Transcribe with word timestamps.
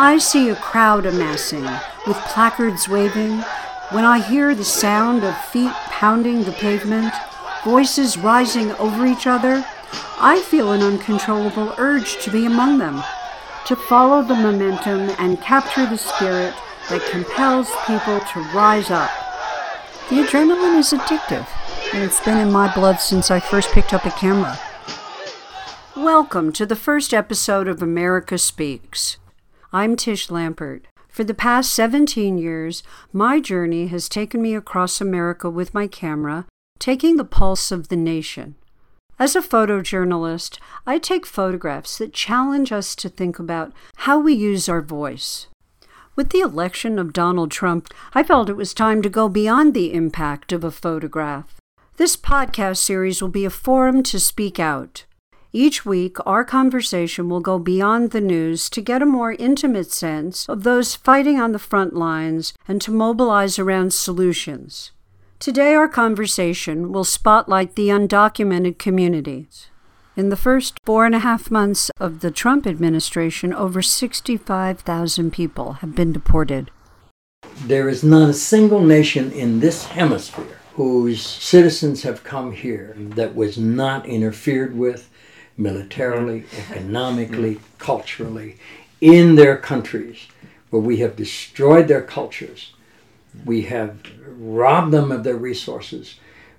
I 0.00 0.18
see 0.18 0.48
a 0.48 0.54
crowd 0.54 1.06
amassing, 1.06 1.64
with 2.06 2.16
placards 2.28 2.88
waving, 2.88 3.40
when 3.90 4.04
I 4.04 4.20
hear 4.20 4.54
the 4.54 4.62
sound 4.62 5.24
of 5.24 5.36
feet 5.46 5.72
pounding 5.86 6.44
the 6.44 6.52
pavement, 6.52 7.12
voices 7.64 8.16
rising 8.16 8.70
over 8.74 9.04
each 9.06 9.26
other, 9.26 9.66
I 10.20 10.40
feel 10.40 10.70
an 10.70 10.82
uncontrollable 10.82 11.74
urge 11.78 12.22
to 12.22 12.30
be 12.30 12.46
among 12.46 12.78
them, 12.78 13.02
to 13.66 13.74
follow 13.74 14.22
the 14.22 14.36
momentum 14.36 15.10
and 15.18 15.40
capture 15.40 15.84
the 15.84 15.98
spirit 15.98 16.54
that 16.90 17.10
compels 17.10 17.68
people 17.84 18.20
to 18.20 18.56
rise 18.56 18.92
up. 18.92 19.10
The 20.10 20.22
adrenaline 20.22 20.78
is 20.78 20.92
addictive, 20.92 21.48
and 21.92 22.04
it's 22.04 22.24
been 22.24 22.38
in 22.38 22.52
my 22.52 22.72
blood 22.72 23.00
since 23.00 23.32
I 23.32 23.40
first 23.40 23.72
picked 23.72 23.92
up 23.92 24.04
a 24.04 24.12
camera. 24.12 24.60
Welcome 25.96 26.52
to 26.52 26.66
the 26.66 26.76
first 26.76 27.12
episode 27.12 27.66
of 27.66 27.82
America 27.82 28.38
Speaks. 28.38 29.16
I'm 29.70 29.96
Tish 29.96 30.28
Lampert. 30.28 30.84
For 31.10 31.24
the 31.24 31.34
past 31.34 31.74
17 31.74 32.38
years, 32.38 32.82
my 33.12 33.38
journey 33.38 33.88
has 33.88 34.08
taken 34.08 34.40
me 34.40 34.54
across 34.54 34.98
America 34.98 35.50
with 35.50 35.74
my 35.74 35.86
camera, 35.86 36.46
taking 36.78 37.18
the 37.18 37.24
pulse 37.24 37.70
of 37.70 37.88
the 37.88 37.96
nation. 37.96 38.54
As 39.18 39.36
a 39.36 39.42
photojournalist, 39.42 40.58
I 40.86 40.98
take 40.98 41.26
photographs 41.26 41.98
that 41.98 42.14
challenge 42.14 42.72
us 42.72 42.96
to 42.96 43.10
think 43.10 43.38
about 43.38 43.74
how 43.96 44.18
we 44.18 44.32
use 44.32 44.70
our 44.70 44.80
voice. 44.80 45.48
With 46.16 46.30
the 46.30 46.40
election 46.40 46.98
of 46.98 47.12
Donald 47.12 47.50
Trump, 47.50 47.92
I 48.14 48.22
felt 48.22 48.48
it 48.48 48.54
was 48.54 48.72
time 48.72 49.02
to 49.02 49.10
go 49.10 49.28
beyond 49.28 49.74
the 49.74 49.92
impact 49.92 50.50
of 50.50 50.64
a 50.64 50.70
photograph. 50.70 51.56
This 51.98 52.16
podcast 52.16 52.78
series 52.78 53.20
will 53.20 53.28
be 53.28 53.44
a 53.44 53.50
forum 53.50 54.02
to 54.04 54.18
speak 54.18 54.58
out. 54.58 55.04
Each 55.52 55.86
week, 55.86 56.18
our 56.26 56.44
conversation 56.44 57.30
will 57.30 57.40
go 57.40 57.58
beyond 57.58 58.10
the 58.10 58.20
news 58.20 58.68
to 58.68 58.82
get 58.82 59.00
a 59.00 59.06
more 59.06 59.32
intimate 59.32 59.90
sense 59.90 60.46
of 60.46 60.62
those 60.62 60.94
fighting 60.94 61.40
on 61.40 61.52
the 61.52 61.58
front 61.58 61.94
lines 61.94 62.52
and 62.68 62.82
to 62.82 62.90
mobilize 62.90 63.58
around 63.58 63.94
solutions. 63.94 64.92
Today, 65.38 65.74
our 65.74 65.88
conversation 65.88 66.92
will 66.92 67.04
spotlight 67.04 67.76
the 67.76 67.88
undocumented 67.88 68.78
communities. 68.78 69.68
In 70.16 70.28
the 70.28 70.36
first 70.36 70.78
four 70.84 71.06
and 71.06 71.14
a 71.14 71.20
half 71.20 71.50
months 71.50 71.90
of 71.98 72.20
the 72.20 72.30
Trump 72.30 72.66
administration, 72.66 73.54
over 73.54 73.80
65,000 73.80 75.32
people 75.32 75.74
have 75.74 75.94
been 75.94 76.12
deported. 76.12 76.70
There 77.64 77.88
is 77.88 78.04
not 78.04 78.28
a 78.28 78.34
single 78.34 78.82
nation 78.82 79.32
in 79.32 79.60
this 79.60 79.86
hemisphere 79.86 80.58
whose 80.74 81.24
citizens 81.24 82.02
have 82.02 82.22
come 82.22 82.52
here 82.52 82.94
that 82.98 83.34
was 83.34 83.56
not 83.56 84.06
interfered 84.06 84.76
with 84.76 85.08
militarily, 85.58 86.44
economically, 86.70 87.60
culturally, 87.78 88.56
in 89.00 89.34
their 89.34 89.56
countries, 89.56 90.28
where 90.70 90.80
we 90.80 90.98
have 90.98 91.16
destroyed 91.16 91.88
their 91.88 92.02
cultures. 92.02 92.72
We 93.44 93.62
have 93.62 93.98
robbed 94.38 94.92
them 94.92 95.12
of 95.12 95.24
their 95.24 95.36
resources 95.36 96.16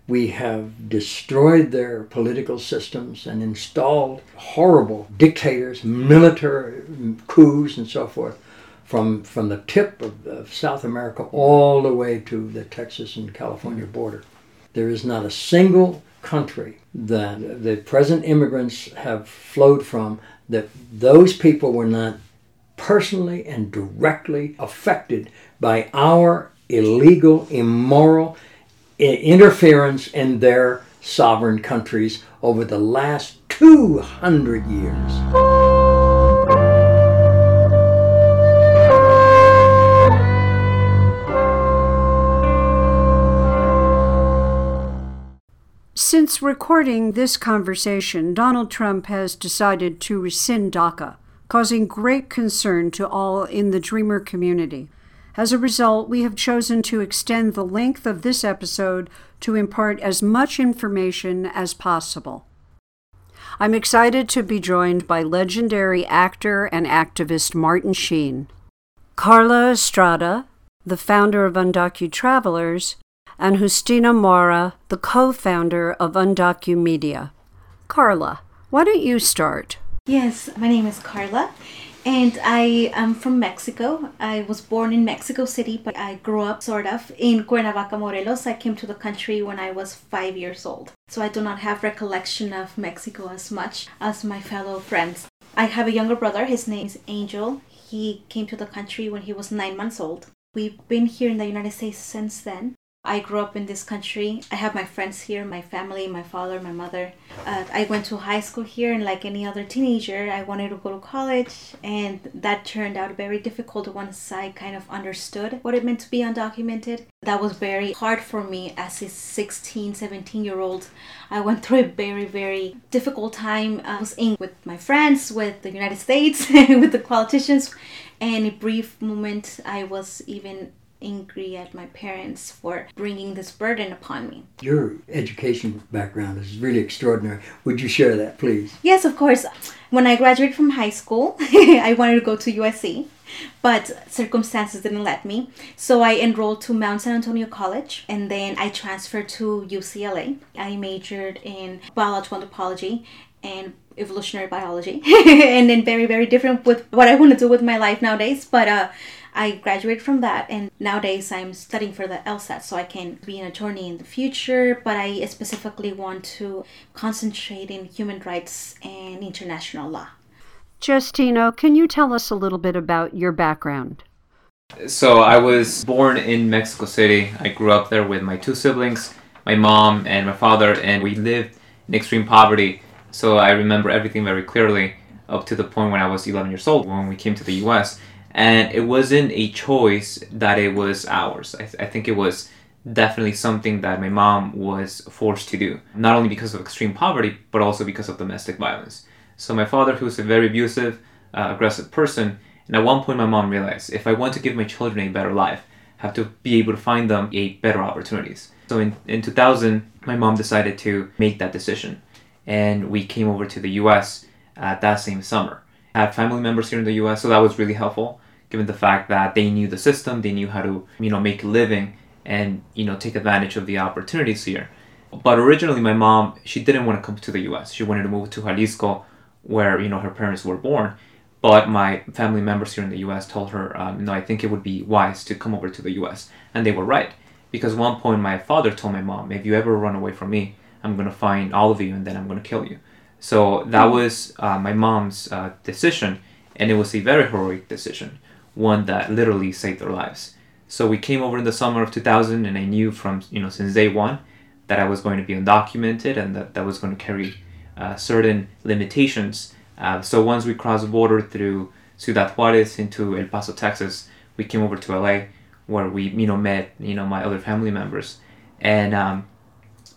we 0.09 0.29
have 0.29 0.89
destroyed 0.89 1.71
their 1.71 2.03
political 2.03 2.57
systems 2.57 3.27
and 3.27 3.43
installed 3.43 4.21
horrible 4.35 5.07
dictators, 5.15 5.83
military 5.83 6.81
coups, 7.27 7.77
and 7.77 7.87
so 7.87 8.07
forth 8.07 8.37
from, 8.85 9.21
from 9.23 9.49
the 9.49 9.63
tip 9.67 10.01
of, 10.01 10.25
of 10.25 10.51
South 10.51 10.83
America 10.83 11.23
all 11.31 11.83
the 11.83 11.93
way 11.93 12.19
to 12.21 12.49
the 12.49 12.63
Texas 12.65 13.15
and 13.15 13.35
California 13.35 13.85
border. 13.85 14.23
There 14.73 14.89
is 14.89 15.05
not 15.05 15.25
a 15.25 15.31
single 15.31 16.01
country 16.21 16.77
that 16.93 17.63
the 17.63 17.77
present 17.77 18.25
immigrants 18.25 18.91
have 18.93 19.27
flowed 19.27 19.85
from 19.85 20.19
that 20.47 20.67
those 20.91 21.35
people 21.35 21.71
were 21.71 21.85
not 21.85 22.17
personally 22.77 23.45
and 23.45 23.71
directly 23.71 24.55
affected 24.57 25.29
by 25.59 25.89
our 25.93 26.51
illegal, 26.69 27.47
immoral, 27.49 28.37
interference 28.97 30.07
in 30.07 30.39
their 30.39 30.83
sovereign 31.01 31.61
countries 31.61 32.23
over 32.41 32.65
the 32.65 32.79
last 32.79 33.37
200 33.49 34.65
years. 34.67 35.68
Since 46.01 46.41
recording 46.41 47.11
this 47.11 47.35
conversation, 47.35 48.33
Donald 48.33 48.71
Trump 48.71 49.07
has 49.07 49.35
decided 49.35 49.99
to 49.99 50.17
rescind 50.17 50.71
DACA, 50.71 51.17
causing 51.49 51.87
great 51.87 52.29
concern 52.29 52.89
to 52.91 53.05
all 53.05 53.43
in 53.43 53.71
the 53.71 53.81
Dreamer 53.81 54.21
community. 54.21 54.87
As 55.35 55.51
a 55.51 55.57
result, 55.57 56.07
we 56.07 56.21
have 56.21 56.37
chosen 56.37 56.81
to 56.83 57.01
extend 57.01 57.53
the 57.53 57.65
length 57.65 58.05
of 58.05 58.21
this 58.21 58.45
episode 58.45 59.09
to 59.41 59.55
impart 59.55 59.99
as 59.99 60.23
much 60.23 60.57
information 60.57 61.45
as 61.45 61.73
possible. 61.73 62.45
I'm 63.59 63.73
excited 63.73 64.29
to 64.29 64.41
be 64.41 64.61
joined 64.61 65.05
by 65.05 65.21
legendary 65.21 66.05
actor 66.05 66.67
and 66.67 66.85
activist 66.85 67.53
Martin 67.53 67.91
Sheen, 67.91 68.47
Carla 69.17 69.71
Estrada, 69.71 70.45
the 70.85 70.95
founder 70.95 71.45
of 71.45 71.55
Undocu 71.55 72.09
Travelers, 72.09 72.95
and 73.39 73.57
Justino 73.57 74.13
Mora, 74.13 74.73
the 74.89 74.97
co 74.97 75.31
founder 75.31 75.93
of 75.93 76.13
Undocu 76.13 76.77
Media. 76.77 77.31
Carla, 77.87 78.41
why 78.69 78.83
don't 78.83 78.99
you 78.99 79.17
start? 79.17 79.77
Yes, 80.05 80.49
my 80.57 80.67
name 80.67 80.85
is 80.85 80.99
Carla, 80.99 81.51
and 82.05 82.37
I 82.43 82.91
am 82.93 83.15
from 83.15 83.39
Mexico. 83.39 84.11
I 84.19 84.41
was 84.41 84.59
born 84.59 84.91
in 84.91 85.05
Mexico 85.05 85.45
City, 85.45 85.79
but 85.83 85.97
I 85.97 86.15
grew 86.15 86.41
up 86.41 86.61
sort 86.61 86.85
of 86.85 87.11
in 87.17 87.45
Cuernavaca, 87.45 87.97
Morelos. 87.97 88.45
I 88.45 88.53
came 88.53 88.75
to 88.75 88.87
the 88.87 88.93
country 88.93 89.41
when 89.41 89.59
I 89.59 89.71
was 89.71 89.95
five 89.95 90.35
years 90.35 90.65
old. 90.65 90.91
So 91.07 91.21
I 91.21 91.29
do 91.29 91.41
not 91.41 91.59
have 91.59 91.81
recollection 91.81 92.51
of 92.53 92.77
Mexico 92.77 93.29
as 93.29 93.49
much 93.49 93.87
as 94.01 94.23
my 94.23 94.41
fellow 94.41 94.79
friends. 94.79 95.27
I 95.55 95.65
have 95.65 95.87
a 95.87 95.91
younger 95.91 96.15
brother. 96.15 96.45
His 96.45 96.67
name 96.67 96.87
is 96.87 96.99
Angel. 97.07 97.61
He 97.69 98.23
came 98.29 98.47
to 98.47 98.55
the 98.55 98.65
country 98.65 99.09
when 99.09 99.23
he 99.23 99.33
was 99.33 99.51
nine 99.51 99.77
months 99.77 99.99
old. 99.99 100.27
We've 100.53 100.79
been 100.87 101.05
here 101.05 101.29
in 101.29 101.37
the 101.37 101.45
United 101.45 101.71
States 101.71 101.97
since 101.97 102.41
then. 102.41 102.75
I 103.05 103.19
grew 103.21 103.39
up 103.39 103.55
in 103.55 103.65
this 103.65 103.83
country. 103.83 104.41
I 104.51 104.55
have 104.55 104.75
my 104.75 104.83
friends 104.83 105.21
here, 105.21 105.45
my 105.45 105.61
family, 105.61 106.05
my 106.07 106.21
father, 106.21 106.59
my 106.59 106.73
mother. 106.73 107.13
Uh, 107.45 107.63
I 107.73 107.85
went 107.85 108.05
to 108.07 108.17
high 108.17 108.41
school 108.41 108.65
here, 108.65 108.91
and 108.91 109.05
like 109.05 109.23
any 109.23 109.45
other 109.45 109.63
teenager, 109.63 110.29
I 110.29 110.43
wanted 110.43 110.69
to 110.69 110.75
go 110.75 110.91
to 110.91 110.99
college, 110.99 111.75
and 111.81 112.19
that 112.35 112.65
turned 112.65 112.97
out 112.97 113.15
very 113.15 113.39
difficult 113.39 113.87
once 113.87 114.31
I 114.33 114.49
kind 114.49 114.75
of 114.75 114.89
understood 114.89 115.59
what 115.61 115.75
it 115.75 115.85
meant 115.85 116.01
to 116.01 116.11
be 116.11 116.19
undocumented. 116.19 117.05
That 117.21 117.41
was 117.41 117.53
very 117.53 117.93
hard 117.93 118.19
for 118.19 118.43
me 118.43 118.73
as 118.75 119.01
a 119.01 119.07
16, 119.07 119.95
17 119.95 120.43
year 120.43 120.59
old. 120.59 120.89
I 121.31 121.39
went 121.39 121.63
through 121.63 121.79
a 121.79 121.83
very, 121.87 122.25
very 122.25 122.75
difficult 122.91 123.31
time. 123.31 123.81
I 123.85 123.99
was 124.01 124.13
in 124.17 124.35
with 124.39 124.53
my 124.65 124.77
friends, 124.77 125.31
with 125.31 125.61
the 125.61 125.71
United 125.71 125.99
States, 125.99 126.49
with 126.51 126.91
the 126.91 126.99
politicians, 126.99 127.73
and 128.19 128.45
a 128.45 128.51
brief 128.51 129.01
moment 129.01 129.61
I 129.65 129.85
was 129.85 130.21
even 130.27 130.73
angry 131.01 131.55
at 131.55 131.73
my 131.73 131.85
parents 131.87 132.51
for 132.51 132.87
bringing 132.95 133.33
this 133.33 133.51
burden 133.51 133.91
upon 133.91 134.29
me. 134.29 134.43
Your 134.61 134.93
education 135.07 135.83
background 135.91 136.39
is 136.39 136.57
really 136.57 136.79
extraordinary. 136.79 137.41
Would 137.63 137.81
you 137.81 137.87
share 137.87 138.15
that, 138.17 138.37
please? 138.37 138.75
Yes, 138.83 139.05
of 139.05 139.15
course. 139.15 139.45
When 139.89 140.05
I 140.05 140.15
graduated 140.15 140.55
from 140.55 140.71
high 140.71 140.89
school, 140.89 141.35
I 141.39 141.95
wanted 141.97 142.15
to 142.15 142.25
go 142.25 142.35
to 142.35 142.51
USC, 142.51 143.07
but 143.61 144.11
circumstances 144.11 144.81
didn't 144.81 145.03
let 145.03 145.25
me. 145.25 145.49
So 145.75 146.01
I 146.01 146.15
enrolled 146.15 146.61
to 146.61 146.73
Mount 146.73 147.01
San 147.01 147.15
Antonio 147.15 147.47
College 147.47 148.05
and 148.07 148.29
then 148.29 148.55
I 148.57 148.69
transferred 148.69 149.29
to 149.29 149.65
UCLA. 149.69 150.37
I 150.57 150.75
majored 150.75 151.39
in 151.43 151.81
biological 151.95 152.37
anthropology 152.37 153.05
and 153.41 153.73
evolutionary 153.97 154.47
biology 154.47 155.01
and 155.27 155.69
then 155.69 155.83
very 155.83 156.05
very 156.05 156.25
different 156.25 156.65
with 156.65 156.85
what 156.91 157.07
I 157.07 157.15
want 157.15 157.33
to 157.33 157.37
do 157.37 157.47
with 157.49 157.61
my 157.61 157.77
life 157.77 158.01
nowadays 158.01 158.45
but 158.45 158.67
uh 158.67 158.89
I 159.33 159.51
graduated 159.51 160.03
from 160.03 160.21
that, 160.21 160.47
and 160.49 160.71
nowadays 160.79 161.31
I'm 161.31 161.53
studying 161.53 161.93
for 161.93 162.07
the 162.07 162.17
LSAT 162.25 162.63
so 162.63 162.75
I 162.75 162.83
can 162.83 163.19
be 163.25 163.39
an 163.39 163.47
attorney 163.47 163.87
in 163.87 163.97
the 163.97 164.03
future. 164.03 164.81
But 164.83 164.97
I 164.97 165.25
specifically 165.25 165.93
want 165.93 166.23
to 166.37 166.65
concentrate 166.93 167.69
in 167.69 167.85
human 167.85 168.19
rights 168.19 168.75
and 168.83 169.23
international 169.23 169.89
law. 169.89 170.07
Justino, 170.81 171.55
can 171.55 171.75
you 171.75 171.87
tell 171.87 172.13
us 172.13 172.29
a 172.29 172.35
little 172.35 172.57
bit 172.57 172.75
about 172.75 173.15
your 173.15 173.31
background? 173.31 174.03
So, 174.87 175.19
I 175.19 175.37
was 175.37 175.83
born 175.83 176.17
in 176.17 176.49
Mexico 176.49 176.85
City. 176.85 177.31
I 177.39 177.49
grew 177.49 177.71
up 177.71 177.89
there 177.89 178.07
with 178.07 178.21
my 178.21 178.37
two 178.37 178.55
siblings, 178.55 179.13
my 179.45 179.55
mom 179.55 180.05
and 180.05 180.27
my 180.27 180.33
father, 180.33 180.79
and 180.81 181.01
we 181.01 181.15
lived 181.15 181.57
in 181.87 181.95
extreme 181.95 182.25
poverty. 182.25 182.81
So, 183.11 183.37
I 183.37 183.51
remember 183.51 183.89
everything 183.89 184.23
very 184.23 184.43
clearly 184.43 184.93
up 185.29 185.45
to 185.45 185.55
the 185.55 185.63
point 185.63 185.91
when 185.91 186.01
I 186.01 186.07
was 186.07 186.27
11 186.27 186.51
years 186.51 186.67
old 186.67 186.87
when 186.87 187.07
we 187.07 187.15
came 187.15 187.35
to 187.35 187.43
the 187.43 187.53
US 187.65 187.99
and 188.31 188.71
it 188.73 188.81
wasn't 188.81 189.31
a 189.31 189.51
choice 189.51 190.19
that 190.31 190.59
it 190.59 190.73
was 190.75 191.05
ours. 191.05 191.55
I, 191.55 191.65
th- 191.65 191.75
I 191.79 191.85
think 191.85 192.07
it 192.07 192.15
was 192.15 192.49
definitely 192.91 193.33
something 193.33 193.81
that 193.81 193.99
my 193.99 194.09
mom 194.09 194.57
was 194.57 195.01
forced 195.09 195.49
to 195.49 195.57
do, 195.57 195.79
not 195.95 196.15
only 196.15 196.29
because 196.29 196.53
of 196.53 196.61
extreme 196.61 196.93
poverty, 196.93 197.37
but 197.51 197.61
also 197.61 197.83
because 197.83 198.09
of 198.09 198.17
domestic 198.17 198.57
violence. 198.57 199.05
So 199.37 199.53
my 199.53 199.65
father, 199.65 199.95
who 199.95 200.05
was 200.05 200.19
a 200.19 200.23
very 200.23 200.47
abusive, 200.47 200.99
uh, 201.33 201.51
aggressive 201.53 201.91
person, 201.91 202.39
And 202.67 202.75
at 202.75 202.83
one 202.83 203.03
point, 203.03 203.17
my 203.17 203.25
mom 203.25 203.49
realized 203.49 203.91
if 203.91 204.05
I 204.05 204.13
want 204.13 204.33
to 204.35 204.39
give 204.39 204.55
my 204.55 204.63
children 204.63 205.07
a 205.07 205.11
better 205.11 205.33
life, 205.33 205.63
I 205.99 206.03
have 206.05 206.13
to 206.15 206.25
be 206.43 206.59
able 206.59 206.73
to 206.73 206.77
find 206.79 207.09
them 207.09 207.29
a 207.33 207.53
better 207.53 207.81
opportunities. 207.81 208.51
So 208.67 208.77
in, 208.79 208.95
in 209.07 209.21
2000, 209.23 209.91
my 210.05 210.15
mom 210.15 210.35
decided 210.35 210.77
to 210.79 211.09
make 211.17 211.39
that 211.39 211.51
decision. 211.51 212.01
And 212.45 212.91
we 212.91 213.05
came 213.05 213.27
over 213.27 213.45
to 213.47 213.59
the 213.59 213.71
US 213.71 214.25
uh, 214.55 214.75
that 214.79 214.95
same 214.97 215.23
summer. 215.23 215.63
Had 215.99 216.15
family 216.15 216.39
members 216.39 216.69
here 216.69 216.79
in 216.79 216.85
the 216.85 216.93
US, 216.93 217.21
so 217.21 217.27
that 217.27 217.39
was 217.39 217.59
really 217.59 217.73
helpful, 217.73 218.21
given 218.49 218.67
the 218.67 218.73
fact 218.85 219.09
that 219.09 219.35
they 219.35 219.49
knew 219.49 219.67
the 219.67 219.77
system, 219.77 220.21
they 220.21 220.31
knew 220.31 220.47
how 220.47 220.61
to, 220.61 220.87
you 220.97 221.09
know, 221.09 221.19
make 221.19 221.43
a 221.43 221.47
living 221.47 221.97
and, 222.23 222.63
you 222.73 222.85
know, 222.85 222.95
take 222.95 223.15
advantage 223.15 223.57
of 223.57 223.65
the 223.65 223.79
opportunities 223.79 224.45
here. 224.45 224.69
But 225.11 225.37
originally, 225.39 225.81
my 225.81 225.91
mom, 225.91 226.39
she 226.45 226.63
didn't 226.63 226.85
want 226.85 226.97
to 226.97 227.05
come 227.05 227.17
to 227.17 227.31
the 227.31 227.41
US. 227.51 227.73
She 227.73 227.83
wanted 227.83 228.03
to 228.03 228.09
move 228.09 228.29
to 228.29 228.41
Jalisco, 228.41 229.03
where, 229.43 229.81
you 229.81 229.89
know, 229.89 229.99
her 229.99 230.09
parents 230.09 230.45
were 230.45 230.55
born. 230.55 230.93
But 231.41 231.67
my 231.67 232.03
family 232.13 232.39
members 232.39 232.73
here 232.75 232.83
in 232.85 232.89
the 232.89 232.99
US 232.99 233.27
told 233.27 233.49
her, 233.49 233.75
um, 233.77 234.05
no, 234.05 234.13
I 234.13 234.21
think 234.21 234.41
it 234.41 234.51
would 234.51 234.63
be 234.63 234.83
wise 234.83 235.25
to 235.25 235.35
come 235.35 235.53
over 235.53 235.69
to 235.69 235.81
the 235.81 235.91
US. 236.01 236.29
And 236.53 236.65
they 236.65 236.71
were 236.71 236.85
right. 236.85 237.11
Because 237.51 237.75
one 237.75 237.99
point, 237.99 238.21
my 238.21 238.37
father 238.37 238.71
told 238.71 238.93
my 238.93 239.01
mom, 239.01 239.33
if 239.33 239.45
you 239.45 239.53
ever 239.53 239.75
run 239.75 239.97
away 239.97 240.13
from 240.13 240.29
me, 240.29 240.55
I'm 240.81 240.95
going 240.95 241.09
to 241.09 241.13
find 241.13 241.53
all 241.53 241.71
of 241.71 241.81
you 241.81 241.93
and 241.93 242.07
then 242.07 242.15
I'm 242.15 242.27
going 242.29 242.41
to 242.41 242.49
kill 242.49 242.65
you. 242.65 242.79
So 243.19 243.63
that 243.65 243.85
was 243.85 244.33
uh, 244.39 244.59
my 244.59 244.73
mom's 244.73 245.31
uh, 245.31 245.51
decision. 245.63 246.19
And 246.55 246.69
it 246.69 246.75
was 246.75 246.93
a 246.93 246.99
very 246.99 247.29
heroic 247.29 247.67
decision, 247.67 248.19
one 248.53 248.85
that 248.85 249.11
literally 249.11 249.51
saved 249.51 249.79
their 249.79 249.91
lives. 249.91 250.35
So 250.67 250.87
we 250.87 250.97
came 250.97 251.21
over 251.21 251.37
in 251.37 251.45
the 251.45 251.51
summer 251.51 251.81
of 251.81 251.91
2000, 251.91 252.45
and 252.45 252.57
I 252.57 252.65
knew 252.65 252.91
from, 252.91 253.23
you 253.31 253.41
know, 253.41 253.49
since 253.49 253.73
day 253.73 253.87
one 253.87 254.19
that 254.67 254.79
I 254.79 254.83
was 254.83 255.01
going 255.01 255.17
to 255.17 255.23
be 255.23 255.33
undocumented 255.33 256.15
and 256.15 256.35
that 256.35 256.53
that 256.53 256.65
was 256.65 256.77
going 256.77 256.95
to 256.95 257.03
carry 257.03 257.35
uh, 257.75 257.95
certain 257.95 258.49
limitations. 258.63 259.53
Uh, 259.77 260.01
so 260.01 260.21
once 260.21 260.45
we 260.45 260.53
crossed 260.53 260.83
the 260.83 260.89
border 260.89 261.21
through 261.21 261.73
Ciudad 261.97 262.31
Juarez 262.31 262.77
into 262.77 263.17
El 263.17 263.27
Paso, 263.27 263.53
Texas, 263.53 264.09
we 264.37 264.43
came 264.43 264.61
over 264.61 264.77
to 264.77 264.99
LA 264.99 265.21
where 265.65 265.89
we, 265.89 266.09
you 266.09 266.27
know, 266.27 266.37
met, 266.37 266.71
you 266.79 266.93
know, 266.93 267.05
my 267.05 267.23
other 267.23 267.39
family 267.39 267.71
members. 267.71 268.17
And 268.59 268.93
um, 268.93 269.27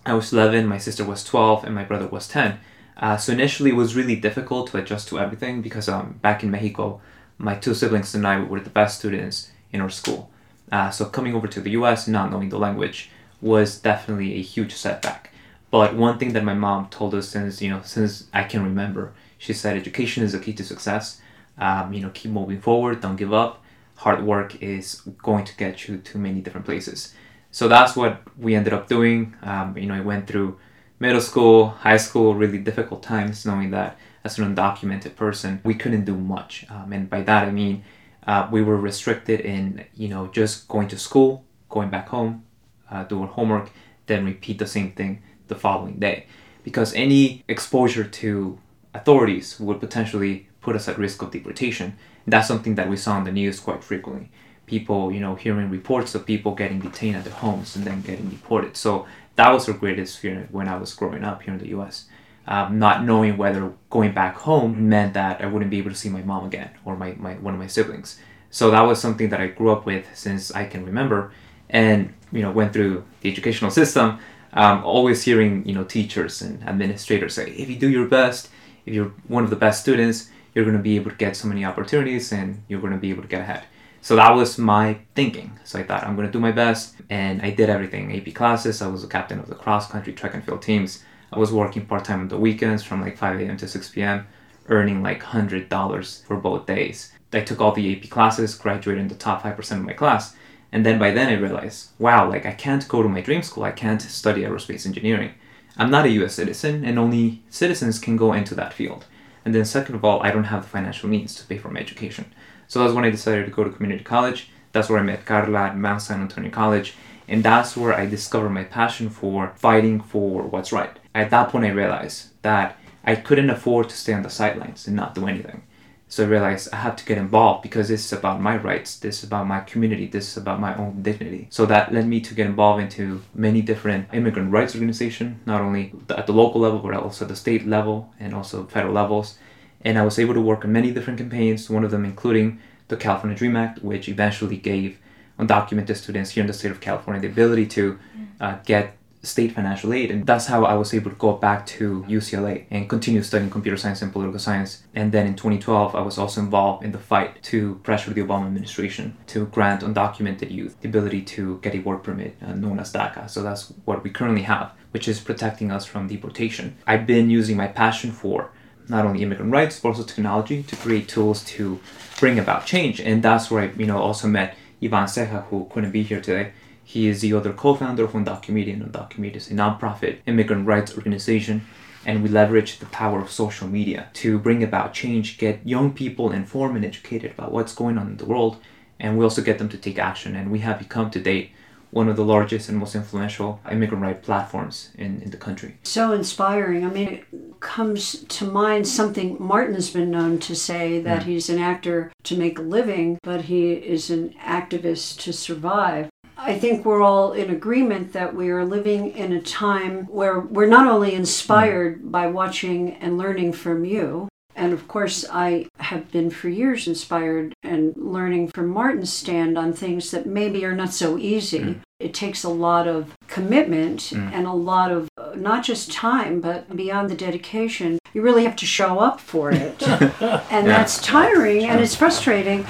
I 0.06 0.14
was 0.14 0.32
11, 0.32 0.66
my 0.66 0.78
sister 0.78 1.04
was 1.04 1.24
12, 1.24 1.64
and 1.64 1.74
my 1.74 1.84
brother 1.84 2.06
was 2.06 2.28
10. 2.28 2.58
Uh, 2.96 3.16
so 3.16 3.32
initially 3.32 3.70
it 3.70 3.76
was 3.76 3.96
really 3.96 4.16
difficult 4.16 4.70
to 4.70 4.78
adjust 4.78 5.08
to 5.08 5.18
everything 5.18 5.62
because 5.62 5.88
um, 5.88 6.18
back 6.22 6.42
in 6.42 6.50
Mexico, 6.50 7.00
my 7.38 7.54
two 7.54 7.74
siblings 7.74 8.14
and 8.14 8.26
I 8.26 8.40
were 8.40 8.60
the 8.60 8.70
best 8.70 8.98
students 8.98 9.50
in 9.72 9.80
our 9.80 9.90
school. 9.90 10.30
Uh, 10.70 10.90
so 10.90 11.04
coming 11.06 11.34
over 11.34 11.46
to 11.48 11.60
the 11.60 11.70
US, 11.70 12.06
not 12.06 12.30
knowing 12.30 12.48
the 12.48 12.58
language, 12.58 13.10
was 13.40 13.78
definitely 13.80 14.34
a 14.34 14.42
huge 14.42 14.72
setback. 14.74 15.32
But 15.70 15.96
one 15.96 16.18
thing 16.18 16.34
that 16.34 16.44
my 16.44 16.54
mom 16.54 16.88
told 16.88 17.14
us 17.14 17.28
since 17.30 17.62
you 17.62 17.70
know 17.70 17.80
since 17.82 18.28
I 18.32 18.44
can 18.44 18.62
remember, 18.62 19.12
she 19.38 19.52
said 19.52 19.76
education 19.76 20.22
is 20.22 20.32
the 20.32 20.38
key 20.38 20.52
to 20.52 20.64
success. 20.64 21.20
Um, 21.58 21.92
you 21.92 22.00
know, 22.00 22.10
keep 22.12 22.30
moving 22.30 22.60
forward, 22.60 23.00
don't 23.00 23.16
give 23.16 23.32
up. 23.32 23.62
Hard 23.96 24.22
work 24.24 24.62
is 24.62 25.00
going 25.22 25.44
to 25.44 25.56
get 25.56 25.88
you 25.88 25.98
to 25.98 26.18
many 26.18 26.40
different 26.40 26.66
places. 26.66 27.14
So 27.50 27.68
that's 27.68 27.94
what 27.94 28.22
we 28.38 28.54
ended 28.54 28.72
up 28.72 28.88
doing. 28.88 29.34
Um, 29.42 29.76
you 29.76 29.86
know, 29.86 29.94
I 29.94 30.00
went 30.00 30.26
through 30.26 30.58
middle 31.02 31.20
school, 31.20 31.70
high 31.88 31.96
school, 31.96 32.32
really 32.42 32.58
difficult 32.58 33.02
times, 33.02 33.44
knowing 33.44 33.72
that 33.72 33.98
as 34.22 34.38
an 34.38 34.44
undocumented 34.54 35.16
person, 35.16 35.60
we 35.64 35.74
couldn't 35.74 36.04
do 36.04 36.16
much. 36.16 36.64
Um, 36.70 36.92
and 36.92 37.10
by 37.10 37.22
that 37.22 37.42
I 37.48 37.50
mean 37.50 37.82
uh, 38.30 38.48
we 38.54 38.62
were 38.62 38.76
restricted 38.76 39.40
in 39.40 39.84
you 40.02 40.08
know 40.12 40.28
just 40.28 40.68
going 40.68 40.88
to 40.88 40.98
school, 41.08 41.44
going 41.68 41.90
back 41.90 42.06
home, 42.08 42.44
uh, 42.88 43.02
doing 43.02 43.26
homework, 43.26 43.66
then 44.06 44.24
repeat 44.24 44.58
the 44.60 44.66
same 44.76 44.92
thing 44.92 45.12
the 45.48 45.56
following 45.56 45.98
day. 45.98 46.26
Because 46.62 46.94
any 46.94 47.42
exposure 47.48 48.04
to 48.04 48.58
authorities 48.94 49.58
would 49.58 49.80
potentially 49.80 50.48
put 50.60 50.76
us 50.76 50.86
at 50.88 50.98
risk 50.98 51.20
of 51.22 51.32
deportation. 51.32 51.88
And 52.24 52.32
that's 52.32 52.46
something 52.46 52.76
that 52.76 52.88
we 52.88 52.96
saw 52.96 53.18
in 53.18 53.24
the 53.24 53.32
news 53.32 53.58
quite 53.58 53.82
frequently. 53.82 54.30
People, 54.66 55.10
you 55.10 55.18
know, 55.18 55.34
hearing 55.34 55.68
reports 55.68 56.14
of 56.14 56.24
people 56.24 56.54
getting 56.54 56.78
detained 56.78 57.16
at 57.16 57.24
their 57.24 57.40
homes 57.44 57.74
and 57.74 57.84
then 57.84 58.00
getting 58.02 58.28
deported. 58.28 58.76
So 58.76 59.06
that 59.36 59.50
was 59.50 59.68
our 59.68 59.74
greatest 59.74 60.18
fear 60.18 60.48
when 60.50 60.68
I 60.68 60.76
was 60.76 60.94
growing 60.94 61.24
up 61.24 61.42
here 61.42 61.54
in 61.54 61.60
the 61.60 61.68
U.S. 61.68 62.06
Um, 62.46 62.78
not 62.78 63.04
knowing 63.04 63.36
whether 63.36 63.72
going 63.88 64.12
back 64.12 64.34
home 64.36 64.88
meant 64.88 65.14
that 65.14 65.40
I 65.40 65.46
wouldn't 65.46 65.70
be 65.70 65.78
able 65.78 65.90
to 65.90 65.96
see 65.96 66.08
my 66.08 66.22
mom 66.22 66.44
again 66.44 66.70
or 66.84 66.96
my, 66.96 67.12
my 67.12 67.34
one 67.34 67.54
of 67.54 67.60
my 67.60 67.68
siblings. 67.68 68.18
So 68.50 68.70
that 68.70 68.82
was 68.82 69.00
something 69.00 69.30
that 69.30 69.40
I 69.40 69.46
grew 69.46 69.70
up 69.70 69.86
with 69.86 70.06
since 70.14 70.50
I 70.52 70.66
can 70.66 70.84
remember 70.84 71.32
and 71.72 72.12
you 72.30 72.42
know 72.42 72.50
went 72.52 72.72
through 72.72 73.04
the 73.22 73.30
educational 73.30 73.70
system 73.70 74.18
um, 74.52 74.84
always 74.84 75.22
hearing 75.22 75.66
you 75.66 75.74
know 75.74 75.84
teachers 75.84 76.42
and 76.42 76.62
administrators 76.64 77.34
say 77.34 77.50
if 77.50 77.68
you 77.68 77.76
do 77.76 77.90
your 77.90 78.06
best 78.06 78.50
if 78.86 78.94
you're 78.94 79.12
one 79.26 79.42
of 79.42 79.50
the 79.50 79.56
best 79.56 79.80
students 79.80 80.28
you're 80.54 80.64
going 80.64 80.76
to 80.76 80.82
be 80.82 80.96
able 80.96 81.10
to 81.10 81.16
get 81.16 81.34
so 81.34 81.48
many 81.48 81.64
opportunities 81.64 82.30
and 82.32 82.62
you're 82.68 82.80
going 82.80 82.92
to 82.92 82.98
be 82.98 83.10
able 83.10 83.22
to 83.22 83.28
get 83.28 83.40
ahead 83.40 83.64
so 84.02 84.16
that 84.16 84.32
was 84.32 84.58
my 84.58 84.98
thinking 85.14 85.58
so 85.64 85.78
i 85.78 85.82
thought 85.82 86.04
i'm 86.04 86.14
going 86.14 86.26
to 86.26 86.32
do 86.32 86.38
my 86.38 86.52
best 86.52 86.96
and 87.08 87.40
i 87.40 87.50
did 87.50 87.70
everything 87.70 88.14
ap 88.14 88.34
classes 88.34 88.82
i 88.82 88.86
was 88.86 89.02
a 89.02 89.08
captain 89.08 89.38
of 89.38 89.48
the 89.48 89.54
cross 89.54 89.90
country 89.90 90.12
track 90.12 90.34
and 90.34 90.44
field 90.44 90.60
teams 90.60 91.02
i 91.32 91.38
was 91.38 91.50
working 91.50 91.86
part-time 91.86 92.20
on 92.20 92.28
the 92.28 92.36
weekends 92.36 92.82
from 92.82 93.00
like 93.00 93.16
5 93.16 93.40
a.m 93.40 93.56
to 93.56 93.66
6 93.66 93.88
p.m 93.90 94.26
earning 94.68 95.02
like 95.02 95.22
$100 95.22 96.24
for 96.26 96.36
both 96.36 96.66
days 96.66 97.12
i 97.32 97.40
took 97.40 97.60
all 97.60 97.72
the 97.72 97.96
ap 97.96 98.10
classes 98.10 98.54
graduated 98.54 99.00
in 99.00 99.08
the 99.08 99.14
top 99.14 99.42
5% 99.42 99.72
of 99.72 99.84
my 99.84 99.94
class 99.94 100.36
and 100.72 100.86
then 100.86 100.98
by 100.98 101.10
then 101.10 101.28
I 101.28 101.34
realized, 101.34 101.90
wow, 101.98 102.28
like 102.28 102.46
I 102.46 102.52
can't 102.52 102.88
go 102.88 103.02
to 103.02 103.08
my 103.08 103.20
dream 103.20 103.42
school. 103.42 103.64
I 103.64 103.72
can't 103.72 104.00
study 104.00 104.40
aerospace 104.40 104.86
engineering. 104.86 105.34
I'm 105.76 105.90
not 105.90 106.06
a 106.06 106.10
US 106.22 106.34
citizen, 106.34 106.84
and 106.84 106.98
only 106.98 107.42
citizens 107.50 107.98
can 107.98 108.16
go 108.16 108.32
into 108.32 108.54
that 108.54 108.72
field. 108.72 109.04
And 109.44 109.54
then, 109.54 109.66
second 109.66 109.94
of 109.94 110.04
all, 110.04 110.22
I 110.22 110.30
don't 110.30 110.44
have 110.44 110.62
the 110.62 110.68
financial 110.68 111.10
means 111.10 111.34
to 111.34 111.46
pay 111.46 111.58
for 111.58 111.68
my 111.68 111.80
education. 111.80 112.32
So 112.72 112.80
that's 112.80 112.94
when 112.94 113.04
I 113.04 113.10
decided 113.10 113.44
to 113.44 113.52
go 113.52 113.64
to 113.64 113.70
community 113.70 114.02
college. 114.02 114.48
That's 114.72 114.88
where 114.88 114.98
I 114.98 115.02
met 115.02 115.26
Carla 115.26 115.64
at 115.64 115.76
Mount 115.76 116.00
San 116.00 116.22
Antonio 116.22 116.50
College. 116.50 116.94
And 117.28 117.44
that's 117.44 117.76
where 117.76 117.92
I 117.92 118.06
discovered 118.06 118.48
my 118.48 118.64
passion 118.64 119.10
for 119.10 119.52
fighting 119.56 120.00
for 120.00 120.44
what's 120.44 120.72
right. 120.72 120.96
At 121.14 121.28
that 121.32 121.50
point, 121.50 121.66
I 121.66 121.68
realized 121.68 122.28
that 122.40 122.78
I 123.04 123.16
couldn't 123.16 123.50
afford 123.50 123.90
to 123.90 123.94
stay 123.94 124.14
on 124.14 124.22
the 124.22 124.30
sidelines 124.30 124.86
and 124.86 124.96
not 124.96 125.14
do 125.14 125.26
anything. 125.26 125.64
So 126.08 126.24
I 126.24 126.28
realized 126.28 126.70
I 126.72 126.76
had 126.76 126.96
to 126.96 127.04
get 127.04 127.18
involved 127.18 127.60
because 127.60 127.88
this 127.88 128.06
is 128.06 128.12
about 128.14 128.40
my 128.40 128.56
rights, 128.56 128.98
this 128.98 129.18
is 129.18 129.24
about 129.24 129.46
my 129.46 129.60
community, 129.60 130.06
this 130.06 130.28
is 130.28 130.38
about 130.38 130.58
my 130.58 130.74
own 130.74 131.02
dignity. 131.02 131.48
So 131.50 131.66
that 131.66 131.92
led 131.92 132.06
me 132.06 132.22
to 132.22 132.32
get 132.32 132.46
involved 132.46 132.82
into 132.82 133.20
many 133.34 133.60
different 133.60 134.08
immigrant 134.14 134.50
rights 134.50 134.74
organizations, 134.74 135.36
not 135.44 135.60
only 135.60 135.92
at 136.08 136.26
the 136.26 136.32
local 136.32 136.62
level, 136.62 136.78
but 136.78 136.94
also 136.94 137.26
the 137.26 137.36
state 137.36 137.66
level 137.66 138.14
and 138.18 138.32
also 138.34 138.64
federal 138.64 138.94
levels. 138.94 139.36
And 139.84 139.98
I 139.98 140.02
was 140.02 140.18
able 140.18 140.34
to 140.34 140.40
work 140.40 140.64
on 140.64 140.72
many 140.72 140.90
different 140.90 141.18
campaigns, 141.18 141.68
one 141.68 141.84
of 141.84 141.90
them 141.90 142.04
including 142.04 142.60
the 142.88 142.96
California 142.96 143.36
Dream 143.36 143.56
Act, 143.56 143.82
which 143.82 144.08
eventually 144.08 144.56
gave 144.56 144.98
undocumented 145.38 145.96
students 145.96 146.30
here 146.30 146.42
in 146.42 146.46
the 146.46 146.52
state 146.52 146.70
of 146.70 146.80
California 146.80 147.20
the 147.20 147.28
ability 147.28 147.66
to 147.66 147.98
uh, 148.40 148.58
get 148.64 148.96
state 149.22 149.52
financial 149.52 149.92
aid. 149.92 150.10
And 150.10 150.26
that's 150.26 150.46
how 150.46 150.64
I 150.64 150.74
was 150.74 150.92
able 150.92 151.10
to 151.10 151.16
go 151.16 151.34
back 151.34 151.64
to 151.66 152.04
UCLA 152.08 152.66
and 152.70 152.88
continue 152.88 153.22
studying 153.22 153.50
computer 153.50 153.76
science 153.76 154.02
and 154.02 154.12
political 154.12 154.40
science. 154.40 154.82
And 154.94 155.12
then 155.12 155.26
in 155.26 155.34
2012, 155.36 155.94
I 155.94 156.00
was 156.00 156.18
also 156.18 156.40
involved 156.40 156.84
in 156.84 156.92
the 156.92 156.98
fight 156.98 157.42
to 157.44 157.76
pressure 157.84 158.12
the 158.12 158.20
Obama 158.20 158.46
administration 158.46 159.16
to 159.28 159.46
grant 159.46 159.82
undocumented 159.82 160.50
youth 160.50 160.76
the 160.80 160.88
ability 160.88 161.22
to 161.22 161.58
get 161.62 161.74
a 161.74 161.80
work 161.80 162.02
permit 162.02 162.36
uh, 162.42 162.54
known 162.54 162.80
as 162.80 162.92
DACA. 162.92 163.30
So 163.30 163.42
that's 163.42 163.72
what 163.84 164.02
we 164.02 164.10
currently 164.10 164.42
have, 164.42 164.72
which 164.90 165.06
is 165.06 165.20
protecting 165.20 165.70
us 165.70 165.86
from 165.86 166.08
deportation. 166.08 166.76
I've 166.86 167.06
been 167.06 167.30
using 167.30 167.56
my 167.56 167.68
passion 167.68 168.10
for 168.10 168.50
not 168.88 169.06
only 169.06 169.22
immigrant 169.22 169.52
rights 169.52 169.80
but 169.80 169.90
also 169.90 170.02
technology 170.02 170.62
to 170.64 170.76
create 170.76 171.08
tools 171.08 171.44
to 171.44 171.80
bring 172.20 172.38
about 172.38 172.66
change. 172.66 173.00
And 173.00 173.22
that's 173.22 173.50
where 173.50 173.64
I, 173.64 173.72
you 173.76 173.86
know, 173.86 173.98
also 173.98 174.28
met 174.28 174.56
Ivan 174.82 175.06
Ceja, 175.06 175.44
who 175.46 175.68
couldn't 175.70 175.92
be 175.92 176.02
here 176.02 176.20
today 176.20 176.52
he 176.84 177.08
is 177.08 177.20
the 177.20 177.32
other 177.32 177.52
co-founder 177.52 178.04
of 178.04 178.12
Undocumedia. 178.12 178.78
Undocumedia 178.78 179.36
is 179.36 179.50
a 179.50 179.54
nonprofit 179.54 180.18
immigrant 180.26 180.66
rights 180.66 180.94
organization, 180.94 181.64
and 182.04 182.22
we 182.22 182.28
leverage 182.28 182.78
the 182.78 182.86
power 182.86 183.20
of 183.20 183.30
social 183.30 183.68
media 183.68 184.08
to 184.12 184.38
bring 184.38 184.62
about 184.62 184.92
change, 184.92 185.38
get 185.38 185.66
young 185.66 185.92
people 185.92 186.32
informed 186.32 186.76
and 186.76 186.84
educated 186.84 187.30
about 187.30 187.52
what's 187.52 187.74
going 187.74 187.96
on 187.96 188.08
in 188.08 188.16
the 188.16 188.26
world, 188.26 188.58
and 188.98 189.16
we 189.16 189.24
also 189.24 189.40
get 189.40 189.58
them 189.58 189.68
to 189.68 189.78
take 189.78 189.98
action. 189.98 190.34
And 190.36 190.50
we 190.50 190.58
have 190.60 190.78
become 190.78 191.10
to 191.12 191.20
date 191.20 191.52
one 191.92 192.08
of 192.08 192.16
the 192.16 192.24
largest 192.24 192.68
and 192.68 192.78
most 192.78 192.94
influential 192.94 193.60
immigrant 193.70 194.02
right 194.02 194.22
platforms 194.22 194.90
in, 194.96 195.22
in 195.22 195.30
the 195.30 195.36
country. 195.36 195.76
So 195.82 196.12
inspiring. 196.12 196.84
I 196.84 196.90
mean, 196.90 197.08
it 197.08 197.24
comes 197.60 198.24
to 198.24 198.44
mind 198.46 198.88
something 198.88 199.36
Martin 199.38 199.74
has 199.74 199.90
been 199.90 200.10
known 200.10 200.38
to 200.40 200.56
say 200.56 201.00
that 201.00 201.22
mm. 201.22 201.24
he's 201.24 201.48
an 201.48 201.58
actor 201.58 202.10
to 202.24 202.36
make 202.36 202.58
a 202.58 202.62
living, 202.62 203.18
but 203.22 203.42
he 203.42 203.72
is 203.72 204.10
an 204.10 204.34
activist 204.40 205.20
to 205.20 205.32
survive. 205.32 206.08
I 206.36 206.58
think 206.58 206.84
we're 206.84 207.02
all 207.02 207.34
in 207.34 207.50
agreement 207.50 208.14
that 208.14 208.34
we 208.34 208.50
are 208.50 208.64
living 208.64 209.12
in 209.12 209.32
a 209.32 209.40
time 209.40 210.06
where 210.06 210.40
we're 210.40 210.66
not 210.66 210.88
only 210.88 211.14
inspired 211.14 212.10
by 212.10 212.26
watching 212.26 212.94
and 212.94 213.16
learning 213.16 213.52
from 213.52 213.84
you, 213.84 214.28
and 214.62 214.72
of 214.72 214.86
course, 214.86 215.24
I 215.28 215.66
have 215.80 216.12
been 216.12 216.30
for 216.30 216.48
years 216.48 216.86
inspired 216.86 217.52
and 217.64 217.96
learning 217.96 218.52
from 218.54 218.68
Martin's 218.68 219.12
stand 219.12 219.58
on 219.58 219.72
things 219.72 220.12
that 220.12 220.24
maybe 220.24 220.64
are 220.64 220.76
not 220.76 220.92
so 220.92 221.18
easy. 221.18 221.58
Mm. 221.58 221.80
It 221.98 222.14
takes 222.14 222.44
a 222.44 222.48
lot 222.48 222.86
of 222.86 223.12
commitment 223.26 224.12
mm. 224.12 224.32
and 224.32 224.46
a 224.46 224.52
lot 224.52 224.92
of 224.92 225.08
not 225.34 225.64
just 225.64 225.90
time, 225.90 226.40
but 226.40 226.76
beyond 226.76 227.10
the 227.10 227.16
dedication, 227.16 227.98
you 228.14 228.22
really 228.22 228.44
have 228.44 228.54
to 228.54 228.66
show 228.66 229.00
up 229.00 229.18
for 229.18 229.50
it. 229.50 229.82
and 230.52 230.68
that's 230.68 231.02
tiring 231.02 231.64
and 231.64 231.80
it's 231.80 231.96
frustrating. 231.96 232.64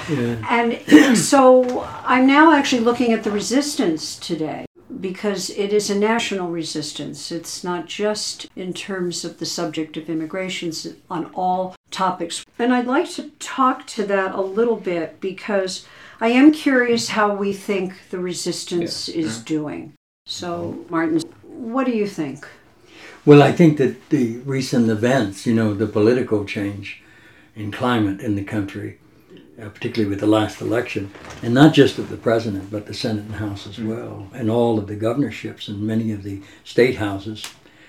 And 0.49 0.81
so 1.15 1.83
I'm 2.03 2.25
now 2.25 2.53
actually 2.53 2.81
looking 2.81 3.13
at 3.13 3.23
the 3.23 3.29
resistance 3.29 4.17
today 4.17 4.65
because 4.99 5.49
it 5.51 5.73
is 5.73 5.89
a 5.89 5.97
national 5.97 6.49
resistance. 6.49 7.31
It's 7.31 7.63
not 7.63 7.85
just 7.85 8.47
in 8.55 8.73
terms 8.73 9.25
of 9.25 9.39
the 9.39 9.45
subject 9.45 9.97
of 9.97 10.09
immigration, 10.09 10.69
it's 10.69 10.87
on 11.09 11.31
all 11.33 11.75
topics. 11.91 12.45
And 12.59 12.73
I'd 12.73 12.87
like 12.87 13.09
to 13.11 13.29
talk 13.39 13.87
to 13.87 14.05
that 14.05 14.33
a 14.33 14.41
little 14.41 14.77
bit 14.77 15.19
because 15.19 15.85
I 16.19 16.29
am 16.29 16.51
curious 16.51 17.09
how 17.09 17.35
we 17.35 17.53
think 17.53 17.93
the 18.09 18.19
resistance 18.19 19.09
is 19.09 19.35
mm-hmm. 19.35 19.45
doing. 19.45 19.93
So, 20.25 20.71
mm-hmm. 20.71 20.91
Martin, 20.91 21.21
what 21.43 21.85
do 21.85 21.91
you 21.91 22.07
think? 22.07 22.47
Well, 23.25 23.41
I 23.41 23.51
think 23.51 23.77
that 23.77 24.09
the 24.09 24.37
recent 24.39 24.89
events, 24.89 25.45
you 25.45 25.53
know, 25.53 25.73
the 25.73 25.87
political 25.87 26.45
change 26.45 27.01
in 27.55 27.71
climate 27.71 28.19
in 28.19 28.35
the 28.35 28.43
country, 28.43 28.99
uh, 29.61 29.69
particularly 29.69 30.09
with 30.09 30.19
the 30.19 30.27
last 30.27 30.61
election, 30.61 31.11
and 31.41 31.53
not 31.53 31.73
just 31.73 31.97
of 31.97 32.09
the 32.09 32.17
president, 32.17 32.71
but 32.71 32.85
the 32.85 32.93
Senate 32.93 33.25
and 33.25 33.35
House 33.35 33.67
as 33.67 33.79
well, 33.79 34.27
and 34.33 34.49
all 34.49 34.79
of 34.79 34.87
the 34.87 34.95
governorships 34.95 35.67
and 35.67 35.81
many 35.81 36.11
of 36.11 36.23
the 36.23 36.41
state 36.63 36.95
houses. 36.95 37.45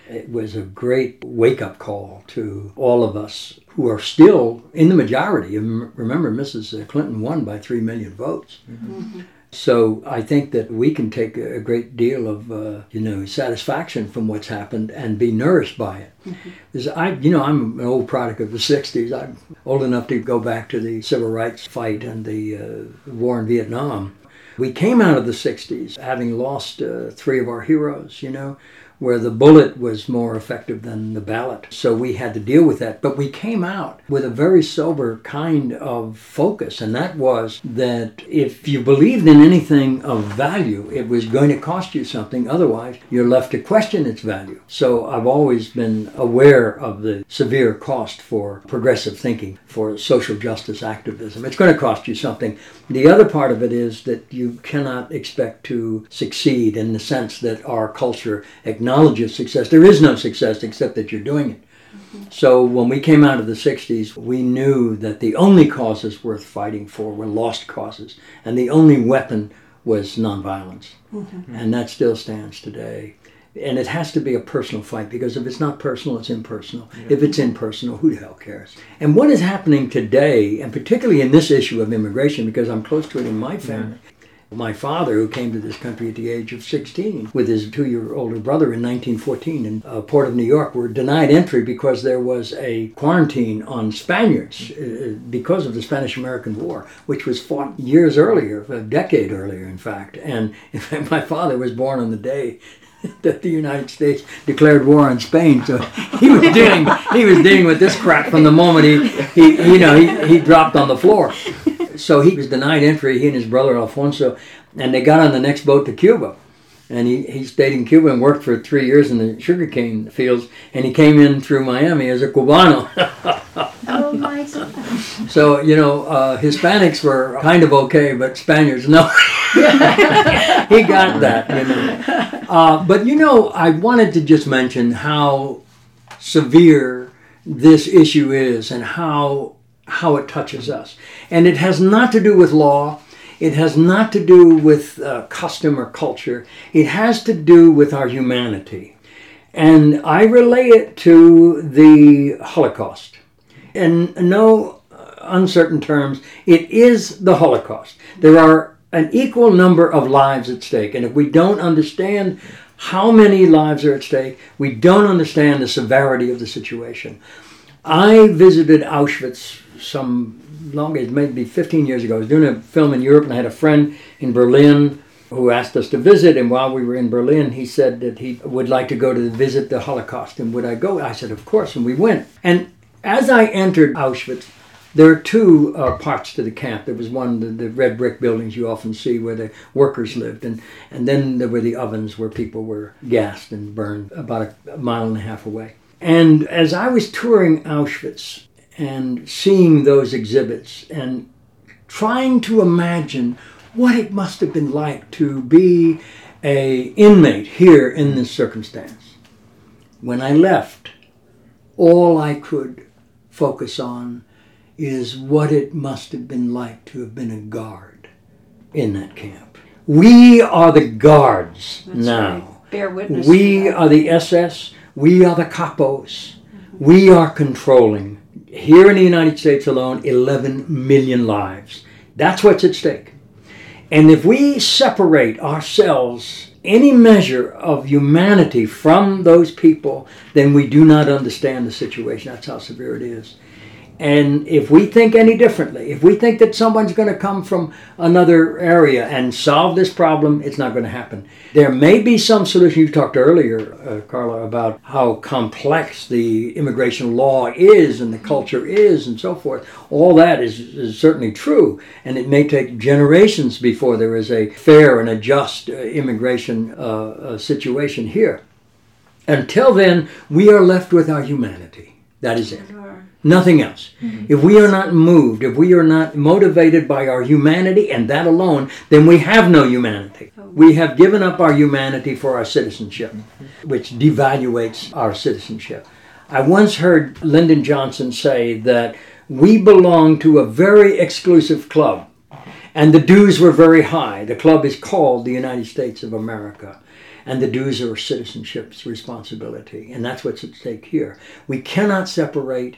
It 0.09 0.31
was 0.31 0.55
a 0.55 0.61
great 0.61 1.25
wake 1.25 1.63
up 1.63 1.79
call 1.79 2.25
to 2.29 2.73
all 2.77 3.03
of 3.03 3.17
us 3.17 3.59
who 3.69 3.89
are 3.89 3.99
still 3.99 4.63
in 4.75 4.91
the 4.91 4.95
majority. 4.95 5.57
And 5.57 5.97
remember, 5.99 6.31
Mrs. 6.31 6.87
Clinton 6.89 7.23
won 7.23 7.45
by 7.45 7.59
3 7.59 7.81
million 7.81 8.15
votes. 8.15 8.59
Mm-hmm. 8.71 9.23
So 9.55 10.03
I 10.05 10.21
think 10.21 10.51
that 10.51 10.71
we 10.71 10.93
can 10.93 11.11
take 11.11 11.37
a 11.37 11.61
great 11.61 11.97
deal 11.97 12.29
of 12.29 12.51
uh, 12.51 12.83
you 12.91 13.01
know 13.01 13.25
satisfaction 13.25 14.09
from 14.09 14.27
what's 14.27 14.49
happened 14.49 14.91
and 14.91 15.19
be 15.19 15.31
nourished 15.31 15.79
by 15.79 15.99
it. 15.99 16.13
Mm-hmm. 16.27 16.99
I, 16.99 17.13
you 17.13 17.31
know, 17.31 17.43
I'm 17.43 17.79
an 17.79 17.87
old 17.87 18.09
product 18.09 18.41
of 18.41 18.51
the 18.51 18.59
'60s. 18.59 19.13
I'm 19.13 19.39
old 19.65 19.83
enough 19.83 20.09
to 20.09 20.19
go 20.19 20.41
back 20.41 20.69
to 20.71 20.81
the 20.81 21.03
civil 21.03 21.31
rights 21.31 21.67
fight 21.67 22.03
and 22.03 22.25
the 22.25 22.57
uh, 22.57 23.13
war 23.13 23.41
in 23.41 23.47
Vietnam. 23.47 24.17
We 24.59 24.73
came 24.73 25.01
out 25.01 25.19
of 25.19 25.27
the 25.27 25.33
'60s 25.33 25.99
having 25.99 26.37
lost 26.37 26.83
uh, 26.83 27.11
three 27.11 27.39
of 27.39 27.49
our 27.49 27.61
heroes. 27.61 28.23
You 28.23 28.31
know, 28.31 28.57
where 29.05 29.19
the 29.19 29.31
bullet 29.31 29.79
was 29.79 30.09
more 30.09 30.35
effective 30.35 30.81
than 30.81 31.13
the 31.13 31.21
ballot. 31.21 31.67
So 31.69 31.95
we 31.95 32.15
had 32.15 32.33
to 32.35 32.41
deal 32.41 32.65
with 32.65 32.79
that. 32.79 33.03
But 33.03 33.19
we 33.19 33.29
came 33.29 33.63
out 33.63 34.01
with 34.09 34.25
a 34.25 34.31
very 34.31 34.63
sober 34.63 35.19
kind 35.19 35.75
of 35.75 36.19
focus, 36.19 36.81
and 36.81 36.95
that 36.95 37.17
was 37.17 37.61
that 37.65 38.23
if 38.27 38.67
you 38.67 38.83
believed 38.83 39.29
in 39.29 39.43
anything 39.43 40.03
of 40.03 40.25
value, 40.25 40.91
it 40.91 41.07
was 41.07 41.27
going 41.27 41.51
to 41.51 41.59
cost 41.59 41.95
you 41.95 42.03
something. 42.05 42.49
Otherwise, 42.49 42.97
you're 43.11 43.29
left 43.29 43.51
to 43.53 43.61
question 43.61 44.07
its 44.07 44.23
value. 44.23 44.61
So 44.69 45.07
I've 45.07 45.27
always 45.27 45.69
been 45.69 46.11
aware 46.17 46.71
of 46.71 47.03
the 47.03 47.25
severe 47.29 47.75
cost 47.75 48.23
for 48.23 48.63
progressive 48.67 49.19
thinking, 49.19 49.59
for 49.67 49.99
social 49.99 50.37
justice 50.37 50.83
activism. 50.83 51.45
It's 51.45 51.57
going 51.57 51.73
to 51.73 51.79
cost 51.79 52.09
you 52.09 52.15
something. 52.15 52.59
The 52.89 53.07
other 53.07 53.29
part 53.29 53.53
of 53.53 53.63
it 53.63 53.73
is 53.73 54.05
that 54.05 54.33
you 54.33 54.55
cannot 54.63 55.13
expect 55.13 55.65
to 55.65 56.07
succeed 56.09 56.77
in 56.77 56.95
the 56.95 56.99
sense 56.99 57.39
that 57.41 57.63
our 57.67 57.89
culture 57.89 58.45
acknowledges 58.65 58.94
knowledge 58.95 59.21
of 59.21 59.31
success. 59.31 59.69
There 59.69 59.85
is 59.85 60.01
no 60.01 60.15
success 60.15 60.63
except 60.63 60.95
that 60.95 61.11
you're 61.11 61.21
doing 61.21 61.51
it. 61.51 61.63
Mm-hmm. 61.63 62.25
So 62.31 62.65
when 62.65 62.89
we 62.89 63.01
came 63.01 63.25
out 63.25 63.41
of 63.41 63.47
the 63.47 63.53
60s, 63.53 64.17
we 64.17 64.43
knew 64.43 64.97
that 64.97 65.21
the 65.21 65.37
only 65.37 65.67
causes 65.69 66.25
worth 66.25 66.45
fighting 66.45 66.87
for 66.87 67.13
were 67.13 67.27
lost 67.27 67.67
causes, 67.67 68.19
and 68.45 68.57
the 68.57 68.71
only 68.71 69.01
weapon 69.01 69.53
was 69.85 70.17
nonviolence. 70.17 70.91
Mm-hmm. 71.13 71.55
And 71.55 71.75
that 71.75 71.91
still 71.91 72.17
stands 72.17 72.61
today. 72.61 73.17
And 73.57 73.79
it 73.79 73.87
has 73.87 74.11
to 74.13 74.21
be 74.21 74.35
a 74.35 74.41
personal 74.41 74.83
fight 74.83 75.09
because 75.09 75.37
if 75.37 75.47
it's 75.47 75.61
not 75.61 75.79
personal, 75.79 76.19
it's 76.19 76.31
impersonal. 76.31 76.91
Yeah. 76.99 77.07
If 77.11 77.23
it's 77.23 77.39
impersonal, 77.39 77.99
who 77.99 78.11
the 78.11 78.17
hell 78.17 78.35
cares? 78.35 78.75
And 78.99 79.15
what 79.15 79.31
is 79.31 79.41
happening 79.41 79.89
today, 79.89 80.61
and 80.61 80.73
particularly 80.73 81.21
in 81.21 81.31
this 81.31 81.53
issue 81.53 81.81
of 81.81 81.93
immigration, 81.93 82.47
because 82.47 82.69
I'm 82.69 82.83
close 82.83 83.09
to 83.11 83.21
it 83.21 83.27
in 83.27 83.39
my 83.39 83.57
family, 83.59 83.99
my 84.51 84.73
father, 84.73 85.15
who 85.15 85.29
came 85.29 85.53
to 85.53 85.59
this 85.59 85.77
country 85.77 86.09
at 86.09 86.15
the 86.15 86.31
age 86.31 86.53
of 86.53 86.63
16 86.63 87.31
with 87.33 87.49
his 87.49 87.71
two 87.71 87.87
year 87.87 88.15
older 88.15 88.39
brother 88.39 88.73
in 88.73 88.83
1914 88.83 89.67
in 89.67 89.83
uh, 89.85 90.01
Port 90.01 90.29
of 90.29 90.35
New 90.35 90.45
York, 90.45 90.75
were 90.75 90.89
denied 90.89 91.31
entry 91.31 91.63
because 91.63 92.03
there 92.03 92.21
was 92.21 92.53
a 92.55 92.89
quarantine 92.89 93.63
on 93.65 93.93
Spaniards 93.93 94.71
uh, 94.73 95.17
because 95.31 95.67
of 95.67 95.75
the 95.75 95.83
Spanish 95.83 96.17
American 96.17 96.57
War, 96.59 96.87
which 97.07 97.27
was 97.27 97.43
fought 97.43 97.79
years 97.79 98.17
earlier, 98.17 98.65
a 98.69 98.81
decade 98.81 99.33
earlier, 99.33 99.65
in 99.65 99.79
fact. 99.79 100.17
And 100.19 100.55
in 100.73 100.81
fact, 100.81 101.11
my 101.11 101.21
father 101.21 101.59
was 101.59 101.73
born 101.73 102.01
on 102.01 102.11
the 102.11 102.17
day 102.17 102.61
that 103.23 103.43
the 103.43 103.51
United 103.51 103.91
States 103.91 104.23
declared 104.47 104.87
war 104.87 105.09
on 105.11 105.21
Spain. 105.21 105.65
So 105.65 105.79
he 106.19 106.31
was 106.31 106.43
dealing 106.53 106.87
he 107.13 107.25
was 107.25 107.43
dealing 107.43 107.65
with 107.65 107.79
this 107.79 107.99
crap 108.01 108.29
from 108.29 108.45
the 108.45 108.53
moment 108.53 108.85
he, 108.85 109.09
he 109.35 109.73
you 109.73 109.79
know 109.79 109.95
he, 109.95 110.27
he 110.27 110.41
dropped 110.41 110.77
on 110.77 110.89
the 110.89 110.97
floor 110.97 111.33
so 111.97 112.21
he 112.21 112.37
was 112.37 112.49
denied 112.49 112.83
entry, 112.83 113.19
he 113.19 113.27
and 113.27 113.37
his 113.37 113.47
brother 113.47 113.77
Alfonso, 113.77 114.37
and 114.77 114.93
they 114.93 115.03
got 115.03 115.21
on 115.21 115.33
the 115.33 115.41
next 115.41 115.65
boat 115.65 115.87
to 115.87 115.93
Cuba. 115.93 116.37
And 116.91 117.09
he, 117.09 117.23
he 117.23 117.45
stayed 117.45 117.73
in 117.73 117.87
Cuba 117.87 118.09
and 118.09 118.21
worked 118.21 118.45
for 118.45 118.61
three 118.61 118.87
years 118.87 119.11
in 119.11 119.19
the 119.19 119.41
sugarcane 119.41 120.11
fields, 120.11 120.47
and 120.75 120.85
he 120.85 120.93
came 120.93 121.19
in 121.19 121.41
through 121.41 121.65
Miami 121.65 122.11
as 122.11 122.21
a 122.21 122.29
Cubano. 122.29 122.91
oh 123.89 124.13
my 124.13 124.45
God. 124.45 125.31
So, 125.31 125.61
you 125.61 125.77
know, 125.77 126.05
uh, 126.05 126.41
Hispanics 126.41 127.03
were 127.03 127.39
kind 127.41 127.63
of 127.63 127.73
okay, 127.73 128.15
but 128.15 128.37
Spaniards, 128.37 128.87
no. 128.87 129.03
he 129.55 129.63
got 130.83 131.21
that, 131.21 131.49
you 131.49 131.65
know. 131.65 132.45
Uh, 132.49 132.85
but, 132.85 133.07
you 133.07 133.17
know, 133.17 133.49
I 133.49 133.71
wanted 133.71 134.13
to 134.15 134.21
just 134.21 134.47
mention 134.47 134.93
how 134.93 135.63
severe 136.21 137.11
this 137.47 137.87
issue 137.87 138.33
is 138.33 138.71
and 138.71 138.83
how 138.83 139.57
how 139.87 140.17
it 140.17 140.29
touches 140.29 140.71
us. 140.71 140.97
And 141.31 141.47
it 141.47 141.57
has 141.57 141.81
not 141.81 142.13
to 142.13 142.21
do 142.21 142.37
with 142.37 142.53
law. 142.53 143.01
It 143.41 143.55
has 143.55 143.77
not 143.77 144.13
to 144.13 144.25
do 144.25 144.57
with 144.57 145.01
uh, 145.01 145.27
custom 145.27 145.79
or 145.79 145.91
culture. 145.91 146.47
It 146.73 146.87
has 146.87 147.23
to 147.25 147.35
do 147.35 147.71
with 147.71 147.93
our 147.93 148.09
humanity. 148.09 148.97
And 149.53 150.05
I 150.05 150.25
relay 150.25 150.69
it 150.69 150.97
to 150.99 151.63
the 151.63 152.39
Holocaust. 152.45 153.19
In 153.75 154.15
no 154.17 154.83
uncertain 155.27 155.81
terms, 155.81 156.21
it 156.47 156.71
is 156.71 157.21
the 157.21 157.37
Holocaust. 157.37 157.97
There 158.19 158.39
are 158.39 158.77
an 158.93 159.11
equal 159.13 159.51
number 159.51 159.91
of 159.91 160.09
lives 160.09 160.49
at 160.49 160.63
stake. 160.63 160.95
And 160.95 161.05
if 161.05 161.13
we 161.13 161.29
don't 161.29 161.61
understand 161.61 162.41
how 162.77 163.11
many 163.11 163.47
lives 163.47 163.85
are 163.85 163.95
at 163.95 164.05
stake, 164.05 164.39
we 164.59 164.75
don't 164.75 165.07
understand 165.07 165.63
the 165.63 165.69
severity 165.69 166.31
of 166.31 166.39
the 166.39 166.47
situation. 166.47 167.21
I 167.85 168.29
visited 168.29 168.83
Auschwitz 168.83 169.61
some 169.81 170.41
long 170.73 170.97
age, 170.97 171.11
maybe 171.11 171.45
15 171.45 171.87
years 171.87 172.05
ago. 172.05 172.17
I 172.17 172.19
was 172.19 172.29
doing 172.29 172.57
a 172.57 172.61
film 172.61 172.95
in 172.95 173.03
Europe, 173.03 173.25
and 173.25 173.33
I 173.33 173.37
had 173.37 173.47
a 173.47 173.51
friend 173.51 173.97
in 174.21 174.33
Berlin 174.33 175.03
who 175.31 175.51
asked 175.51 175.77
us 175.77 175.89
to 175.91 175.99
visit. 175.99 176.37
And 176.37 176.51
while 176.51 176.73
we 176.73 176.85
were 176.85 176.95
in 176.95 177.11
Berlin, 177.11 177.53
he 177.53 177.67
said 177.67 178.01
that 178.01 178.19
he 178.19 178.41
would 178.45 178.69
like 178.69 178.89
to 178.89 178.97
go 178.97 179.13
to 179.13 179.31
visit 179.31 179.71
the 179.71 179.81
Holocaust. 179.81 180.39
And 180.39 180.55
would 180.55 180.65
I 180.65 180.75
go? 180.75 181.01
I 181.01 181.13
said, 181.13 181.31
of 181.31 181.45
course. 181.45 181.77
And 181.77 181.85
we 181.85 181.95
went. 181.95 182.29
And 182.43 182.73
as 183.03 183.29
I 183.29 183.47
entered 183.47 183.95
Auschwitz, 183.95 184.47
there 184.95 185.11
are 185.11 185.17
two 185.17 185.77
uh, 185.77 185.99
parts 185.99 186.33
to 186.35 186.43
the 186.43 186.53
camp. 186.53 186.85
There 186.85 186.95
was 186.95 187.09
one, 187.09 187.41
the, 187.41 187.47
the, 187.47 187.69
red 187.69 187.99
brick 187.99 188.21
buildings 188.21 188.57
you 188.57 188.69
often 188.69 188.95
see 188.95 189.19
where 189.19 189.35
the 189.35 189.51
workers 189.75 190.17
lived, 190.17 190.45
and, 190.45 190.63
and 190.91 191.09
then 191.09 191.39
there 191.39 191.49
were 191.49 191.61
the 191.61 191.75
ovens 191.75 192.17
where 192.17 192.29
people 192.29 192.63
were 192.63 192.95
gassed 193.09 193.51
and 193.51 193.75
burned 193.75 194.13
about 194.13 194.43
a, 194.43 194.75
a 194.75 194.79
mile 194.79 195.09
and 195.09 195.17
a 195.17 195.21
half 195.21 195.47
away. 195.47 195.75
And 196.01 196.47
as 196.47 196.73
I 196.73 196.89
was 196.89 197.11
touring 197.11 197.65
Auschwitz, 197.65 198.45
and 198.77 199.29
seeing 199.29 199.85
those 199.85 200.13
exhibits 200.13 200.89
and 200.91 201.31
trying 201.89 202.41
to 202.41 202.61
imagine 202.61 203.39
what 203.75 203.95
it 203.95 204.13
must 204.13 204.41
have 204.41 204.53
been 204.53 204.71
like 204.71 205.11
to 205.13 205.43
be 205.43 206.01
a 206.43 206.83
inmate 206.97 207.47
here 207.47 207.89
in 207.89 208.15
this 208.15 208.31
circumstance. 208.31 209.15
When 210.01 210.21
I 210.21 210.33
left, 210.33 210.91
all 211.77 212.19
I 212.19 212.35
could 212.35 212.87
focus 213.31 213.81
on 213.81 214.25
is 214.77 215.17
what 215.17 215.53
it 215.53 215.75
must 215.75 216.13
have 216.13 216.29
been 216.29 216.53
like 216.53 216.85
to 216.87 217.01
have 217.01 217.15
been 217.15 217.31
a 217.31 217.41
guard 217.41 218.09
in 218.73 218.93
that 218.95 219.17
camp. 219.17 219.57
We 219.87 220.41
are 220.41 220.73
the 220.73 220.89
guards 220.89 221.85
That's 221.87 221.99
now. 221.99 222.39
Right. 222.39 222.71
Bear 222.71 222.91
witness. 222.91 223.27
We 223.27 223.69
are 223.69 223.89
the 223.89 224.11
SS. 224.11 224.75
We 224.95 225.25
are 225.25 225.35
the 225.35 225.45
capos. 225.45 226.35
Mm-hmm. 226.35 226.85
We 226.85 227.11
are 227.11 227.31
controlling 227.31 228.21
here 228.55 228.89
in 228.89 228.97
the 228.97 229.03
United 229.03 229.39
States 229.39 229.67
alone, 229.67 230.05
11 230.05 230.67
million 230.69 231.27
lives. 231.27 231.85
That's 232.17 232.45
what's 232.45 232.65
at 232.65 232.75
stake. 232.75 233.13
And 233.91 234.11
if 234.11 234.25
we 234.25 234.59
separate 234.59 235.41
ourselves 235.41 236.51
any 236.65 236.93
measure 236.93 237.51
of 237.53 237.87
humanity 237.87 238.65
from 238.65 239.23
those 239.23 239.51
people, 239.51 240.09
then 240.33 240.55
we 240.55 240.67
do 240.67 240.85
not 240.85 241.09
understand 241.09 241.67
the 241.67 241.73
situation. 241.73 242.33
That's 242.33 242.47
how 242.47 242.59
severe 242.59 242.97
it 242.97 243.03
is. 243.03 243.37
And 244.01 244.49
if 244.49 244.73
we 244.73 244.87
think 244.87 245.15
any 245.15 245.37
differently, 245.37 245.93
if 245.93 246.03
we 246.03 246.17
think 246.17 246.41
that 246.41 246.57
someone's 246.57 246.93
going 246.93 247.09
to 247.09 247.17
come 247.17 247.45
from 247.45 247.73
another 247.97 248.59
area 248.59 249.07
and 249.07 249.33
solve 249.33 249.77
this 249.77 249.93
problem, 249.93 250.43
it's 250.43 250.59
not 250.59 250.73
going 250.73 250.83
to 250.83 250.91
happen. 250.91 251.29
There 251.53 251.71
may 251.71 252.03
be 252.03 252.19
some 252.19 252.45
solution. 252.45 252.83
You 252.83 252.91
talked 252.91 253.17
earlier, 253.17 253.75
uh, 253.75 254.01
Carla, 254.09 254.43
about 254.43 254.81
how 254.83 255.15
complex 255.17 256.09
the 256.09 256.57
immigration 256.57 257.15
law 257.15 257.53
is 257.53 258.01
and 258.01 258.13
the 258.13 258.19
culture 258.19 258.67
is 258.67 259.07
and 259.07 259.21
so 259.21 259.37
forth. 259.37 259.69
All 259.91 260.17
that 260.17 260.43
is, 260.43 260.59
is 260.59 260.99
certainly 260.99 261.31
true. 261.31 261.81
And 262.05 262.19
it 262.19 262.29
may 262.29 262.49
take 262.49 262.79
generations 262.79 263.59
before 263.61 263.97
there 263.97 264.17
is 264.17 264.33
a 264.33 264.51
fair 264.51 264.99
and 264.99 265.09
a 265.09 265.17
just 265.17 265.71
uh, 265.71 265.75
immigration 265.75 266.75
uh, 266.77 266.83
uh 266.83 267.39
situation 267.39 268.09
here. 268.09 268.41
Until 269.29 269.73
then, 269.73 270.09
we 270.29 270.51
are 270.51 270.61
left 270.61 270.93
with 270.93 271.09
our 271.09 271.23
humanity. 271.23 271.95
That 272.21 272.39
is 272.39 272.53
it. 272.53 272.63
Nothing 273.27 273.63
else. 273.63 273.91
Mm-hmm. 274.03 274.27
If 274.29 274.43
we 274.43 274.61
are 274.61 274.71
not 274.71 274.93
moved, 274.93 275.43
if 275.43 275.57
we 275.57 275.73
are 275.73 275.83
not 275.83 276.15
motivated 276.15 276.87
by 276.87 277.09
our 277.09 277.23
humanity 277.23 277.91
and 277.91 278.09
that 278.11 278.27
alone, 278.27 278.71
then 278.91 279.07
we 279.07 279.19
have 279.19 279.51
no 279.51 279.65
humanity. 279.65 280.31
Oh. 280.37 280.43
We 280.51 280.75
have 280.75 280.99
given 280.99 281.23
up 281.23 281.41
our 281.41 281.55
humanity 281.55 282.15
for 282.15 282.37
our 282.37 282.45
citizenship, 282.45 283.13
mm-hmm. 283.13 283.69
which 283.69 283.93
devaluates 283.93 284.95
our 284.95 285.15
citizenship. 285.15 285.89
I 286.29 286.43
once 286.43 286.77
heard 286.77 287.23
Lyndon 287.23 287.65
Johnson 287.65 288.13
say 288.13 288.59
that 288.61 288.95
we 289.29 289.57
belong 289.57 290.19
to 290.19 290.39
a 290.39 290.47
very 290.47 290.99
exclusive 290.99 291.71
club, 291.71 292.11
and 292.75 292.93
the 292.93 293.01
dues 293.01 293.41
were 293.41 293.53
very 293.53 293.83
high. 293.83 294.27
The 294.27 294.37
club 294.37 294.67
is 294.67 294.79
called 294.79 295.25
the 295.25 295.33
United 295.33 295.67
States 295.67 296.03
of 296.03 296.13
America 296.13 296.81
and 297.27 297.41
the 297.41 297.51
dues 297.51 297.81
are 297.81 297.97
citizenship's 297.97 298.85
responsibility. 298.85 299.93
And 299.93 300.05
that's 300.05 300.25
what's 300.25 300.45
at 300.45 300.55
stake 300.55 300.85
here. 300.85 301.19
We 301.49 301.63
cannot 301.63 302.07
separate 302.07 302.77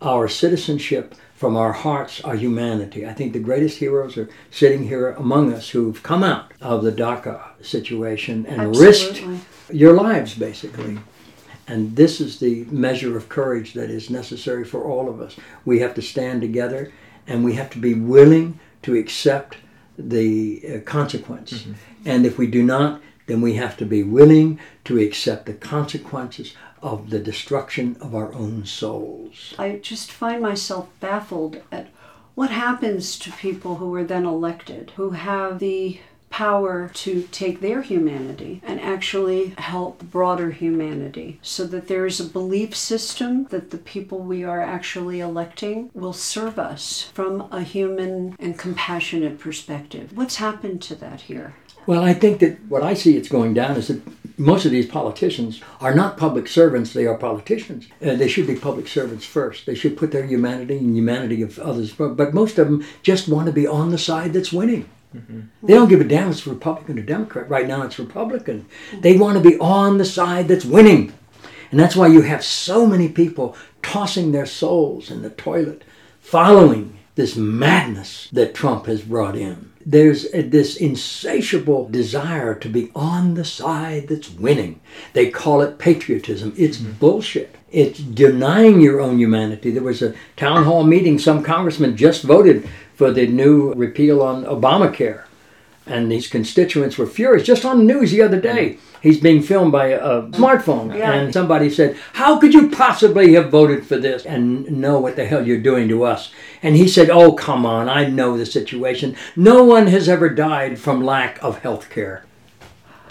our 0.00 0.28
citizenship 0.28 1.14
from 1.34 1.56
our 1.56 1.72
hearts, 1.72 2.20
our 2.22 2.34
humanity. 2.34 3.06
I 3.06 3.12
think 3.12 3.32
the 3.32 3.38
greatest 3.38 3.78
heroes 3.78 4.16
are 4.16 4.28
sitting 4.50 4.88
here 4.88 5.10
among 5.10 5.52
us 5.52 5.70
who've 5.70 6.02
come 6.02 6.24
out 6.24 6.52
of 6.60 6.82
the 6.82 6.90
DACA 6.90 7.40
situation 7.64 8.44
and 8.46 8.60
Absolutely. 8.60 8.86
risked 8.86 9.44
your 9.72 9.92
lives, 9.92 10.34
basically. 10.34 10.98
And 11.68 11.94
this 11.94 12.20
is 12.20 12.40
the 12.40 12.64
measure 12.64 13.16
of 13.16 13.28
courage 13.28 13.74
that 13.74 13.90
is 13.90 14.10
necessary 14.10 14.64
for 14.64 14.82
all 14.84 15.08
of 15.08 15.20
us. 15.20 15.36
We 15.64 15.80
have 15.80 15.94
to 15.94 16.02
stand 16.02 16.40
together 16.40 16.92
and 17.26 17.44
we 17.44 17.54
have 17.54 17.70
to 17.70 17.78
be 17.78 17.94
willing 17.94 18.58
to 18.82 18.96
accept 18.96 19.58
the 19.98 20.62
uh, 20.66 20.80
consequence. 20.80 21.52
Mm-hmm. 21.52 21.72
And 22.06 22.26
if 22.26 22.38
we 22.38 22.46
do 22.46 22.62
not, 22.62 23.02
then 23.26 23.40
we 23.42 23.54
have 23.54 23.76
to 23.76 23.84
be 23.84 24.02
willing 24.02 24.58
to 24.84 24.98
accept 24.98 25.46
the 25.46 25.52
consequences 25.52 26.54
of 26.82 27.10
the 27.10 27.18
destruction 27.18 27.96
of 28.00 28.14
our 28.14 28.32
own 28.32 28.64
souls. 28.64 29.54
I 29.58 29.76
just 29.76 30.12
find 30.12 30.42
myself 30.42 30.88
baffled 31.00 31.60
at 31.72 31.88
what 32.34 32.50
happens 32.50 33.18
to 33.18 33.32
people 33.32 33.76
who 33.76 33.92
are 33.94 34.04
then 34.04 34.24
elected, 34.24 34.92
who 34.96 35.10
have 35.10 35.58
the 35.58 36.00
power 36.30 36.90
to 36.94 37.22
take 37.32 37.60
their 37.60 37.82
humanity 37.82 38.60
and 38.62 38.80
actually 38.80 39.54
help 39.58 40.02
broader 40.10 40.50
humanity 40.50 41.38
so 41.42 41.64
that 41.64 41.88
there 41.88 42.06
is 42.06 42.20
a 42.20 42.24
belief 42.24 42.76
system 42.76 43.44
that 43.46 43.70
the 43.70 43.78
people 43.78 44.18
we 44.18 44.44
are 44.44 44.60
actually 44.60 45.20
electing 45.20 45.90
will 45.94 46.12
serve 46.12 46.58
us 46.58 47.10
from 47.14 47.40
a 47.50 47.62
human 47.62 48.36
and 48.38 48.58
compassionate 48.58 49.38
perspective. 49.38 50.16
What's 50.16 50.36
happened 50.36 50.82
to 50.82 50.94
that 50.96 51.22
here? 51.22 51.54
Well, 51.88 52.04
I 52.04 52.12
think 52.12 52.40
that 52.40 52.62
what 52.68 52.82
I 52.82 52.92
see 52.92 53.16
it's 53.16 53.30
going 53.30 53.54
down 53.54 53.76
is 53.76 53.88
that 53.88 54.02
most 54.38 54.66
of 54.66 54.70
these 54.70 54.84
politicians 54.84 55.62
are 55.80 55.94
not 55.94 56.18
public 56.18 56.46
servants, 56.46 56.92
they 56.92 57.06
are 57.06 57.16
politicians. 57.16 57.88
Uh, 58.02 58.14
they 58.14 58.28
should 58.28 58.46
be 58.46 58.56
public 58.56 58.86
servants 58.86 59.24
first. 59.24 59.64
They 59.64 59.74
should 59.74 59.96
put 59.96 60.12
their 60.12 60.26
humanity 60.26 60.76
and 60.76 60.94
humanity 60.94 61.40
of 61.40 61.58
others. 61.58 61.94
But 61.94 62.34
most 62.34 62.58
of 62.58 62.68
them 62.68 62.84
just 63.02 63.26
want 63.26 63.46
to 63.46 63.54
be 63.54 63.66
on 63.66 63.88
the 63.88 63.96
side 63.96 64.34
that's 64.34 64.52
winning. 64.52 64.86
Mm-hmm. 65.16 65.40
They 65.62 65.72
don't 65.72 65.88
give 65.88 66.02
a 66.02 66.04
damn 66.04 66.28
if 66.28 66.34
it's 66.34 66.46
Republican 66.46 66.98
or 66.98 67.02
Democrat. 67.04 67.48
Right 67.48 67.66
now 67.66 67.80
it's 67.80 67.98
Republican. 67.98 68.66
They 69.00 69.16
want 69.16 69.42
to 69.42 69.50
be 69.50 69.58
on 69.58 69.96
the 69.96 70.04
side 70.04 70.46
that's 70.46 70.66
winning. 70.66 71.14
And 71.70 71.80
that's 71.80 71.96
why 71.96 72.08
you 72.08 72.20
have 72.20 72.44
so 72.44 72.86
many 72.86 73.08
people 73.08 73.56
tossing 73.82 74.32
their 74.32 74.44
souls 74.44 75.10
in 75.10 75.22
the 75.22 75.30
toilet, 75.30 75.84
following 76.20 76.98
this 77.14 77.34
madness 77.34 78.28
that 78.32 78.54
Trump 78.54 78.84
has 78.84 79.00
brought 79.00 79.36
in 79.36 79.72
there's 79.88 80.30
this 80.32 80.76
insatiable 80.76 81.88
desire 81.88 82.54
to 82.54 82.68
be 82.68 82.90
on 82.94 83.32
the 83.34 83.44
side 83.44 84.08
that's 84.08 84.28
winning. 84.28 84.80
They 85.14 85.30
call 85.30 85.62
it 85.62 85.78
patriotism. 85.78 86.52
It's 86.58 86.76
mm-hmm. 86.76 86.92
bullshit. 86.98 87.56
It's 87.70 87.98
denying 87.98 88.82
your 88.82 89.00
own 89.00 89.18
humanity. 89.18 89.70
There 89.70 89.82
was 89.82 90.02
a 90.02 90.14
town 90.36 90.64
hall 90.64 90.84
meeting, 90.84 91.18
some 91.18 91.42
congressman 91.42 91.96
just 91.96 92.22
voted 92.22 92.68
for 92.96 93.10
the 93.10 93.26
new 93.26 93.72
repeal 93.72 94.20
on 94.20 94.44
Obamacare. 94.44 95.24
And 95.88 96.10
these 96.10 96.28
constituents 96.28 96.98
were 96.98 97.06
furious. 97.06 97.46
Just 97.46 97.64
on 97.64 97.78
the 97.78 97.92
news 97.94 98.10
the 98.10 98.22
other 98.22 98.40
day, 98.40 98.70
mm-hmm. 98.70 98.98
he's 99.00 99.20
being 99.20 99.42
filmed 99.42 99.72
by 99.72 99.88
a, 99.88 100.00
mm-hmm. 100.00 100.42
smartphone. 100.42 100.96
Yeah. 100.96 101.12
And 101.12 101.32
somebody 101.32 101.70
said, 101.70 101.96
How 102.12 102.38
could 102.38 102.54
you 102.54 102.70
possibly 102.70 103.34
have 103.34 103.50
voted 103.50 103.86
for 103.86 103.96
this 103.96 104.26
and 104.26 104.70
know 104.70 105.00
what 105.00 105.16
the 105.16 105.26
hell 105.26 105.46
you're 105.46 105.58
doing 105.58 105.88
to 105.88 106.04
us? 106.04 106.32
And 106.62 106.76
he 106.76 106.88
said, 106.88 107.10
Oh, 107.10 107.32
come 107.32 107.64
on, 107.64 107.88
I 107.88 108.06
know 108.06 108.36
the 108.36 108.46
situation. 108.46 109.16
No 109.34 109.64
one 109.64 109.86
has 109.86 110.08
ever 110.08 110.28
died 110.28 110.78
from 110.78 111.04
lack 111.04 111.42
of 111.42 111.58
health 111.60 111.90
care. 111.90 112.24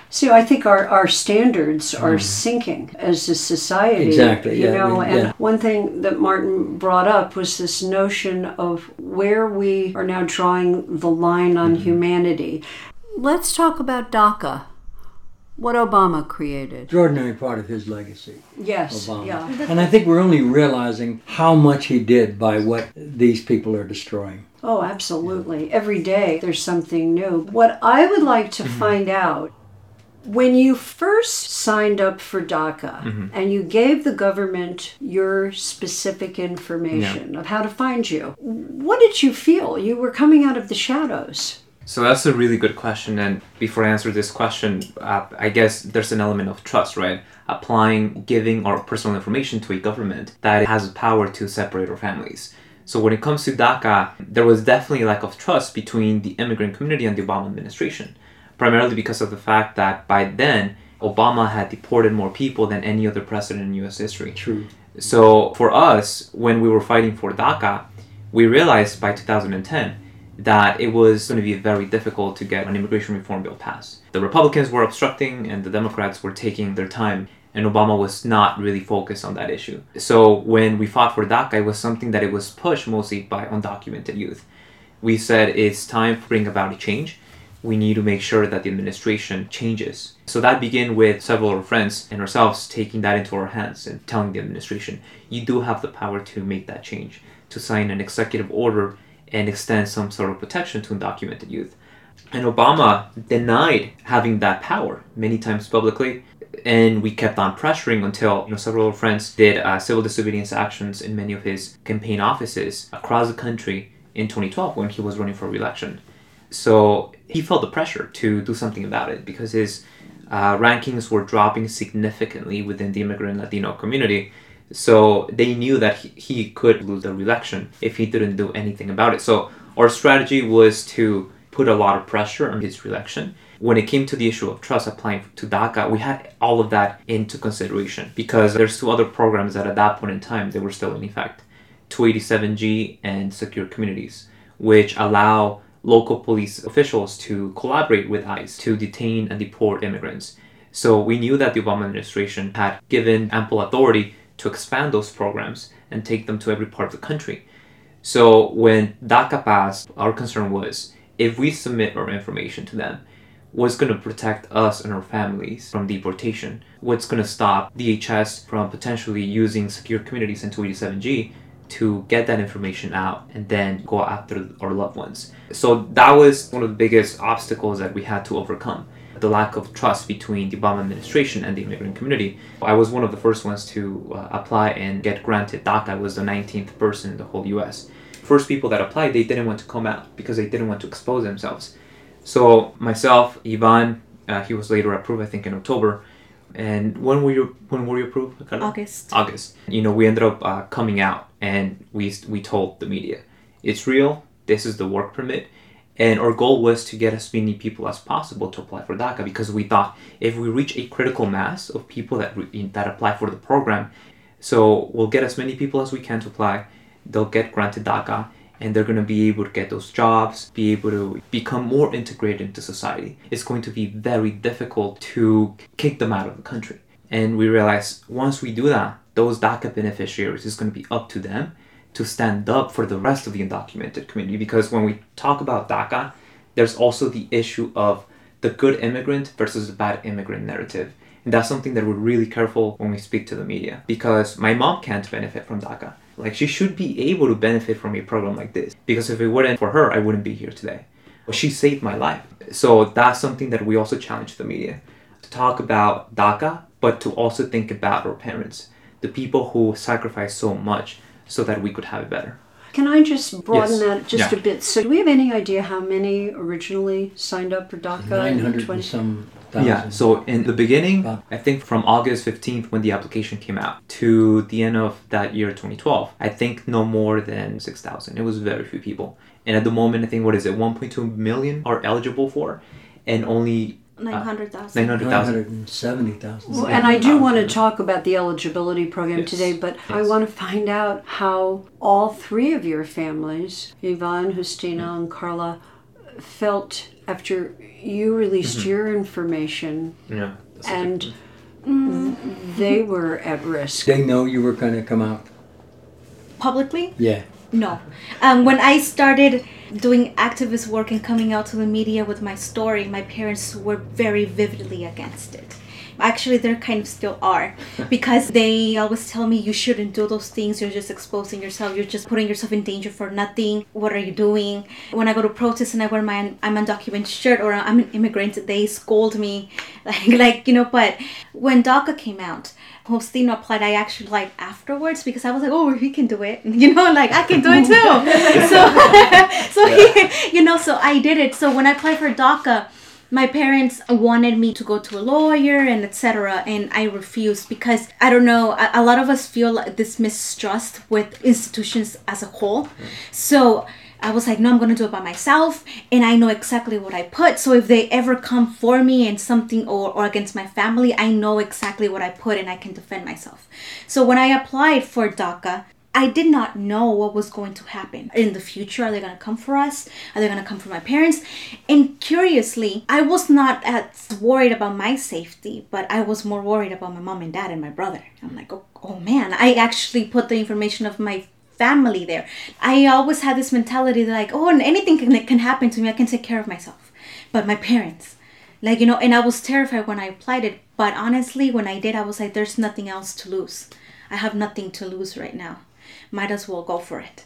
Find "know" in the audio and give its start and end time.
4.78-5.00, 108.52-108.58, 199.82-199.93, 304.04-304.26, 330.54-330.66, 336.74-336.92, 340.44-340.58, 348.26-348.52, 356.17-356.28, 361.12-361.39, 366.56-366.92, 388.86-388.98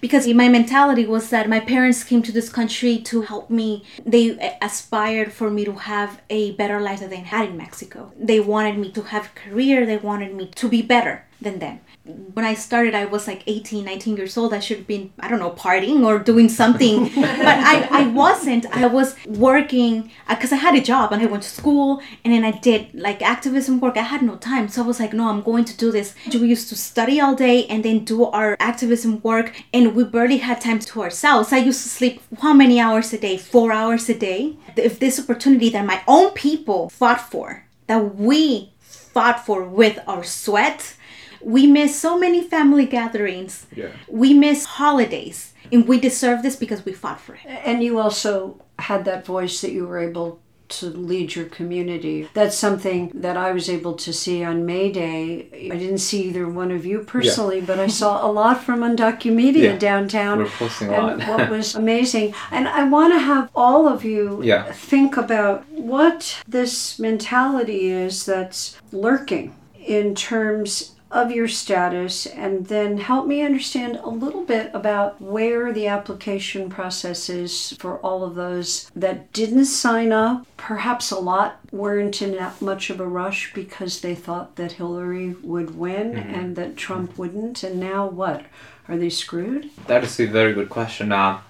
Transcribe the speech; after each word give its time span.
Because 0.00 0.26
my 0.28 0.48
mentality 0.48 1.06
was 1.06 1.28
that 1.30 1.48
my 1.48 1.60
parents 1.60 2.04
came 2.04 2.22
to 2.22 2.32
this 2.32 2.48
country 2.48 2.98
to 2.98 3.22
help 3.22 3.50
me. 3.50 3.84
They 4.04 4.56
aspired 4.62 5.32
for 5.32 5.50
me 5.50 5.64
to 5.66 5.72
have 5.72 6.22
a 6.30 6.52
better 6.52 6.80
life 6.80 7.00
than 7.00 7.10
they 7.10 7.16
had 7.16 7.50
in 7.50 7.56
Mexico. 7.56 8.12
They 8.18 8.40
wanted 8.40 8.78
me 8.78 8.90
to 8.92 9.02
have 9.02 9.26
a 9.26 9.50
career. 9.50 9.84
They 9.84 9.98
wanted 9.98 10.34
me 10.34 10.46
to 10.46 10.68
be 10.68 10.80
better. 10.80 11.26
Than 11.40 11.58
them. 11.58 11.80
When 12.04 12.44
I 12.44 12.54
started, 12.54 12.94
I 12.94 13.04
was 13.04 13.26
like 13.26 13.42
18, 13.46 13.84
19 13.84 14.16
years 14.16 14.36
old. 14.36 14.52
I 14.52 14.60
should 14.60 14.78
have 14.78 14.86
been, 14.86 15.12
I 15.20 15.28
don't 15.28 15.38
know, 15.38 15.50
partying 15.50 16.04
or 16.04 16.18
doing 16.18 16.48
something. 16.48 17.04
but 17.14 17.46
I, 17.46 17.88
I 17.90 18.06
wasn't. 18.08 18.66
I 18.74 18.86
was 18.86 19.14
working 19.26 20.10
uh, 20.28 20.34
because 20.34 20.52
I 20.52 20.56
had 20.56 20.74
a 20.74 20.80
job 20.80 21.12
and 21.12 21.22
I 21.22 21.26
went 21.26 21.42
to 21.42 21.48
school 21.48 22.02
and 22.24 22.32
then 22.32 22.44
I 22.44 22.52
did 22.52 22.94
like 22.94 23.22
activism 23.22 23.80
work. 23.80 23.96
I 23.96 24.02
had 24.02 24.22
no 24.22 24.36
time. 24.36 24.68
So 24.68 24.82
I 24.82 24.86
was 24.86 25.00
like, 25.00 25.12
no, 25.12 25.28
I'm 25.28 25.42
going 25.42 25.64
to 25.66 25.76
do 25.76 25.92
this. 25.92 26.14
We 26.32 26.48
used 26.48 26.68
to 26.70 26.76
study 26.76 27.20
all 27.20 27.34
day 27.34 27.66
and 27.66 27.84
then 27.84 28.04
do 28.04 28.24
our 28.26 28.56
activism 28.60 29.20
work 29.22 29.52
and 29.72 29.94
we 29.94 30.04
barely 30.04 30.38
had 30.38 30.60
time 30.60 30.78
to 30.80 31.02
ourselves. 31.02 31.52
I 31.52 31.58
used 31.58 31.82
to 31.82 31.88
sleep 31.88 32.22
how 32.40 32.52
many 32.52 32.80
hours 32.80 33.12
a 33.12 33.18
day? 33.18 33.36
Four 33.36 33.72
hours 33.72 34.08
a 34.08 34.14
day. 34.14 34.56
If 34.76 34.98
this 34.98 35.20
opportunity 35.20 35.68
that 35.70 35.84
my 35.84 36.02
own 36.08 36.30
people 36.30 36.88
fought 36.88 37.20
for, 37.20 37.64
that 37.86 38.14
we 38.16 38.72
fought 38.78 39.44
for 39.44 39.64
with 39.64 39.98
our 40.06 40.24
sweat, 40.24 40.94
we 41.42 41.66
miss 41.66 41.98
so 41.98 42.18
many 42.18 42.42
family 42.42 42.86
gatherings. 42.86 43.66
Yeah. 43.74 43.88
We 44.08 44.34
miss 44.34 44.64
holidays. 44.64 45.54
And 45.72 45.86
we 45.86 46.00
deserve 46.00 46.42
this 46.42 46.56
because 46.56 46.84
we 46.84 46.92
fought 46.92 47.20
for 47.20 47.34
it. 47.34 47.40
And 47.46 47.82
you 47.82 47.98
also 47.98 48.60
had 48.78 49.04
that 49.04 49.24
voice 49.24 49.60
that 49.60 49.70
you 49.72 49.86
were 49.86 49.98
able 49.98 50.40
to 50.80 50.86
lead 50.86 51.34
your 51.34 51.46
community. 51.46 52.28
That's 52.32 52.56
something 52.56 53.10
that 53.14 53.36
I 53.36 53.50
was 53.52 53.68
able 53.68 53.94
to 53.94 54.12
see 54.12 54.44
on 54.44 54.64
May 54.66 54.92
Day. 54.92 55.48
I 55.72 55.76
didn't 55.76 55.98
see 55.98 56.22
either 56.28 56.48
one 56.48 56.70
of 56.70 56.86
you 56.86 57.00
personally, 57.00 57.60
but 57.60 57.80
I 57.80 57.88
saw 57.88 58.24
a 58.24 58.30
lot 58.30 58.62
from 58.62 58.80
Undocumedia 58.80 59.62
Yeah. 59.62 59.78
downtown. 59.78 60.38
We're 60.38 60.46
posting 60.46 60.88
a 60.88 60.92
lot. 60.92 61.18
what 61.26 61.50
was 61.50 61.74
amazing. 61.74 62.34
And 62.52 62.68
I 62.68 62.84
want 62.84 63.12
to 63.14 63.18
have 63.18 63.50
all 63.54 63.88
of 63.88 64.04
you 64.04 64.40
Yeah. 64.44 64.70
think 64.72 65.16
about 65.16 65.64
what 65.70 66.36
this 66.46 66.98
mentality 67.00 67.90
is 67.90 68.24
that's 68.24 68.76
lurking 68.92 69.54
in 69.84 70.14
terms 70.14 70.92
of 71.10 71.30
your 71.30 71.48
status 71.48 72.26
and 72.26 72.66
then 72.66 72.98
help 72.98 73.26
me 73.26 73.42
understand 73.42 73.96
a 73.96 74.08
little 74.08 74.44
bit 74.44 74.70
about 74.72 75.20
where 75.20 75.72
the 75.72 75.86
application 75.86 76.70
process 76.70 77.28
is 77.28 77.72
for 77.78 77.98
all 77.98 78.22
of 78.22 78.34
those 78.36 78.90
that 78.94 79.32
didn't 79.32 79.64
sign 79.64 80.12
up. 80.12 80.46
Perhaps 80.56 81.10
a 81.10 81.18
lot 81.18 81.58
weren't 81.72 82.22
in 82.22 82.32
that 82.32 82.60
much 82.62 82.90
of 82.90 83.00
a 83.00 83.06
rush 83.06 83.52
because 83.54 84.00
they 84.00 84.14
thought 84.14 84.56
that 84.56 84.72
Hillary 84.72 85.34
would 85.42 85.76
win 85.76 86.16
and 86.16 86.54
that 86.56 86.76
Trump 86.76 87.18
wouldn't. 87.18 87.62
And 87.62 87.80
now 87.80 88.06
what? 88.06 88.44
Are 88.88 88.96
they 88.96 89.10
screwed? 89.10 89.70
That 89.86 90.04
is 90.04 90.18
a 90.20 90.26
very 90.26 90.52
good 90.52 90.68
question. 90.68 91.12
Uh, 91.12 91.40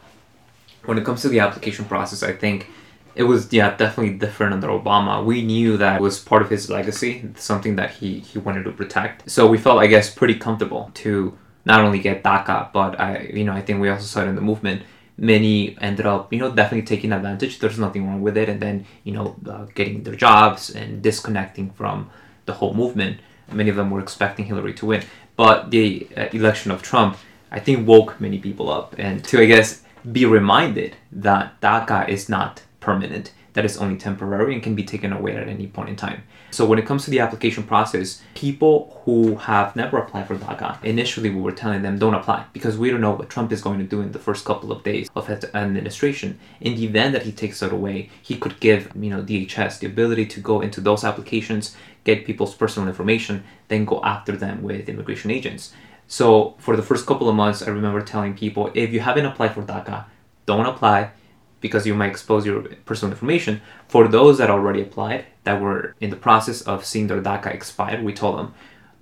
when 0.84 0.98
it 0.98 1.04
comes 1.04 1.22
to 1.22 1.28
the 1.28 1.40
application 1.40 1.84
process, 1.84 2.22
I 2.22 2.32
think 2.32 2.68
it 3.14 3.24
was 3.24 3.52
yeah 3.52 3.76
definitely 3.76 4.14
different 4.14 4.54
under 4.54 4.68
Obama. 4.68 5.24
We 5.24 5.42
knew 5.42 5.76
that 5.76 6.00
was 6.00 6.18
part 6.18 6.42
of 6.42 6.50
his 6.50 6.70
legacy, 6.70 7.30
something 7.36 7.76
that 7.76 7.90
he 7.90 8.20
he 8.20 8.38
wanted 8.38 8.64
to 8.64 8.72
protect. 8.72 9.30
So 9.30 9.46
we 9.46 9.58
felt, 9.58 9.80
I 9.80 9.86
guess, 9.86 10.12
pretty 10.12 10.34
comfortable 10.34 10.90
to 10.94 11.36
not 11.64 11.80
only 11.80 11.98
get 11.98 12.22
DACA, 12.22 12.72
but 12.72 12.98
I 13.00 13.30
you 13.34 13.44
know 13.44 13.52
I 13.52 13.62
think 13.62 13.80
we 13.80 13.88
also 13.88 14.04
saw 14.04 14.22
it 14.22 14.28
in 14.28 14.34
the 14.34 14.40
movement. 14.40 14.82
Many 15.16 15.76
ended 15.80 16.06
up 16.06 16.32
you 16.32 16.38
know 16.38 16.50
definitely 16.50 16.86
taking 16.86 17.12
advantage. 17.12 17.58
There's 17.58 17.78
nothing 17.78 18.06
wrong 18.06 18.22
with 18.22 18.36
it, 18.36 18.48
and 18.48 18.60
then 18.60 18.86
you 19.04 19.12
know 19.12 19.36
uh, 19.48 19.66
getting 19.74 20.02
their 20.02 20.16
jobs 20.16 20.70
and 20.70 21.02
disconnecting 21.02 21.70
from 21.70 22.10
the 22.46 22.54
whole 22.54 22.74
movement. 22.74 23.20
Many 23.52 23.70
of 23.70 23.76
them 23.76 23.90
were 23.90 24.00
expecting 24.00 24.44
Hillary 24.46 24.74
to 24.74 24.86
win, 24.86 25.02
but 25.36 25.70
the 25.70 26.06
uh, 26.16 26.28
election 26.32 26.70
of 26.70 26.82
Trump, 26.82 27.16
I 27.50 27.58
think, 27.58 27.86
woke 27.86 28.20
many 28.20 28.38
people 28.38 28.70
up 28.70 28.94
and 28.96 29.24
to 29.24 29.40
I 29.40 29.46
guess 29.46 29.82
be 30.10 30.24
reminded 30.24 30.96
that 31.12 31.60
DACA 31.60 32.08
is 32.08 32.28
not 32.28 32.62
permanent, 32.80 33.32
that 33.52 33.64
is 33.64 33.78
only 33.78 33.96
temporary 33.96 34.54
and 34.54 34.62
can 34.62 34.74
be 34.74 34.84
taken 34.84 35.12
away 35.12 35.36
at 35.36 35.48
any 35.48 35.66
point 35.66 35.88
in 35.88 35.96
time. 35.96 36.22
So 36.50 36.66
when 36.66 36.78
it 36.78 36.86
comes 36.86 37.04
to 37.04 37.10
the 37.10 37.20
application 37.20 37.62
process, 37.62 38.22
people 38.34 39.00
who 39.04 39.36
have 39.36 39.74
never 39.76 39.98
applied 39.98 40.26
for 40.26 40.36
DACA, 40.36 40.82
initially 40.84 41.30
we 41.30 41.40
were 41.40 41.52
telling 41.52 41.82
them 41.82 41.98
don't 41.98 42.14
apply 42.14 42.46
because 42.52 42.78
we 42.78 42.90
don't 42.90 43.00
know 43.00 43.12
what 43.12 43.30
Trump 43.30 43.52
is 43.52 43.62
going 43.62 43.78
to 43.78 43.84
do 43.84 44.00
in 44.00 44.12
the 44.12 44.18
first 44.18 44.44
couple 44.44 44.72
of 44.72 44.82
days 44.82 45.08
of 45.14 45.26
his 45.26 45.44
administration. 45.54 46.38
In 46.60 46.76
the 46.76 46.84
event 46.84 47.12
that 47.12 47.22
he 47.22 47.32
takes 47.32 47.62
it 47.62 47.72
away, 47.72 48.10
he 48.22 48.36
could 48.36 48.58
give, 48.60 48.90
you 48.94 49.10
know, 49.10 49.22
DHS 49.22 49.78
the 49.78 49.86
ability 49.86 50.26
to 50.26 50.40
go 50.40 50.60
into 50.60 50.80
those 50.80 51.04
applications, 51.04 51.76
get 52.04 52.24
people's 52.24 52.54
personal 52.54 52.88
information, 52.88 53.44
then 53.68 53.84
go 53.84 54.02
after 54.02 54.36
them 54.36 54.62
with 54.62 54.88
immigration 54.88 55.30
agents. 55.30 55.72
So 56.06 56.56
for 56.58 56.76
the 56.76 56.82
first 56.82 57.06
couple 57.06 57.28
of 57.28 57.36
months, 57.36 57.62
I 57.62 57.70
remember 57.70 58.00
telling 58.02 58.34
people 58.34 58.70
if 58.74 58.92
you 58.92 59.00
haven't 59.00 59.26
applied 59.26 59.54
for 59.54 59.62
DACA, 59.62 60.06
don't 60.46 60.66
apply 60.66 61.12
because 61.60 61.86
you 61.86 61.94
might 61.94 62.10
expose 62.10 62.46
your 62.46 62.62
personal 62.84 63.12
information. 63.12 63.60
For 63.88 64.08
those 64.08 64.38
that 64.38 64.50
already 64.50 64.82
applied, 64.82 65.26
that 65.44 65.60
were 65.60 65.94
in 66.00 66.10
the 66.10 66.16
process 66.16 66.62
of 66.62 66.84
seeing 66.84 67.06
their 67.06 67.20
DACA 67.20 67.54
expire, 67.54 68.02
we 68.02 68.12
told 68.12 68.38
them, 68.38 68.54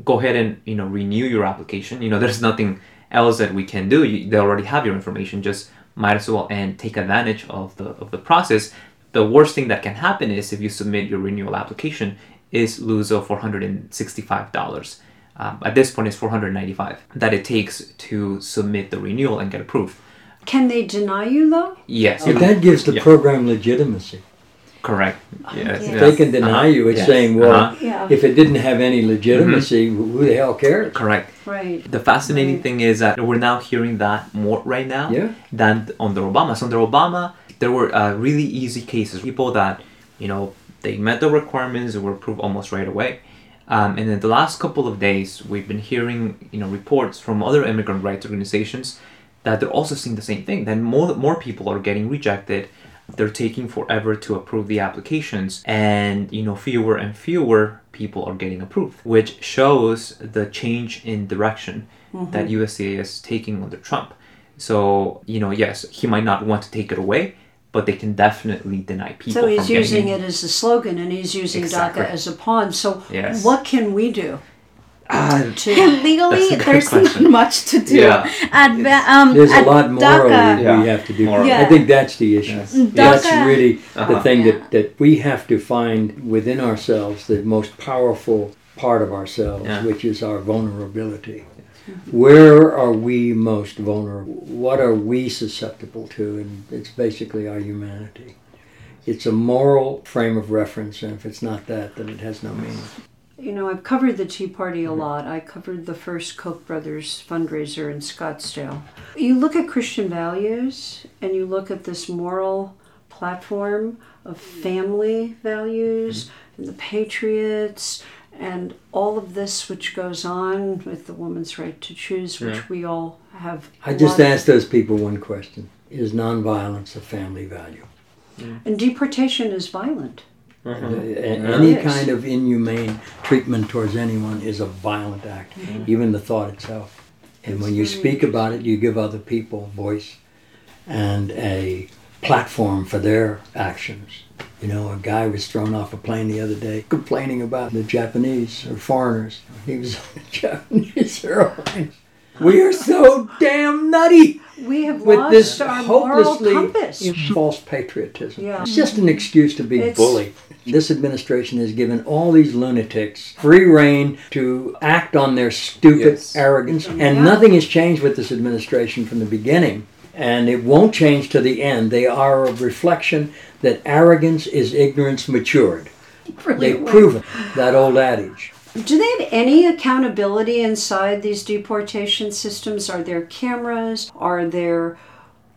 go 0.05 0.19
ahead 0.21 0.37
and 0.37 0.61
you 0.65 0.75
know 0.75 0.87
renew 0.87 1.25
your 1.25 1.45
application. 1.45 2.03
You 2.03 2.11
know, 2.11 2.19
there's 2.23 2.43
nothing 2.43 2.81
else 3.11 3.39
that 3.39 3.55
we 3.55 3.65
can 3.65 3.89
do. 3.89 4.05
You, 4.05 4.29
they 4.31 4.39
already 4.39 4.65
have 4.65 4.87
your 4.87 4.95
information. 4.95 5.43
Just 5.43 5.71
might 5.95 6.17
as 6.17 6.31
well 6.31 6.47
and 6.51 6.79
take 6.79 6.97
advantage 6.97 7.47
of 7.49 7.77
the 7.77 7.91
of 8.03 8.11
the 8.11 8.19
process. 8.19 8.73
The 9.13 9.27
worst 9.27 9.55
thing 9.55 9.69
that 9.69 9.83
can 9.83 9.95
happen 9.95 10.31
is 10.31 10.53
if 10.53 10.61
you 10.61 10.69
submit 10.69 11.09
your 11.09 11.19
renewal 11.19 11.57
application, 11.57 12.19
is 12.53 12.79
lose 12.79 13.11
of 13.11 13.27
four 13.27 13.39
hundred 13.39 13.63
and 13.63 13.93
sixty-five 13.93 14.53
dollars. 14.53 15.01
Um, 15.37 15.61
at 15.65 15.75
this 15.75 15.91
point, 15.91 16.09
it's 16.09 16.17
four 16.17 16.31
hundred 16.31 16.53
ninety-five 16.53 17.01
that 17.15 17.35
it 17.35 17.45
takes 17.45 17.93
to 18.09 18.41
submit 18.41 18.91
the 18.91 18.99
renewal 18.99 19.39
and 19.39 19.51
get 19.51 19.61
approved. 19.61 19.97
Can 20.49 20.69
they 20.69 20.83
deny 20.87 21.25
you 21.27 21.51
though? 21.51 21.77
Yes, 21.87 22.25
But 22.25 22.39
that 22.45 22.63
gives 22.63 22.83
the 22.85 22.93
Yeah. 22.95 23.03
program 23.09 23.47
legitimacy. 23.47 24.21
correct. 24.89 25.19
Yes, 25.55 25.83
If 25.83 25.95
If 25.95 26.01
they 26.01 26.15
can 26.21 26.31
deny 26.39 26.51
Uh-huh. 26.69 26.77
you, 26.77 26.83
it's 26.89 27.01
Yes. 27.01 27.09
saying, 27.13 27.31
well, 27.41 27.53
Uh-huh. 27.61 27.75
Yeah. 27.91 28.07
if 28.17 28.21
it 28.29 28.33
didn't 28.41 28.61
have 28.69 28.79
any 28.91 29.01
legitimacy, 29.15 29.83
who 29.97 30.25
the 30.25 30.35
hell 30.41 30.55
cares? 30.65 30.89
correct. 31.01 31.27
Right. 31.57 31.79
The 31.97 32.03
fascinating 32.11 32.55
Right. 32.57 32.63
thing 32.67 32.77
is 32.91 32.97
that 33.05 33.13
we're 33.29 33.45
now 33.51 33.57
hearing 33.71 33.95
that 34.07 34.21
more 34.45 34.61
right 34.75 34.89
now 34.99 35.07
Yeah. 35.17 35.29
than 35.61 35.75
under 36.07 36.23
Obama. 36.31 36.53
So 36.57 36.63
under 36.69 36.81
Obama, 36.91 37.23
there 37.61 37.73
were 37.79 37.89
uh, 37.95 38.13
really 38.27 38.49
easy 38.63 38.81
cases. 38.95 39.17
People 39.31 39.49
that, 39.61 39.75
you 40.23 40.29
know, 40.33 40.43
they 40.85 40.95
met 41.09 41.19
the 41.25 41.29
requirements 41.41 41.91
and 41.95 42.01
were 42.07 42.15
approved 42.19 42.41
almost 42.47 42.69
right 42.77 42.89
away. 42.95 43.11
Um, 43.77 43.91
and 43.99 44.07
in 44.15 44.21
the 44.27 44.33
last 44.39 44.55
couple 44.65 44.85
of 44.91 44.95
days, 45.11 45.29
we've 45.51 45.69
been 45.73 45.83
hearing, 45.93 46.23
you 46.53 46.59
know, 46.61 46.69
reports 46.81 47.17
from 47.27 47.37
other 47.49 47.63
immigrant 47.71 48.01
rights 48.09 48.25
organizations 48.29 48.87
that 49.49 49.61
they're 49.61 49.71
also 49.81 49.95
seeing 49.95 50.17
the 50.17 50.29
same 50.33 50.45
thing. 50.45 50.67
Then 50.67 50.83
more 50.83 51.15
more 51.17 51.37
people 51.47 51.69
are 51.73 51.79
getting 51.79 52.09
rejected. 52.09 52.69
They're 53.17 53.37
taking 53.45 53.67
forever 53.77 54.15
to 54.25 54.35
approve 54.35 54.67
the 54.69 54.81
applications, 54.81 55.63
and 55.65 56.31
you 56.31 56.43
know, 56.43 56.55
fewer 56.55 56.95
and 57.03 57.17
fewer 57.17 57.81
people 57.93 58.23
are 58.29 58.35
getting 58.35 58.61
approved, 58.61 58.99
which 59.05 59.43
shows 59.43 60.19
the 60.37 60.45
change 60.61 60.91
in 61.07 61.27
direction 61.27 61.89
mm-hmm. 62.13 62.31
that 62.33 62.49
USCIS 62.49 63.01
is 63.01 63.23
taking 63.23 63.63
under 63.65 63.79
Trump. 63.79 64.13
So 64.59 65.23
you 65.25 65.41
know, 65.41 65.53
yes, 65.65 65.77
he 65.99 66.07
might 66.07 66.25
not 66.25 66.45
want 66.45 66.61
to 66.65 66.71
take 66.71 66.93
it 66.93 66.99
away, 66.99 67.23
but 67.73 67.87
they 67.87 67.97
can 68.03 68.13
definitely 68.13 68.81
deny 68.93 69.13
people. 69.15 69.41
So 69.41 69.47
he's 69.47 69.71
using 69.71 70.09
it 70.09 70.21
as 70.21 70.43
a 70.45 70.49
slogan 70.61 70.99
and 70.99 71.11
he's 71.11 71.35
using 71.35 71.63
Exactly. 71.63 72.03
DACA 72.03 72.11
as 72.11 72.27
a 72.27 72.33
pawn. 72.33 72.73
So 72.73 73.03
Yes. 73.11 73.43
what 73.47 73.65
can 73.65 73.95
we 73.95 74.13
do 74.13 74.41
Ah, 75.11 75.43
to 75.57 75.71
Legally, 76.03 76.51
That's 76.51 76.53
a 76.53 76.57
good 76.57 76.67
there's 76.67 76.89
question. 76.89 77.23
not 77.25 77.31
much 77.41 77.65
to 77.67 77.79
do. 77.79 77.97
Yeah. 77.97 78.31
At, 78.53 78.73
um, 79.09 79.35
There's 79.35 79.51
a 79.53 79.63
lot 79.63 79.91
morally 79.91 80.05
DACA, 80.31 80.63
Yeah. 80.63 80.81
we 80.83 80.89
have 80.89 81.07
to 81.07 81.13
do. 81.15 81.25
Morally. 81.25 81.53
I 81.53 81.65
think 81.65 81.89
that's 81.89 82.17
the 82.17 82.37
issue. 82.37 82.57
Yes. 82.57 82.73
That's 82.93 83.25
really 83.47 83.73
the 83.95 84.01
Uh-huh. 84.03 84.23
thing 84.23 84.43
Yeah. 84.43 84.53
that, 84.53 84.71
that 84.73 85.01
we 85.01 85.17
have 85.17 85.47
to 85.49 85.59
find 85.59 86.29
within 86.29 86.61
ourselves, 86.61 87.27
the 87.27 87.43
most 87.43 87.79
powerful 87.79 88.53
part 88.77 89.01
of 89.01 89.11
ourselves, 89.13 89.65
Yeah. 89.65 89.83
which 89.85 90.05
is 90.05 90.23
our 90.23 90.39
vulnerability. 90.41 91.45
Where 92.11 92.77
are 92.77 92.93
we 92.93 93.33
most 93.33 93.79
vulnerable? 93.79 94.45
What 94.45 94.79
are 94.79 94.95
we 94.95 95.31
susceptible 95.31 96.07
to? 96.17 96.25
And 96.41 96.65
it's 96.71 96.91
basically 96.91 97.49
our 97.49 97.61
humanity. 97.61 98.37
It's 99.07 99.25
a 99.25 99.33
moral 99.33 100.03
frame 100.05 100.37
of 100.37 100.51
reference, 100.51 101.03
and 101.03 101.15
if 101.15 101.25
it's 101.25 101.41
not 101.41 101.67
that, 101.67 101.97
then 101.97 102.11
it 102.11 102.21
has 102.21 102.43
no 102.43 102.53
meaning. 102.53 102.77
You 103.39 103.53
know, 103.53 103.71
I've 103.71 103.85
covered 103.85 104.17
the 104.17 104.27
Tea 104.27 104.49
Party 104.49 104.85
a 104.85 104.89
mm-hmm. 104.89 105.01
lot. 105.01 105.27
I 105.27 105.41
covered 105.41 105.87
the 105.87 105.95
first 105.95 106.37
Koch 106.37 106.67
brothers 106.67 107.23
fundraiser 107.27 107.91
in 107.91 108.01
Scottsdale. 108.01 108.83
You 109.17 109.39
look 109.39 109.55
at 109.55 109.69
Christian 109.69 110.09
values 110.09 111.07
and 111.23 111.35
you 111.35 111.47
look 111.47 111.71
at 111.71 111.85
this 111.85 112.09
moral 112.09 112.77
platform 113.09 113.99
of 114.25 114.41
mm-hmm. 114.41 114.61
family 114.61 115.37
values 115.43 116.25
mm-hmm. 116.25 116.63
and 116.63 116.69
the 116.69 116.73
patriots 116.75 118.03
and 118.39 118.75
all 118.93 119.19
of 119.19 119.35
this 119.35 119.69
which 119.69 119.95
goes 119.97 120.25
on 120.25 120.79
with 120.85 121.07
the 121.07 121.13
woman's 121.13 121.59
right 121.59 121.81
to 121.81 121.95
choose, 121.95 122.41
which 122.41 122.57
Yeah. 122.57 122.63
we 122.69 122.85
all 122.85 123.19
have. 123.35 123.69
I 123.85 123.95
just 123.95 124.19
lot- 124.19 124.29
asked 124.29 124.47
those 124.47 124.65
people 124.65 124.97
one 124.97 125.19
question 125.19 125.71
Is 125.91 126.13
nonviolence 126.13 126.95
a 126.97 127.01
family 127.01 127.47
value? 127.47 127.87
Mm. 128.39 128.61
And 128.65 128.79
deportation 128.79 129.53
is 129.53 129.69
violent. 129.69 130.23
Mm-hmm. 130.65 130.95
A- 130.95 131.05
Yeah. 131.05 131.57
Any 131.57 131.77
kind 131.77 132.09
of 132.09 132.25
inhumane 132.25 133.01
treatment 133.23 133.69
towards 133.71 133.97
anyone 133.97 134.41
is 134.43 134.61
a 134.61 134.67
violent 134.67 135.25
act, 135.25 135.59
mm-hmm. 135.59 135.85
even 135.91 136.13
the 136.13 136.19
thought 136.21 136.51
itself. 136.53 137.11
And 137.45 137.61
when 137.63 137.75
you 137.75 137.87
speak 137.87 138.23
about 138.23 138.53
it, 138.53 138.63
you 138.63 138.77
give 138.77 138.99
other 138.99 139.19
people 139.19 139.71
voice 139.75 140.17
and 140.87 141.31
a 141.33 141.89
platform 142.23 142.85
for 142.85 142.99
their 142.99 143.41
actions. 143.55 144.25
You 144.61 144.69
know, 144.69 144.91
a 144.93 144.97
guy 144.97 145.29
was 145.29 145.47
thrown 145.47 145.75
off 145.75 145.93
a 145.93 145.97
plane 145.97 146.29
the 146.29 146.41
other 146.41 146.57
day 146.57 146.85
complaining 146.89 147.41
about 147.43 147.73
the 147.73 147.83
Japanese 147.85 148.67
or 148.67 148.77
foreigners. 148.77 149.41
He 149.67 149.79
was 149.79 149.97
on 149.97 150.03
a 150.17 150.21
Japanese 150.31 151.25
airline. 151.25 151.93
We 152.41 152.61
are 152.63 152.73
so 152.73 153.29
damn 153.41 153.91
nutty 153.91 154.41
We 154.63 154.85
have 154.85 155.03
with 155.03 155.19
lost 155.19 155.31
this 155.33 155.61
our 155.61 155.83
moral 155.85 156.25
hopelessly 156.25 156.53
compass. 156.53 157.29
false 157.33 157.61
patriotism. 157.61 158.45
Yeah. 158.45 158.63
It's 158.63 158.75
just 158.75 158.99
an 158.99 159.09
excuse 159.09 159.55
to 159.57 159.63
be 159.65 159.79
It's- 159.81 159.97
bullied. 159.97 160.33
This 160.67 160.91
administration 160.91 161.59
has 161.61 161.73
given 161.73 162.03
all 162.05 162.31
these 162.31 162.55
lunatics 162.55 163.33
free 163.39 163.65
reign 163.65 164.19
to 164.33 164.77
act 164.83 165.17
on 165.17 165.35
their 165.35 165.51
stupid 165.51 166.01
Yes. 166.19 166.37
arrogance, 166.37 166.87
mm-hmm. 166.87 167.01
and 167.01 167.17
Yeah. 167.19 167.23
nothing 167.25 167.55
has 167.55 167.65
changed 167.65 168.03
with 168.03 168.17
this 168.17 168.31
administration 168.31 169.07
from 169.07 169.19
the 169.21 169.25
beginning, 169.25 169.87
and 170.15 170.49
it 170.51 170.65
won't 170.65 170.93
change 170.93 171.31
to 171.31 171.41
the 171.41 171.63
end. 171.63 171.91
They 171.91 172.07
are 172.07 172.47
a 172.47 172.53
reflection 172.53 173.33
that 173.63 173.81
arrogance 173.87 174.47
is 174.47 174.75
ignorance 174.75 175.27
matured. 175.29 175.89
They've 176.59 176.85
proven 176.85 177.23
that 177.57 177.75
old 177.75 177.97
adage. 177.97 178.53
Do 178.75 178.99
they 178.99 179.25
have 179.25 179.33
any 179.33 179.67
accountability 179.67 180.61
inside 180.61 181.23
these 181.23 181.43
deportation 181.43 182.31
systems? 182.33 182.91
Are 182.91 183.03
there 183.03 183.23
cameras? 183.23 184.13
Are 184.15 184.47
there 184.47 184.99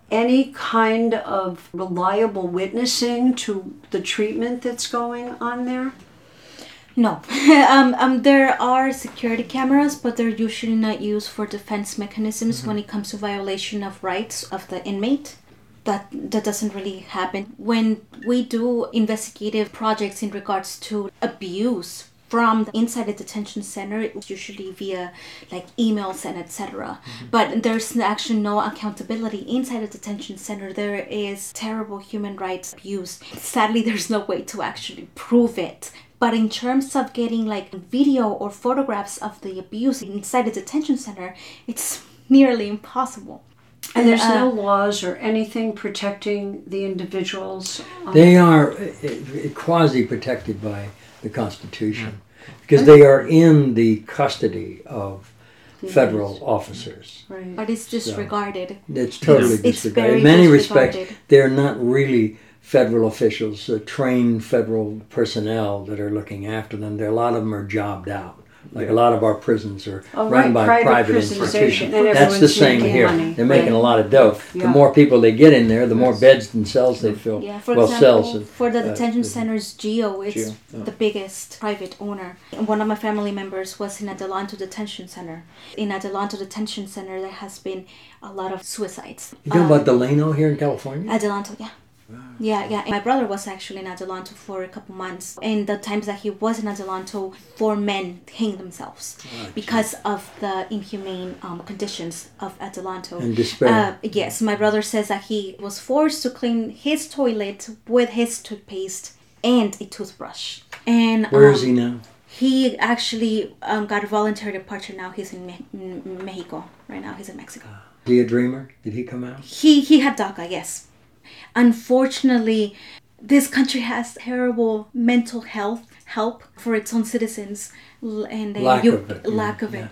any 0.10 0.52
kind 0.54 1.14
of 1.14 1.70
reliable 1.74 2.48
witnessing 2.48 3.36
to 3.36 3.74
the 3.92 4.02
treatment 4.02 4.62
that's 4.62 4.88
going 4.88 5.30
on 5.42 5.66
there? 5.66 5.94
No. 6.96 7.22
um, 7.70 7.96
um, 7.96 8.22
there 8.24 8.62
are 8.62 8.92
security 8.92 9.44
cameras, 9.44 9.96
but 9.96 10.18
they're 10.18 10.30
usually 10.30 10.76
not 10.76 11.02
used 11.02 11.30
for 11.30 11.46
defense 11.46 11.98
mechanisms 11.98 12.66
when 12.66 12.78
it 12.78 12.88
comes 12.88 13.12
to 13.12 13.18
violation 13.18 13.84
of 13.84 14.04
rights 14.04 14.44
of 14.44 14.68
the 14.68 14.84
inmate. 14.86 15.38
That 15.84 16.08
that 16.12 16.44
doesn't 16.44 16.76
really 16.76 17.00
happen. 17.00 17.56
When 17.58 18.02
we 18.24 18.44
do 18.44 18.86
investigative 18.92 19.72
projects 19.72 20.22
in 20.22 20.30
regards 20.30 20.80
to 20.82 21.10
abuse 21.24 22.11
from 22.32 22.70
inside 22.74 23.08
the 23.08 23.14
detention 23.14 23.62
center, 23.62 24.00
it's 24.00 24.30
usually 24.30 24.72
via 24.72 25.12
like 25.52 25.68
emails 25.76 26.24
and 26.24 26.38
etc. 26.38 27.00
But 27.30 27.62
there's 27.64 27.98
actually 27.98 28.40
no 28.40 28.62
accountability 28.62 29.40
inside 29.40 29.82
the 29.82 29.88
detention 29.98 30.38
center. 30.38 30.72
There 30.72 31.06
is 31.28 31.52
terrible 31.52 31.98
human 31.98 32.38
rights 32.38 32.72
abuse. 32.72 33.20
Sadly, 33.36 33.82
there's 33.82 34.10
no 34.10 34.22
way 34.22 34.44
to 34.44 34.62
actually 34.62 35.10
prove 35.14 35.60
it. 35.60 35.92
But 36.20 36.34
in 36.34 36.48
terms 36.48 36.96
of 36.96 37.12
getting 37.12 37.48
like 37.48 37.74
video 37.74 38.30
or 38.30 38.50
photographs 38.50 39.18
of 39.18 39.42
the 39.42 39.60
abuse 39.60 40.02
inside 40.02 40.46
the 40.46 40.52
detention 40.52 40.96
center, 40.96 41.36
it's 41.68 42.04
nearly 42.30 42.70
impossible. 42.70 43.44
And 43.94 44.08
there's 44.08 44.22
uh, 44.22 44.36
no 44.36 44.50
laws 44.50 45.04
or 45.04 45.16
anything 45.18 45.74
protecting 45.74 46.64
the 46.66 46.86
individuals. 46.86 47.82
um, 48.06 48.14
They 48.14 48.38
are 48.38 48.74
quasi 49.54 50.06
protected 50.06 50.62
by 50.62 50.90
the 51.22 51.30
Constitution 51.30 52.22
because 52.62 52.86
they 52.86 53.02
are 53.06 53.22
in 53.28 53.74
the 53.76 53.98
custody 54.08 54.82
of 54.86 55.32
federal 55.88 56.40
officers. 56.44 57.24
right. 57.28 57.56
But 57.56 57.70
it's 57.70 57.90
disregarded. 57.90 58.78
It's 58.94 59.18
totally 59.20 59.54
It's- 59.56 59.66
it's 59.66 59.82
disregarded. 59.84 60.10
very 60.10 60.18
In 60.20 60.24
many 60.24 60.48
respects, 60.48 60.98
they're 61.28 61.50
not 61.50 61.84
really 61.84 62.38
federal 62.62 63.08
officials, 63.08 63.68
uh, 63.68 63.80
trained 63.86 64.44
federal 64.46 65.02
personnel 65.10 65.84
that 65.86 66.00
are 66.00 66.12
looking 66.12 66.46
after 66.46 66.78
them. 66.78 66.98
There, 66.98 67.10
a 67.10 67.14
lot 67.14 67.34
of 67.34 67.40
them 67.40 67.54
are 67.56 67.66
jobbed 67.66 68.10
out. 68.10 68.44
Like 68.74 68.90
a 68.90 68.94
lot 68.94 69.12
of 69.14 69.24
our 69.24 69.34
prisons 69.34 69.88
are 69.88 70.04
Oh, 70.14 70.30
run 70.30 70.32
right, 70.46 70.54
by 70.54 70.66
private 70.66 70.86
private, 70.86 71.16
institutions. 71.18 71.92
That's 71.92 72.40
the 72.40 72.48
same 72.48 72.82
here. 72.82 73.08
money. 73.08 73.34
They're 73.34 73.46
making 73.46 73.74
Right. 73.74 73.84
a 73.84 73.88
lot 73.90 74.00
of 74.00 74.10
dough. 74.10 74.38
Yeah. 74.54 74.64
The 74.64 74.70
more 74.70 74.94
people 74.94 75.20
they 75.20 75.32
get 75.34 75.52
in 75.54 75.68
there, 75.68 75.86
the 75.88 75.96
more 75.96 76.14
beds 76.16 76.54
and 76.54 76.68
cells 76.68 77.02
they 77.02 77.14
fill. 77.14 77.42
Yeah, 77.42 77.60
for 77.60 77.76
well, 77.76 77.86
example, 77.92 78.24
cells. 78.34 78.50
for 78.50 78.70
the 78.72 78.80
uh, 78.80 78.84
detention 78.90 79.22
uh, 79.22 79.36
centers, 79.36 79.74
Geo 79.74 80.22
is 80.22 80.34
Geo, 80.36 80.54
yeah. 80.74 80.84
the 80.86 80.92
biggest 80.92 81.60
private 81.60 81.96
owner. 82.00 82.38
And 82.52 82.68
one 82.68 82.80
of 82.82 82.88
my 82.88 82.96
family 82.96 83.32
members 83.32 83.80
was 83.80 84.00
in 84.02 84.08
Adelanto 84.08 84.58
Detention 84.58 85.08
Center. 85.08 85.44
In 85.76 85.90
Adelanto 85.90 86.38
Detention 86.38 86.88
Center, 86.88 87.20
there 87.20 87.32
has 87.32 87.60
been 87.60 87.86
a 88.24 88.32
lot 88.32 88.54
of 88.54 88.64
suicides. 88.64 89.36
You 89.44 89.54
know 89.54 89.62
Um, 89.62 89.72
about 89.72 89.86
Delano 89.86 90.32
here 90.32 90.50
in 90.50 90.58
California? 90.58 91.12
Adelanto, 91.12 91.60
yeah. 91.60 91.70
Yeah, 92.40 92.68
yeah. 92.68 92.84
My 92.88 93.00
brother 93.00 93.26
was 93.26 93.48
actually 93.48 93.80
in 93.80 93.86
Adelanto 93.86 94.34
for 94.34 94.64
a 94.64 94.68
couple 94.68 94.96
months. 94.96 95.38
And 95.42 95.68
the 95.68 95.78
times 95.78 96.06
that 96.08 96.20
he 96.22 96.30
was 96.30 96.60
in 96.60 96.66
Adelanto, 96.66 97.36
four 97.56 97.76
men 97.76 98.22
hanged 98.36 98.58
themselves 98.58 99.18
because 99.54 99.94
of 100.06 100.32
the 100.40 100.68
inhumane 100.74 101.36
um, 101.42 101.60
conditions 101.62 102.30
of 102.40 102.58
Adelanto. 102.60 103.20
And 103.20 103.36
despair. 103.36 103.70
Uh, 103.70 103.96
yes, 104.04 104.42
my 104.42 104.56
brother 104.56 104.82
says 104.82 105.10
that 105.10 105.24
he 105.24 105.56
was 105.60 105.80
forced 105.80 106.24
to 106.24 106.30
clean 106.30 106.72
his 106.72 107.08
toilet 107.08 107.70
with 107.88 108.10
his 108.10 108.42
toothpaste 108.42 109.14
and 109.44 109.80
a 109.80 109.86
toothbrush. 109.86 110.62
And 110.88 111.28
Where 111.28 111.48
um, 111.48 111.54
is 111.54 111.62
he 111.62 111.72
now? 111.72 112.00
He 112.28 112.78
actually 112.78 113.56
um, 113.62 113.88
got 113.88 114.04
a 114.04 114.08
voluntary 114.08 114.54
departure. 114.54 114.94
Now 114.94 115.12
he's 115.12 115.34
in 115.34 115.46
Me- 115.46 115.66
Mexico. 115.74 116.64
Right 116.88 117.02
now 117.02 117.14
he's 117.14 117.30
in 117.30 117.38
Mexico. 117.38 117.68
Is 118.06 118.12
he 118.12 118.20
a 118.20 118.26
dreamer? 118.26 118.70
Did 118.84 118.94
he 118.94 119.04
come 119.04 119.24
out? 119.24 119.42
He 119.42 119.82
he 119.82 120.00
had 120.00 120.18
DACA, 120.18 120.50
yes. 120.50 120.88
Unfortunately, 121.56 122.76
this 123.22 123.48
country 123.48 123.82
has 123.82 124.16
terrible 124.16 124.90
mental 124.94 125.42
health 125.42 125.86
help 126.06 126.44
for 126.58 126.76
its 126.76 126.94
own 126.94 127.06
citizens, 127.06 127.72
and 128.02 128.58
uh, 128.58 128.62
Lack 128.62 128.84
you, 128.84 128.94
of 128.96 129.12
it, 129.12 129.22
yeah, 129.24 129.32
lack 129.32 129.62
of 129.62 129.74
yeah. 129.74 129.86
it. 129.86 129.92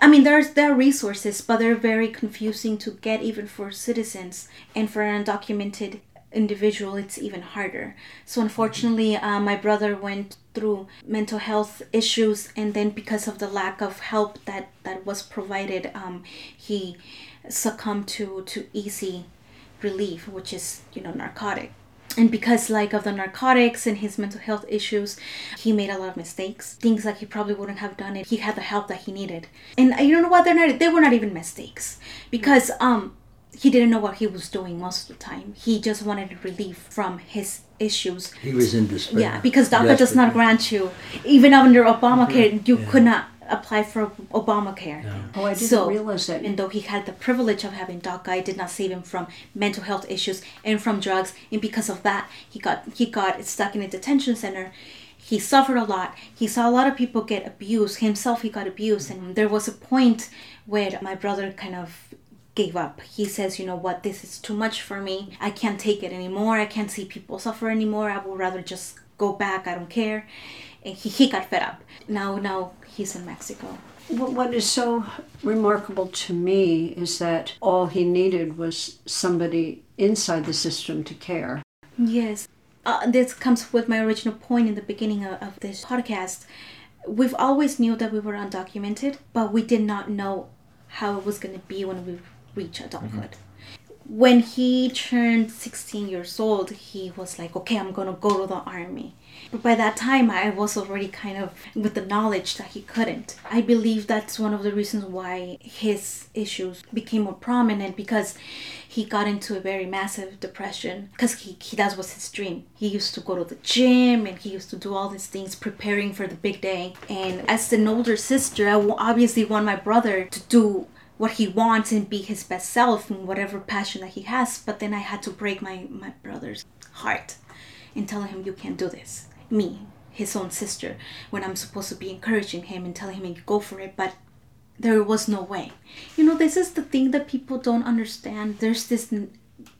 I 0.00 0.08
mean, 0.08 0.24
there's 0.24 0.50
there 0.50 0.72
are 0.72 0.74
resources, 0.74 1.40
but 1.40 1.58
they're 1.58 1.74
very 1.74 2.08
confusing 2.08 2.78
to 2.78 2.92
get 2.92 3.22
even 3.22 3.46
for 3.46 3.70
citizens, 3.70 4.48
and 4.74 4.90
for 4.90 5.02
an 5.02 5.24
undocumented 5.24 6.00
individual, 6.32 6.96
it's 6.96 7.18
even 7.18 7.42
harder. 7.42 7.96
So 8.24 8.40
unfortunately, 8.40 9.16
uh, 9.16 9.40
my 9.40 9.56
brother 9.56 9.96
went 9.96 10.36
through 10.54 10.86
mental 11.06 11.38
health 11.38 11.82
issues, 11.92 12.48
and 12.56 12.72
then 12.74 12.90
because 12.90 13.28
of 13.28 13.38
the 13.38 13.48
lack 13.48 13.80
of 13.80 14.00
help 14.00 14.44
that 14.44 14.70
that 14.84 15.04
was 15.04 15.22
provided, 15.22 15.90
um, 15.94 16.24
he 16.56 16.96
succumbed 17.48 18.08
to 18.08 18.42
to 18.46 18.66
easy 18.72 19.24
relief, 19.82 20.28
which 20.28 20.52
is 20.52 20.82
you 20.92 21.02
know 21.02 21.12
narcotic. 21.12 21.72
And 22.18 22.28
because 22.30 22.68
like 22.70 22.92
of 22.92 23.04
the 23.04 23.12
narcotics 23.12 23.86
and 23.86 23.98
his 23.98 24.18
mental 24.18 24.40
health 24.40 24.64
issues, 24.68 25.16
he 25.58 25.72
made 25.72 25.90
a 25.90 25.98
lot 25.98 26.08
of 26.08 26.16
mistakes. 26.16 26.74
Things 26.74 27.04
like 27.04 27.18
he 27.18 27.26
probably 27.26 27.54
wouldn't 27.54 27.78
have 27.78 27.96
done 27.96 28.16
it. 28.16 28.26
he 28.26 28.38
had 28.38 28.56
the 28.56 28.62
help 28.62 28.88
that 28.88 29.02
he 29.02 29.12
needed. 29.12 29.46
And 29.78 29.92
uh, 29.94 30.02
you 30.02 30.20
know 30.20 30.28
what? 30.28 30.44
They're 30.44 30.54
not. 30.54 30.78
They 30.78 30.88
were 30.88 31.00
not 31.00 31.12
even 31.12 31.32
mistakes 31.32 31.98
because 32.30 32.70
um 32.80 33.16
he 33.56 33.68
didn't 33.70 33.90
know 33.90 33.98
what 33.98 34.16
he 34.16 34.26
was 34.26 34.48
doing 34.48 34.78
most 34.80 35.08
of 35.10 35.18
the 35.18 35.22
time. 35.24 35.54
He 35.56 35.80
just 35.80 36.02
wanted 36.02 36.42
relief 36.44 36.78
from 36.90 37.18
his 37.18 37.60
issues. 37.78 38.32
He 38.34 38.52
was 38.54 38.74
in 38.74 38.86
despair. 38.86 39.20
Yeah, 39.20 39.40
because 39.40 39.68
DACA 39.70 39.96
does 39.98 40.14
not 40.14 40.32
grant 40.32 40.70
you, 40.72 40.90
even 41.24 41.52
under 41.52 41.84
Obamacare, 41.84 42.66
you 42.66 42.76
could 42.88 43.02
not 43.02 43.26
apply 43.50 43.82
for 43.82 44.06
Obamacare. 44.32 45.04
Oh, 45.34 45.44
I 45.44 45.54
didn't 45.54 45.68
So, 45.68 45.88
realize 45.88 46.26
that. 46.28 46.44
And 46.44 46.56
though 46.56 46.68
he 46.68 46.80
had 46.80 47.06
the 47.06 47.12
privilege 47.12 47.64
of 47.64 47.72
having 47.72 48.00
DACA, 48.00 48.38
it 48.38 48.44
did 48.44 48.56
not 48.56 48.70
save 48.70 48.90
him 48.90 49.02
from 49.02 49.26
mental 49.54 49.84
health 49.84 50.06
issues 50.10 50.42
and 50.64 50.80
from 50.82 51.00
drugs. 51.00 51.32
And 51.52 51.60
because 51.60 51.88
of 51.88 52.02
that, 52.02 52.28
he 52.48 52.58
got 52.58 52.84
he 52.94 53.06
got 53.06 53.44
stuck 53.44 53.74
in 53.74 53.82
a 53.82 53.88
detention 53.88 54.36
center. 54.36 54.72
He 55.16 55.38
suffered 55.38 55.76
a 55.76 55.84
lot. 55.84 56.14
He 56.34 56.46
saw 56.46 56.68
a 56.68 56.72
lot 56.78 56.88
of 56.88 56.96
people 56.96 57.22
get 57.22 57.46
abused. 57.46 57.98
Himself, 57.98 58.42
he 58.42 58.48
got 58.48 58.66
abused, 58.66 59.10
and 59.10 59.34
there 59.36 59.48
was 59.48 59.68
a 59.68 59.72
point 59.72 60.28
where 60.66 60.98
my 61.02 61.14
brother 61.14 61.52
kind 61.52 61.74
of 61.74 61.88
gave 62.54 62.74
up. 62.74 63.00
He 63.02 63.24
says, 63.26 63.58
"You 63.58 63.66
know 63.66 63.76
what? 63.76 64.02
This 64.02 64.24
is 64.24 64.38
too 64.38 64.54
much 64.54 64.82
for 64.82 65.00
me. 65.00 65.36
I 65.40 65.50
can't 65.50 65.78
take 65.78 66.02
it 66.02 66.12
anymore. 66.12 66.56
I 66.58 66.66
can't 66.66 66.90
see 66.90 67.04
people 67.04 67.38
suffer 67.38 67.68
anymore. 67.70 68.10
I 68.10 68.18
would 68.18 68.38
rather 68.38 68.62
just 68.62 68.98
go 69.18 69.32
back. 69.32 69.66
I 69.66 69.74
don't 69.74 69.90
care." 69.90 70.26
And 70.84 70.94
he, 70.96 71.08
he 71.10 71.28
got 71.28 71.50
fed 71.50 71.62
up. 71.62 71.82
Now 72.08 72.36
now 72.36 72.72
he's 73.00 73.16
in 73.16 73.24
Mexico. 73.24 73.66
What 74.08 74.52
is 74.52 74.68
so 74.70 75.06
remarkable 75.42 76.08
to 76.24 76.34
me 76.34 76.88
is 77.04 77.18
that 77.18 77.54
all 77.60 77.86
he 77.86 78.04
needed 78.04 78.58
was 78.58 78.98
somebody 79.06 79.82
inside 79.96 80.44
the 80.44 80.52
system 80.52 81.02
to 81.04 81.14
care. 81.14 81.62
Yes. 81.96 82.46
Uh, 82.84 83.10
this 83.10 83.32
comes 83.32 83.72
with 83.72 83.88
my 83.88 84.00
original 84.00 84.34
point 84.34 84.68
in 84.68 84.74
the 84.74 84.82
beginning 84.92 85.24
of, 85.24 85.40
of 85.40 85.60
this 85.60 85.84
podcast. 85.84 86.44
We've 87.06 87.34
always 87.38 87.80
knew 87.80 87.96
that 87.96 88.12
we 88.12 88.20
were 88.20 88.34
undocumented, 88.34 89.16
but 89.32 89.50
we 89.50 89.62
did 89.62 89.82
not 89.82 90.10
know 90.10 90.48
how 90.98 91.16
it 91.16 91.24
was 91.24 91.38
going 91.38 91.54
to 91.54 91.66
be 91.66 91.84
when 91.86 92.04
we 92.04 92.18
reach 92.54 92.80
adulthood. 92.80 93.36
When 94.04 94.40
he 94.40 94.90
turned 94.90 95.50
16 95.52 96.08
years 96.08 96.38
old, 96.38 96.70
he 96.70 97.12
was 97.16 97.38
like, 97.38 97.56
okay, 97.56 97.78
I'm 97.78 97.92
going 97.92 98.12
to 98.14 98.20
go 98.20 98.40
to 98.40 98.46
the 98.46 98.62
army. 98.78 99.14
But 99.50 99.62
by 99.62 99.74
that 99.74 99.96
time, 99.96 100.30
I 100.30 100.50
was 100.50 100.76
already 100.76 101.08
kind 101.08 101.36
of 101.36 101.52
with 101.74 101.94
the 101.94 102.06
knowledge 102.06 102.56
that 102.56 102.68
he 102.68 102.82
couldn't. 102.82 103.36
I 103.50 103.60
believe 103.60 104.06
that's 104.06 104.38
one 104.38 104.54
of 104.54 104.62
the 104.62 104.72
reasons 104.72 105.04
why 105.04 105.58
his 105.60 106.28
issues 106.34 106.82
became 106.94 107.22
more 107.22 107.34
prominent 107.34 107.96
because 107.96 108.36
he 108.86 109.04
got 109.04 109.26
into 109.26 109.56
a 109.56 109.60
very 109.60 109.86
massive 109.86 110.40
depression 110.40 111.10
because 111.12 111.40
he, 111.40 111.56
he 111.60 111.76
that 111.76 111.96
was 111.96 112.12
his 112.14 112.28
dream 112.30 112.66
he 112.74 112.88
used 112.88 113.14
to 113.14 113.20
go 113.20 113.36
to 113.36 113.44
the 113.44 113.60
gym 113.62 114.26
and 114.26 114.38
he 114.38 114.50
used 114.50 114.68
to 114.70 114.76
do 114.76 114.94
all 114.94 115.08
these 115.08 115.28
things 115.28 115.54
preparing 115.54 116.12
for 116.12 116.26
the 116.26 116.34
big 116.34 116.60
day 116.60 116.94
and 117.08 117.48
as 117.48 117.72
an 117.72 117.86
older 117.86 118.16
sister 118.16 118.68
i 118.68 118.74
obviously 118.98 119.44
want 119.44 119.64
my 119.64 119.76
brother 119.76 120.24
to 120.24 120.40
do 120.48 120.86
what 121.20 121.32
he 121.32 121.46
wants 121.46 121.92
and 121.92 122.08
be 122.08 122.22
his 122.22 122.42
best 122.42 122.70
self 122.70 123.10
and 123.10 123.28
whatever 123.28 123.60
passion 123.60 124.00
that 124.00 124.12
he 124.12 124.22
has. 124.22 124.62
But 124.64 124.78
then 124.78 124.94
I 124.94 125.00
had 125.00 125.22
to 125.24 125.30
break 125.30 125.60
my, 125.60 125.86
my 125.90 126.14
brother's 126.22 126.64
heart 126.92 127.36
and 127.94 128.08
telling 128.08 128.28
him, 128.28 128.42
you 128.42 128.54
can't 128.54 128.78
do 128.78 128.88
this. 128.88 129.26
Me, 129.50 129.80
his 130.10 130.36
own 130.36 130.50
sister, 130.50 130.96
when 131.30 131.44
I'm 131.44 131.56
supposed 131.56 131.88
to 131.90 131.94
be 131.94 132.10
encouraging 132.10 132.64
him 132.64 132.84
and 132.84 132.94
telling 132.94 133.16
him, 133.16 133.34
to 133.34 133.40
go 133.42 133.60
for 133.60 133.80
it. 133.80 133.94
But 133.96 134.14
there 134.78 135.02
was 135.02 135.28
no 135.28 135.42
way. 135.42 135.72
You 136.16 136.24
know, 136.24 136.36
this 136.36 136.56
is 136.56 136.72
the 136.72 136.82
thing 136.82 137.10
that 137.10 137.28
people 137.28 137.58
don't 137.58 137.82
understand. 137.82 138.58
There's 138.58 138.86
this 138.86 139.12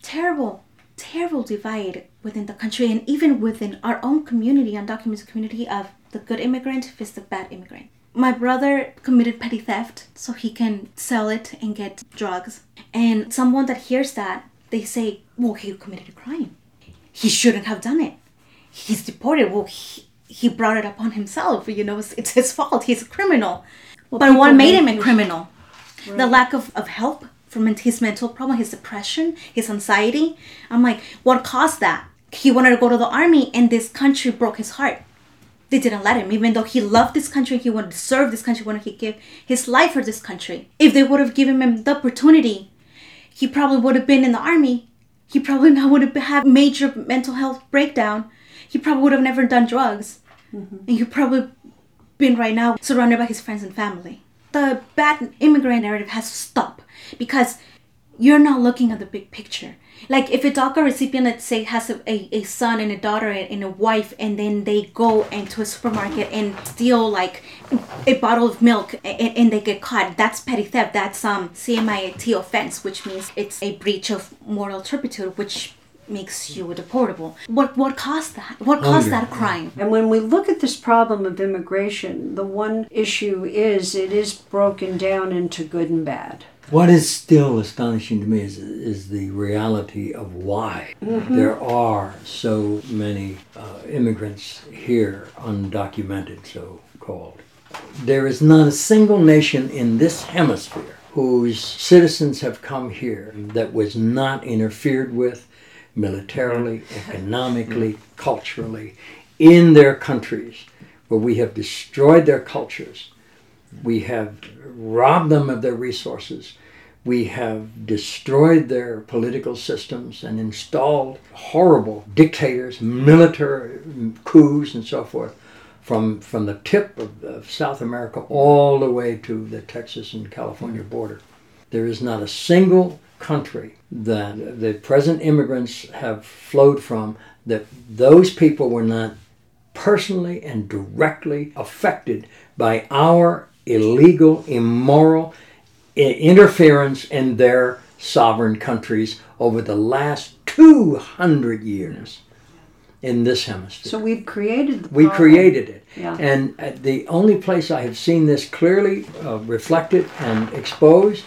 terrible, 0.03 0.64
terrible 0.97 1.43
divide 1.43 2.07
within 2.23 2.47
the 2.47 2.53
country 2.53 2.91
and 2.91 3.09
even 3.09 3.41
within 3.41 3.79
our 3.83 3.99
own 4.03 4.27
community, 4.27 4.73
undocumented 4.73 5.27
community, 5.27 5.66
of 5.66 5.89
the 6.11 6.18
good 6.18 6.41
immigrant 6.41 6.93
versus 6.99 7.14
the 7.14 7.23
bad 7.23 7.47
immigrant. 7.51 7.87
My 8.12 8.33
brother 8.33 8.93
committed 9.03 9.41
petty 9.41 9.61
theft 9.61 10.09
so 10.14 10.33
he 10.33 10.51
can 10.51 10.89
sell 10.97 11.29
it 11.29 11.55
and 11.62 11.77
get 11.77 12.03
drugs. 12.11 12.62
And 12.93 13.33
someone 13.33 13.66
that 13.66 13.85
hears 13.89 14.12
that, 14.14 14.51
they 14.71 14.83
say, 14.83 15.23
well, 15.39 15.55
he 15.55 15.73
committed 15.75 16.09
a 16.09 16.12
crime. 16.12 16.57
He 17.12 17.29
shouldn't 17.29 17.66
have 17.66 17.81
done 17.81 18.01
it. 18.01 18.14
He's 18.87 19.05
deported. 19.05 19.53
Well, 19.53 19.64
he, 19.64 20.07
he 20.28 20.49
brought 20.49 20.76
it 20.76 20.85
upon 20.85 21.12
himself. 21.12 21.68
You 21.68 21.85
know, 21.85 21.99
it's, 21.99 22.12
it's 22.14 22.31
his 22.31 22.53
fault. 22.53 22.85
He's 22.85 23.03
a 23.03 23.07
criminal. 23.07 23.64
but 24.11 24.37
what 24.37 24.55
made 24.55 24.74
him 24.74 24.89
a 24.89 24.99
criminal? 24.99 25.49
The 26.07 26.26
lack 26.26 26.53
of, 26.55 26.74
of 26.74 26.89
help 26.89 27.26
from 27.51 27.66
his 27.66 28.01
mental 28.01 28.28
problem, 28.28 28.59
his 28.59 28.70
depression, 28.70 29.37
his 29.53 29.68
anxiety. 29.68 30.37
I'm 30.70 30.83
like, 30.83 31.01
what 31.24 31.45
caused 31.45 31.81
that? 31.81 32.07
He 32.33 32.51
wanted 32.53 32.70
to 32.70 32.76
go 32.76 32.89
to 32.89 32.97
the 32.97 33.09
army, 33.09 33.51
and 33.53 33.68
this 33.68 33.89
country 33.89 34.31
broke 34.31 34.57
his 34.57 34.70
heart. 34.70 35.03
They 35.68 35.81
didn't 35.81 36.05
let 36.05 36.16
him, 36.16 36.33
even 36.33 36.53
though 36.53 36.62
he 36.62 36.81
loved 36.81 37.14
this 37.14 37.28
country, 37.28 37.59
he 37.59 37.70
wanted 37.70 37.91
to 37.91 37.99
serve 37.99 38.31
this 38.31 38.43
country, 38.43 38.64
wanted 38.64 38.85
to 38.85 38.93
give 38.93 39.16
his 39.45 39.68
life 39.68 39.93
for 39.93 40.03
this 40.03 40.20
country. 40.20 40.68
If 40.78 40.95
they 40.95 41.03
would 41.03 41.20
have 41.20 41.35
given 41.35 41.61
him 41.61 41.83
the 41.83 41.97
opportunity, 41.97 42.70
he 43.33 43.47
probably 43.49 43.78
would 43.78 43.97
have 43.97 44.07
been 44.07 44.24
in 44.24 44.33
the 44.33 44.39
army. 44.39 44.89
He 45.26 45.41
probably 45.41 45.70
not 45.78 45.91
would 45.91 46.03
have 46.03 46.14
had 46.14 46.47
major 46.47 46.93
mental 46.95 47.35
health 47.35 47.62
breakdown. 47.70 48.31
He 48.71 48.79
probably 48.79 49.03
would 49.03 49.12
have 49.12 49.21
never 49.21 49.47
done 49.47 49.66
drugs, 49.66 50.21
and 50.53 50.89
he 50.89 51.05
probably 51.05 51.51
been 52.18 52.37
right 52.37 52.55
now 52.55 52.77
surrounded 52.81 53.18
by 53.18 53.27
his 53.27 53.41
friends 53.41 53.64
and 53.64 53.75
family. 53.75 54.23
The 54.53 54.81
bad 54.95 55.33
immigrant 55.41 55.83
narrative 55.83 56.11
has 56.11 56.31
to 56.31 56.37
stop 56.37 56.81
because 57.18 57.59
you're 58.16 58.39
not 58.39 58.61
looking 58.61 58.93
at 58.93 59.01
the 59.01 59.07
big 59.07 59.33
picture. 59.33 59.75
Like 60.09 60.31
if 60.31 60.45
a 60.45 60.53
DACA 60.53 60.85
recipient, 60.85 61.25
let's 61.25 61.45
say, 61.45 61.64
has 61.64 61.91
a, 61.91 62.01
a, 62.09 62.29
a 62.31 62.43
son 62.45 62.79
and 62.79 62.93
a 62.93 62.97
daughter 62.97 63.29
and, 63.29 63.51
and 63.51 63.64
a 63.64 63.68
wife, 63.68 64.14
and 64.21 64.39
then 64.39 64.62
they 64.64 64.83
go 64.95 65.25
into 65.31 65.62
a 65.62 65.66
supermarket 65.66 66.31
and 66.31 66.57
steal 66.64 67.11
like 67.11 67.43
a 68.07 68.14
bottle 68.18 68.47
of 68.47 68.62
milk 68.62 68.95
and, 69.05 69.37
and 69.37 69.53
they 69.53 69.61
get 69.61 69.83
caught, 69.83 70.16
that's 70.16 70.41
petty 70.41 70.64
theft. 70.64 70.93
That's 70.93 71.25
um 71.25 71.49
CMIT 71.51 72.39
offense, 72.39 72.85
which 72.85 73.05
means 73.05 73.33
it's 73.35 73.61
a 73.62 73.77
breach 73.77 74.11
of 74.11 74.35
moral 74.47 74.81
turpitude, 74.81 75.37
which 75.37 75.75
makes 76.11 76.57
you 76.57 76.65
deportable. 76.67 77.35
What 77.47 77.77
what 77.77 77.97
caused 77.97 78.37
that? 78.37 78.57
What 78.61 78.83
caused 78.83 79.11
Hunger. 79.11 79.27
that 79.27 79.31
crime? 79.31 79.73
And 79.77 79.91
when 79.91 80.09
we 80.09 80.21
look 80.21 80.49
at 80.49 80.61
this 80.61 80.77
problem 80.77 81.27
of 81.27 81.41
immigration, 81.41 82.35
the 82.35 82.45
one 82.45 82.87
issue 82.91 83.45
is 83.45 83.95
it 83.95 84.13
is 84.13 84.35
broken 84.35 84.99
down 84.99 85.33
into 85.33 85.65
good 85.65 85.91
and 85.91 86.05
bad. 86.05 86.45
What 86.71 86.89
is 86.89 87.11
still 87.11 87.59
astonishing 87.59 88.21
to 88.21 88.27
me 88.27 88.43
is, 88.43 88.57
is 88.57 89.09
the 89.09 89.31
reality 89.31 90.13
of 90.13 90.35
why 90.37 90.95
there 91.01 91.61
are 91.61 92.15
so 92.25 92.81
many 92.89 93.39
uh, 93.57 93.81
immigrants 93.89 94.63
here, 94.71 95.27
undocumented, 95.37 96.47
so 96.47 96.81
called. 97.01 97.43
There 98.05 98.29
is 98.29 98.41
not 98.41 98.69
a 98.69 98.73
single 98.73 99.19
nation 99.19 99.69
in 99.71 99.99
this 99.99 100.23
hemisphere 100.23 100.97
whose 101.13 101.61
citizens 101.61 102.41
have 102.41 102.63
come 102.63 102.91
here 102.91 103.33
that 103.35 103.73
was 103.73 103.97
not 103.97 104.45
interfered 104.45 105.13
with 105.13 105.49
militarily, 105.95 106.82
economically, 107.09 107.99
culturally, 108.16 108.97
in 109.38 109.72
their 109.72 109.95
countries, 109.95 110.66
where 111.09 111.20
we 111.20 111.36
have 111.36 111.55
destroyed 111.55 112.26
their 112.26 112.41
cultures. 112.41 113.11
We 113.82 114.01
have 114.01 114.36
robbed 114.64 115.30
them 115.30 115.51
of 115.51 115.62
their 115.62 115.74
resources. 115.74 116.55
We 117.05 117.24
have 117.26 117.86
destroyed 117.86 118.68
their 118.68 119.01
political 119.01 119.57
systems 119.57 120.22
and 120.22 120.38
installed 120.38 121.18
horrible 121.32 122.05
dictators, 122.14 122.80
military 122.80 123.78
mm, 123.78 124.22
coups, 124.24 124.74
and 124.74 124.84
so 124.84 125.05
forth 125.05 125.34
from, 125.80 126.20
from 126.20 126.47
the 126.47 126.61
tip 126.62 126.99
of, 126.99 127.24
of 127.24 127.51
South 127.51 127.80
America 127.80 128.20
all 128.28 128.78
the 128.78 128.91
way 128.91 129.16
to 129.16 129.47
the 129.47 129.62
Texas 129.62 130.12
and 130.12 130.30
California 130.30 130.82
mm. 130.82 130.91
border. 130.91 131.20
There 131.70 131.86
is 131.86 132.03
not 132.03 132.22
a 132.22 132.28
single 132.28 133.01
country 133.21 133.77
that 133.93 134.61
the 134.61 134.75
present 134.75 135.23
immigrants 135.23 135.89
have 135.91 136.25
flowed 136.25 136.83
from 136.83 137.16
that 137.47 137.66
those 137.89 138.33
people 138.33 138.68
were 138.68 138.83
not 138.83 139.14
personally 139.75 140.43
and 140.43 140.68
directly 140.68 141.53
affected 141.55 142.27
by 142.57 142.87
our 142.91 143.49
illegal, 143.66 144.45
immoral 144.47 145.35
interference 145.95 147.05
in 147.05 147.37
their 147.37 147.81
sovereign 147.99 148.59
countries 148.59 149.21
over 149.39 149.62
the 149.62 149.77
last 149.77 150.35
200 150.47 151.62
years 151.62 152.21
in 153.03 153.25
this 153.25 153.45
hemisphere. 153.47 153.91
So 153.91 153.99
we've 153.99 154.27
created 154.27 154.85
the 154.85 154.89
we 154.91 155.09
created 155.09 155.68
it. 155.68 155.85
Yeah. 155.97 156.16
And 156.18 156.59
uh, 156.61 156.73
the 156.75 157.07
only 157.09 157.37
place 157.37 157.71
I 157.71 157.83
have 157.83 157.97
seen 157.97 158.27
this 158.27 158.49
clearly 158.49 159.07
uh, 159.25 159.39
reflected 159.39 160.09
and 160.18 160.53
exposed 160.53 161.25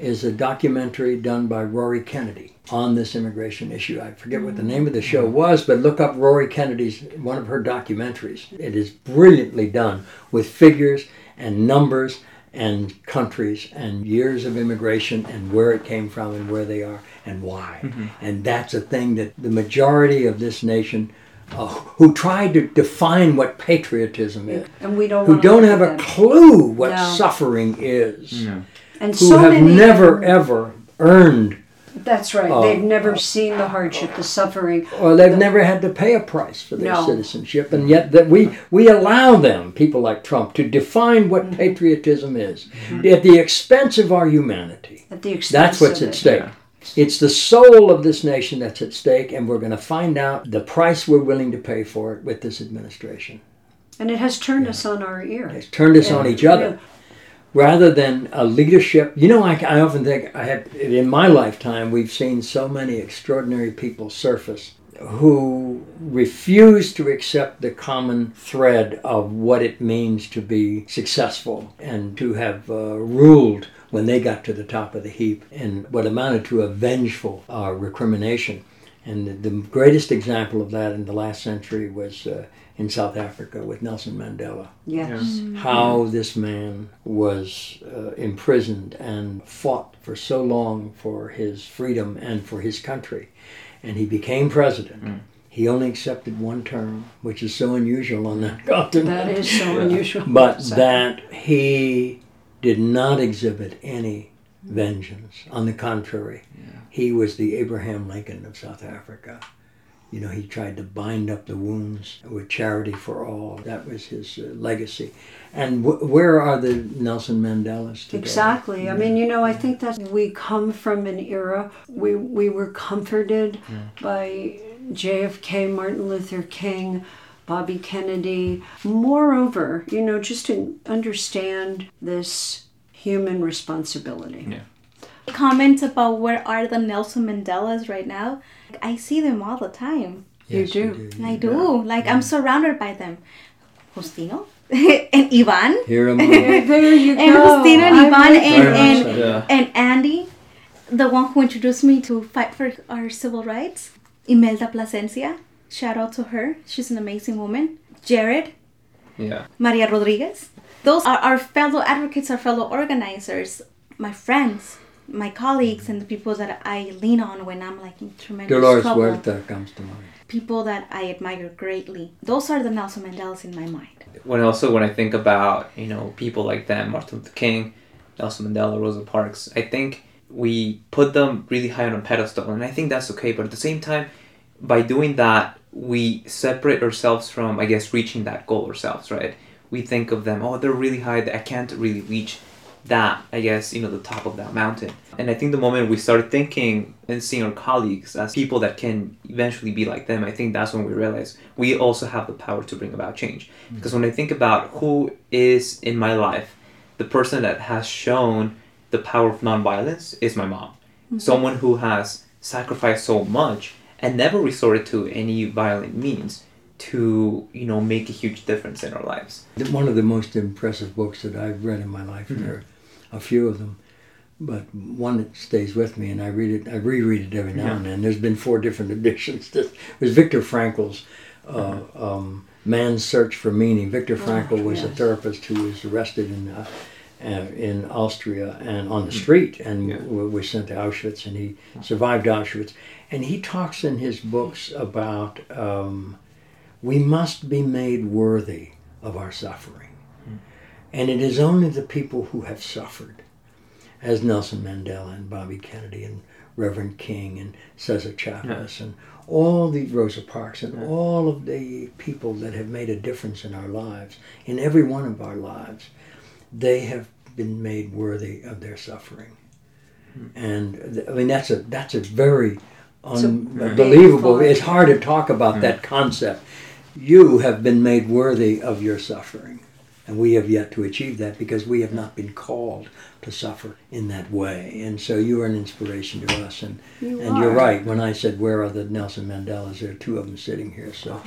is 0.00 0.24
a 0.24 0.32
documentary 0.32 1.16
done 1.16 1.46
by 1.46 1.62
Rory 1.62 2.00
Kennedy 2.00 2.56
on 2.70 2.94
this 2.94 3.14
immigration 3.14 3.70
issue. 3.72 4.00
I 4.00 4.12
forget 4.12 4.42
what 4.42 4.56
the 4.56 4.62
name 4.62 4.86
of 4.86 4.92
the 4.92 5.02
show 5.02 5.26
was, 5.26 5.64
but 5.64 5.78
look 5.78 6.00
up 6.00 6.14
Rory 6.16 6.48
Kennedy's 6.48 7.02
one 7.18 7.36
of 7.38 7.46
her 7.48 7.62
documentaries. 7.62 8.52
It 8.58 8.74
is 8.76 8.90
brilliantly 8.90 9.68
done 9.68 10.06
with 10.32 10.48
figures 10.48 11.06
and 11.36 11.66
numbers 11.66 12.20
and 12.52 13.00
countries 13.06 13.68
and 13.74 14.06
years 14.06 14.44
of 14.44 14.56
immigration 14.56 15.24
and 15.26 15.52
where 15.52 15.72
it 15.72 15.84
came 15.84 16.08
from 16.08 16.34
and 16.34 16.50
where 16.50 16.64
they 16.64 16.82
are 16.82 17.00
and 17.26 17.42
why. 17.42 17.80
And 18.20 18.42
that's 18.42 18.74
a 18.74 18.80
thing 18.80 19.14
that 19.16 19.34
the 19.38 19.50
majority 19.50 20.26
of 20.26 20.38
this 20.40 20.62
nation 20.62 21.12
uh, 21.52 21.66
who 21.66 22.14
try 22.14 22.46
to 22.46 22.68
define 22.68 23.34
what 23.34 23.58
patriotism 23.58 24.48
is, 24.48 24.68
And 24.80 24.96
we 24.96 25.08
don't 25.08 25.26
who 25.26 25.40
don't 25.40 25.64
have 25.64 25.80
a 25.82 25.96
clue 25.96 26.62
what 26.66 26.90
No. 26.90 27.14
suffering 27.16 27.76
is, 27.80 28.46
and 29.00 29.12
who 29.14 29.26
so 29.28 29.38
have 29.38 29.52
many 29.52 29.74
never 29.74 30.22
ever 30.22 30.72
earned 30.98 31.56
That's 31.96 32.34
right. 32.34 32.50
Oh. 32.50 32.62
They've 32.62 32.82
never 32.82 33.16
seen 33.16 33.58
the 33.58 33.68
hardship, 33.68 34.14
the 34.14 34.22
suffering. 34.22 34.86
or 35.00 35.16
they've 35.16 35.36
never 35.36 35.62
had 35.64 35.82
to 35.82 35.88
pay 35.90 36.14
a 36.14 36.20
price 36.20 36.62
for 36.62 36.76
their 36.76 36.92
No. 36.94 37.04
citizenship, 37.06 37.72
and 37.72 37.88
yet 37.88 38.12
that 38.12 38.28
we 38.28 38.56
we 38.70 38.88
allow 38.88 39.36
them, 39.36 39.72
people 39.72 40.00
like 40.00 40.22
Trump, 40.22 40.54
to 40.54 40.68
define 40.68 41.28
what 41.28 41.42
Mm-hmm. 41.46 41.56
patriotism 41.56 42.36
is 42.36 42.68
at 43.04 43.22
the 43.22 43.38
expense 43.38 43.98
of 43.98 44.12
our 44.12 44.28
humanity. 44.28 45.06
At 45.10 45.22
the 45.22 45.32
expense 45.32 45.78
That's 45.78 45.80
what's 45.80 46.02
at 46.02 46.14
stake. 46.14 46.42
It's 46.96 47.18
the 47.18 47.28
soul 47.28 47.90
of 47.90 48.02
this 48.02 48.24
nation 48.24 48.58
that's 48.60 48.80
at 48.80 48.94
stake, 48.94 49.32
and 49.32 49.46
we're 49.48 49.58
going 49.58 49.70
to 49.72 49.76
find 49.96 50.16
out 50.16 50.50
the 50.50 50.60
price 50.60 51.06
we're 51.06 51.18
willing 51.30 51.52
to 51.52 51.58
pay 51.58 51.84
for 51.84 52.14
it 52.14 52.24
with 52.24 52.40
this 52.40 52.60
administration. 52.62 53.40
And 53.98 54.10
it 54.10 54.18
has 54.18 54.38
turned 54.38 54.66
us 54.66 54.86
on 54.86 55.02
our 55.02 55.22
ear. 55.22 55.48
It's 55.48 55.66
turned 55.66 55.96
us 55.98 56.10
on 56.10 56.26
each 56.26 56.44
other. 56.44 56.78
Rather 57.54 57.90
than 57.90 58.28
a 58.32 58.44
leadership. 58.44 59.12
You 59.16 59.28
know, 59.28 59.42
I, 59.42 59.54
I 59.54 59.80
often 59.80 60.04
think 60.04 60.34
I 60.34 60.44
have 60.44 60.74
in 60.74 61.08
my 61.08 61.26
lifetime 61.26 61.90
we've 61.90 62.12
seen 62.12 62.42
so 62.42 62.68
many 62.68 62.96
extraordinary 62.96 63.72
people 63.72 64.10
surface 64.10 64.74
who 65.00 65.84
refuse 65.98 66.92
to 66.92 67.08
accept 67.08 67.62
the 67.62 67.70
common 67.70 68.30
thread 68.32 69.00
of 69.02 69.32
what 69.32 69.62
it 69.62 69.80
means 69.80 70.28
to 70.28 70.42
be 70.42 70.86
successful 70.86 71.74
and 71.78 72.18
to 72.18 72.34
have 72.34 72.70
uh, 72.70 72.96
ruled 72.96 73.66
when 73.90 74.04
they 74.04 74.20
got 74.20 74.44
to 74.44 74.52
the 74.52 74.64
top 74.64 74.94
of 74.94 75.02
the 75.02 75.08
heap 75.08 75.42
and 75.50 75.90
what 75.90 76.06
amounted 76.06 76.44
to 76.44 76.62
a 76.62 76.68
vengeful 76.68 77.42
uh, 77.48 77.72
recrimination. 77.72 78.62
And 79.06 79.26
the, 79.26 79.48
the 79.48 79.62
greatest 79.68 80.12
example 80.12 80.60
of 80.60 80.70
that 80.72 80.92
in 80.92 81.06
the 81.06 81.14
last 81.14 81.42
century 81.42 81.90
was 81.90 82.26
uh, 82.26 82.44
in 82.80 82.88
South 82.88 83.14
Africa 83.14 83.62
with 83.62 83.82
Nelson 83.82 84.14
Mandela 84.16 84.68
Yes. 84.86 85.42
how 85.56 86.04
this 86.06 86.34
man 86.34 86.88
was 87.04 87.78
uh, 87.84 88.12
imprisoned 88.12 88.94
and 88.94 89.44
fought 89.44 89.94
for 90.00 90.16
so 90.16 90.42
long 90.42 90.94
for 90.94 91.28
his 91.28 91.66
freedom 91.66 92.16
and 92.16 92.42
for 92.42 92.62
his 92.62 92.80
country. 92.80 93.28
And 93.82 93.98
he 93.98 94.06
became 94.06 94.48
president. 94.48 95.20
He 95.50 95.68
only 95.68 95.88
accepted 95.90 96.40
one 96.40 96.64
term, 96.64 97.04
which 97.20 97.42
is 97.42 97.54
so 97.54 97.74
unusual 97.74 98.26
on 98.26 98.40
that 98.40 98.64
continent. 98.66 99.08
That 99.10 99.28
is 99.28 99.58
so 99.58 99.78
unusual. 99.80 100.24
But 100.26 100.62
So- 100.62 100.76
that 100.76 101.20
he 101.34 102.20
did 102.62 102.78
not 102.78 103.20
exhibit 103.20 103.78
any 103.82 104.30
vengeance. 104.62 105.44
On 105.50 105.66
the 105.66 105.72
contrary, 105.74 106.42
he 106.88 107.12
was 107.12 107.36
the 107.36 107.56
Abraham 107.56 108.08
Lincoln 108.08 108.46
of 108.46 108.56
South 108.56 108.82
Africa. 108.82 109.40
You 110.10 110.20
know, 110.20 110.28
he 110.28 110.46
tried 110.46 110.76
to 110.76 110.82
bind 110.82 111.30
up 111.30 111.46
the 111.46 111.56
wounds 111.56 112.18
with 112.28 112.48
charity 112.48 112.92
for 112.92 113.24
all. 113.24 113.60
That 113.64 113.86
was 113.86 114.06
his 114.06 114.38
uh, 114.38 114.48
legacy. 114.54 115.12
And 115.52 115.84
wh- 115.84 116.02
where 116.02 116.40
are 116.40 116.60
the 116.60 116.74
Nelson 116.74 117.40
Mandelas 117.40 118.06
today? 118.06 118.18
Exactly. 118.18 118.90
I 118.90 118.96
mean, 118.96 119.16
you 119.16 119.26
know, 119.28 119.44
I 119.44 119.52
think 119.52 119.80
that 119.80 119.98
we 119.98 120.30
come 120.30 120.72
from 120.72 121.06
an 121.06 121.18
era 121.20 121.70
we 121.88 122.14
we 122.16 122.48
were 122.48 122.70
comforted 122.70 123.60
by 124.00 124.60
JFK, 124.92 125.72
Martin 125.72 126.08
Luther 126.08 126.42
King, 126.42 127.04
Bobby 127.46 127.78
Kennedy. 127.78 128.62
Moreover, 128.84 129.84
you 129.90 130.02
know, 130.02 130.20
just 130.20 130.46
to 130.46 130.78
understand 130.86 131.88
this 132.02 132.64
human 132.92 133.42
responsibility. 133.42 134.46
Yeah. 134.48 134.60
Comment 135.26 135.80
about 135.82 136.18
where 136.20 136.46
are 136.46 136.66
the 136.66 136.78
Nelson 136.78 137.26
Mandelas 137.26 137.88
right 137.88 138.06
now? 138.06 138.42
I 138.82 138.96
see 138.96 139.20
them 139.20 139.42
all 139.42 139.56
the 139.56 139.68
time. 139.68 140.24
You 140.48 140.60
Yes, 140.60 140.70
do. 140.70 141.10
I 141.22 141.36
do. 141.36 141.82
Like 141.82 142.06
I'm 142.06 142.22
surrounded 142.22 142.78
by 142.78 142.92
them. 142.94 143.18
Justino 143.96 144.46
and 144.70 145.32
Ivan. 145.32 145.82
Here 145.86 146.08
am 146.10 146.20
I. 146.20 146.26
There 146.66 146.94
you 146.94 147.12
And 147.18 147.32
go. 147.34 147.62
Justino 147.62 147.82
and 147.88 147.96
I'm 147.96 148.14
Ivan 148.14 148.36
and, 148.36 148.68
and, 148.76 149.04
so. 149.04 149.14
Yeah. 149.16 149.46
and 149.48 149.70
Andy, 149.74 150.28
the 150.90 151.08
one 151.08 151.32
who 151.32 151.42
introduced 151.42 151.84
me 151.84 152.00
to 152.02 152.22
fight 152.24 152.54
for 152.54 152.72
our 152.88 153.08
civil 153.10 153.42
rights. 153.44 153.90
Imelda 154.26 154.68
Plasencia. 154.68 155.38
Shout 155.68 155.96
out 155.96 156.12
to 156.14 156.24
her. 156.34 156.56
She's 156.66 156.90
an 156.90 156.98
amazing 156.98 157.36
woman. 157.36 157.78
Jared, 158.04 158.52
Yeah. 159.18 159.46
Maria 159.58 159.88
Rodriguez. 159.90 160.50
Those 160.82 161.04
are 161.04 161.18
our 161.18 161.36
fellow 161.38 161.82
advocates, 161.82 162.30
our 162.30 162.38
fellow 162.38 162.66
organizers, 162.68 163.60
my 163.98 164.12
friends, 164.12 164.78
my 165.10 165.30
colleagues, 165.30 165.88
and 165.88 166.00
the 166.00 166.04
people 166.04 166.34
that 166.36 166.62
I 166.64 166.92
lean 167.02 167.20
on 167.20 167.44
when 167.44 167.62
I'm 167.62 167.80
like 167.80 168.00
in 168.00 168.14
tremendous 168.16 168.56
Dolores 168.56 168.82
trouble. 168.82 169.02
Huerta 169.02 169.46
comes 169.46 169.72
to 169.72 169.82
mind. 169.82 170.04
People 170.28 170.62
that 170.64 170.86
I 170.90 171.10
admire 171.10 171.48
greatly. 171.48 172.12
Those 172.22 172.50
are 172.50 172.62
the 172.62 172.70
Nelson 172.70 173.02
Mandelas 173.02 173.44
in 173.44 173.54
my 173.54 173.66
mind. 173.66 174.04
when 174.24 174.40
also 174.40 174.72
when 174.72 174.82
I 174.82 174.88
think 174.88 175.14
about 175.14 175.70
you 175.76 175.86
know 175.86 176.14
people 176.16 176.44
like 176.44 176.66
them, 176.66 176.90
Martin 176.90 177.18
Luther 177.18 177.32
King, 177.32 177.74
Nelson 178.18 178.46
Mandela, 178.46 178.80
Rosa 178.80 179.00
Parks, 179.00 179.48
I 179.56 179.62
think 179.62 180.04
we 180.30 180.80
put 180.90 181.12
them 181.12 181.46
really 181.50 181.68
high 181.68 181.86
on 181.86 181.94
a 181.94 182.00
pedestal, 182.00 182.50
and 182.50 182.62
I 182.62 182.70
think 182.70 182.90
that's 182.90 183.10
okay. 183.12 183.32
But 183.32 183.46
at 183.46 183.50
the 183.50 183.56
same 183.56 183.80
time, 183.80 184.08
by 184.60 184.82
doing 184.82 185.16
that, 185.16 185.58
we 185.72 186.22
separate 186.26 186.82
ourselves 186.82 187.30
from 187.30 187.58
I 187.58 187.66
guess 187.66 187.92
reaching 187.92 188.24
that 188.24 188.46
goal 188.46 188.66
ourselves, 188.66 189.10
right? 189.10 189.34
We 189.70 189.82
think 189.82 190.10
of 190.10 190.24
them, 190.24 190.42
oh, 190.42 190.58
they're 190.58 190.72
really 190.72 191.00
high. 191.00 191.18
I 191.18 191.38
can't 191.38 191.70
really 191.72 192.00
reach 192.00 192.38
that. 192.86 193.22
I 193.32 193.40
guess 193.40 193.72
you 193.72 193.82
know 193.82 193.90
the 193.90 193.98
top 193.98 194.26
of 194.26 194.36
that 194.36 194.54
mountain. 194.54 194.92
And 195.18 195.30
I 195.30 195.34
think 195.34 195.52
the 195.52 195.58
moment 195.58 195.90
we 195.90 195.96
start 195.96 196.30
thinking 196.30 196.94
and 197.08 197.22
seeing 197.22 197.42
our 197.42 197.50
colleagues 197.52 198.16
as 198.16 198.34
people 198.34 198.60
that 198.60 198.76
can 198.76 199.16
eventually 199.28 199.70
be 199.70 199.84
like 199.84 200.06
them, 200.06 200.24
I 200.24 200.32
think 200.32 200.52
that's 200.52 200.72
when 200.72 200.84
we 200.84 200.92
realize 200.92 201.36
we 201.56 201.76
also 201.76 202.06
have 202.06 202.26
the 202.26 202.32
power 202.32 202.62
to 202.64 202.76
bring 202.76 202.94
about 202.94 203.16
change. 203.16 203.50
Because 203.74 203.92
when 203.92 204.04
I 204.04 204.10
think 204.10 204.30
about 204.30 204.68
who 204.70 205.14
is 205.30 205.78
in 205.80 205.96
my 205.96 206.14
life, 206.14 206.56
the 206.96 207.04
person 207.04 207.42
that 207.42 207.60
has 207.60 207.86
shown 207.86 208.56
the 208.90 208.98
power 208.98 209.30
of 209.30 209.40
nonviolence 209.40 210.16
is 210.20 210.36
my 210.36 210.46
mom. 210.46 210.74
Someone 211.18 211.56
who 211.56 211.76
has 211.76 212.24
sacrificed 212.40 213.04
so 213.04 213.24
much 213.24 213.74
and 213.98 214.16
never 214.16 214.38
resorted 214.40 214.86
to 214.86 215.08
any 215.08 215.44
violent 215.44 215.94
means 215.96 216.44
to, 216.78 217.46
you 217.52 217.66
know, 217.66 217.80
make 217.80 218.08
a 218.08 218.12
huge 218.12 218.46
difference 218.46 218.82
in 218.82 218.94
our 218.94 219.02
lives. 219.02 219.44
One 219.70 219.86
of 219.88 219.96
the 219.96 220.02
most 220.02 220.34
impressive 220.36 220.96
books 220.96 221.22
that 221.22 221.36
I've 221.36 221.64
read 221.64 221.80
in 221.80 221.88
my 221.88 222.04
life, 222.04 222.28
Mm-hmm. 222.28 222.60
A 223.12 223.20
few 223.20 223.48
of 223.48 223.58
them, 223.58 223.76
but 224.40 224.72
one 224.74 225.18
that 225.18 225.36
stays 225.36 225.74
with 225.74 225.96
me, 225.96 226.10
and 226.10 226.22
I 226.22 226.28
read 226.28 226.66
it, 226.66 226.72
I 226.72 226.76
reread 226.76 227.32
it 227.32 227.36
every 227.36 227.52
now 227.52 227.66
Yeah. 227.66 227.76
and 227.76 227.86
then. 227.86 228.02
There's 228.02 228.18
been 228.18 228.36
four 228.36 228.58
different 228.58 228.90
editions. 228.98 229.50
This 229.50 229.70
was 230.00 230.12
Viktor 230.14 230.40
Frankl's 230.40 231.04
uh, 231.48 231.80
um, 231.94 232.46
Man's 232.64 233.04
Search 233.04 233.36
for 233.36 233.50
Meaning. 233.50 233.90
Viktor 233.90 234.16
Frankl 234.16 234.62
was 234.62 234.82
a 234.84 234.88
therapist 234.88 235.44
who 235.46 235.62
was 235.64 235.84
arrested 235.84 236.30
in 236.30 236.48
uh, 236.50 236.66
uh, 237.22 237.46
in 237.54 237.84
Austria 237.90 238.56
and 238.62 238.88
on 238.88 239.04
the 239.06 239.12
street 239.12 239.60
and. 239.60 239.88
Yeah. 239.90 239.98
was 240.02 240.48
sent 240.48 240.68
to 240.68 240.74
Auschwitz, 240.74 241.26
and 241.26 241.36
he 241.36 241.56
survived 241.82 242.26
Auschwitz. 242.26 242.72
And 243.10 243.24
he 243.24 243.40
talks 243.40 243.82
in 243.84 243.98
his 243.98 244.20
books 244.20 244.70
about 244.72 245.40
um, 245.50 246.16
we 246.82 246.98
must 246.98 247.48
be 247.48 247.60
made 247.62 248.06
worthy 248.06 248.70
of 249.02 249.16
our 249.16 249.32
suffering. 249.32 249.89
And 250.92 251.08
it 251.08 251.20
is 251.20 251.38
only 251.38 251.68
the 251.68 251.82
people 251.82 252.26
who 252.26 252.42
have 252.42 252.62
suffered, 252.62 253.22
as 254.02 254.22
Nelson 254.22 254.62
Mandela 254.62 255.14
and 255.14 255.30
Bobby 255.30 255.58
Kennedy 255.58 256.04
and 256.04 256.22
Reverend 256.56 256.98
King 256.98 257.38
and 257.38 257.56
Cesar 257.76 258.12
Chavez 258.12 258.80
and 258.80 258.94
all 259.28 259.70
the 259.70 259.86
Rosa 259.86 260.20
Parks 260.22 260.62
and 260.62 260.82
all 260.84 261.28
of 261.28 261.46
the 261.46 261.88
people 261.98 262.34
that 262.34 262.54
have 262.54 262.68
made 262.68 262.90
a 262.90 262.96
difference 262.96 263.44
in 263.44 263.54
our 263.54 263.68
lives, 263.68 264.18
in 264.44 264.58
every 264.58 264.82
one 264.82 265.06
of 265.06 265.22
our 265.22 265.36
lives, 265.36 265.90
they 266.52 266.80
have 266.80 267.06
been 267.36 267.62
made 267.62 267.92
worthy 267.92 268.42
of 268.42 268.60
their 268.60 268.76
suffering. 268.76 269.36
And 270.34 271.04
I 271.08 271.12
mean 271.12 271.28
that's 271.28 271.50
a 271.50 271.56
that's 271.56 271.94
a 271.94 272.00
very 272.00 272.58
unbelievable. 273.04 274.40
It's 274.40 274.60
hard 274.60 274.88
to 274.88 274.98
talk 274.98 275.30
about 275.30 275.60
that 275.60 275.84
concept. 275.84 276.42
You 276.96 277.38
have 277.38 277.62
been 277.62 277.82
made 277.82 278.08
worthy 278.08 278.60
of 278.60 278.82
your 278.82 278.98
suffering. 278.98 279.60
And 280.06 280.18
we 280.18 280.32
have 280.34 280.50
yet 280.50 280.72
to 280.72 280.82
achieve 280.84 281.18
that 281.18 281.38
because 281.38 281.66
we 281.66 281.82
have 281.82 281.92
not 281.92 282.16
been 282.16 282.32
called 282.32 282.88
to 283.22 283.30
suffer 283.30 283.76
in 283.92 284.08
that 284.08 284.30
way. 284.32 284.80
And 284.82 285.00
so 285.00 285.18
you 285.18 285.40
are 285.42 285.46
an 285.46 285.54
inspiration 285.54 286.26
to 286.26 286.44
us. 286.44 286.62
And, 286.62 286.80
You 287.00 287.20
and 287.20 287.36
you're 287.38 287.52
are. 287.52 287.56
right. 287.56 287.84
When 287.84 288.00
I 288.00 288.12
said, 288.12 288.40
Where 288.40 288.62
are 288.62 288.70
the 288.70 288.84
Nelson 288.84 289.26
Mandelas? 289.28 289.78
There 289.80 289.90
are 289.92 289.94
two 289.94 290.18
of 290.18 290.26
them 290.26 290.36
sitting 290.36 290.72
here. 290.72 290.92
So 290.92 291.20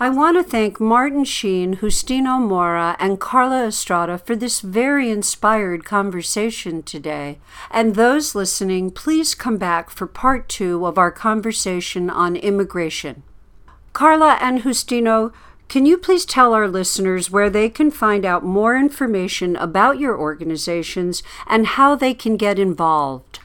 I 0.00 0.10
want 0.10 0.36
to 0.36 0.42
thank 0.42 0.80
Martin 0.80 1.24
Sheen, 1.24 1.76
Justino 1.76 2.40
Mora, 2.40 2.96
and 2.98 3.20
Carla 3.20 3.66
Estrada 3.66 4.18
for 4.18 4.34
this 4.34 4.60
very 4.60 5.10
inspired 5.10 5.84
conversation 5.84 6.82
today. 6.82 7.38
And 7.70 7.94
those 7.94 8.34
listening, 8.34 8.90
please 8.90 9.34
come 9.34 9.56
back 9.56 9.90
for 9.90 10.06
part 10.06 10.48
two 10.48 10.84
of 10.84 10.98
our 10.98 11.12
conversation 11.12 12.10
on 12.10 12.34
immigration. 12.36 13.22
Carla 13.92 14.36
and 14.40 14.62
Justino, 14.62 15.32
can 15.68 15.86
you 15.86 15.96
please 15.98 16.24
tell 16.24 16.52
our 16.52 16.68
listeners 16.68 17.30
where 17.30 17.50
they 17.50 17.68
can 17.68 17.90
find 17.90 18.24
out 18.24 18.44
more 18.44 18.76
information 18.76 19.56
about 19.56 19.98
your 19.98 20.16
organizations 20.18 21.22
and 21.46 21.66
how 21.66 21.94
they 21.94 22.14
can 22.14 22.36
get 22.36 22.58
involved? 22.58 23.40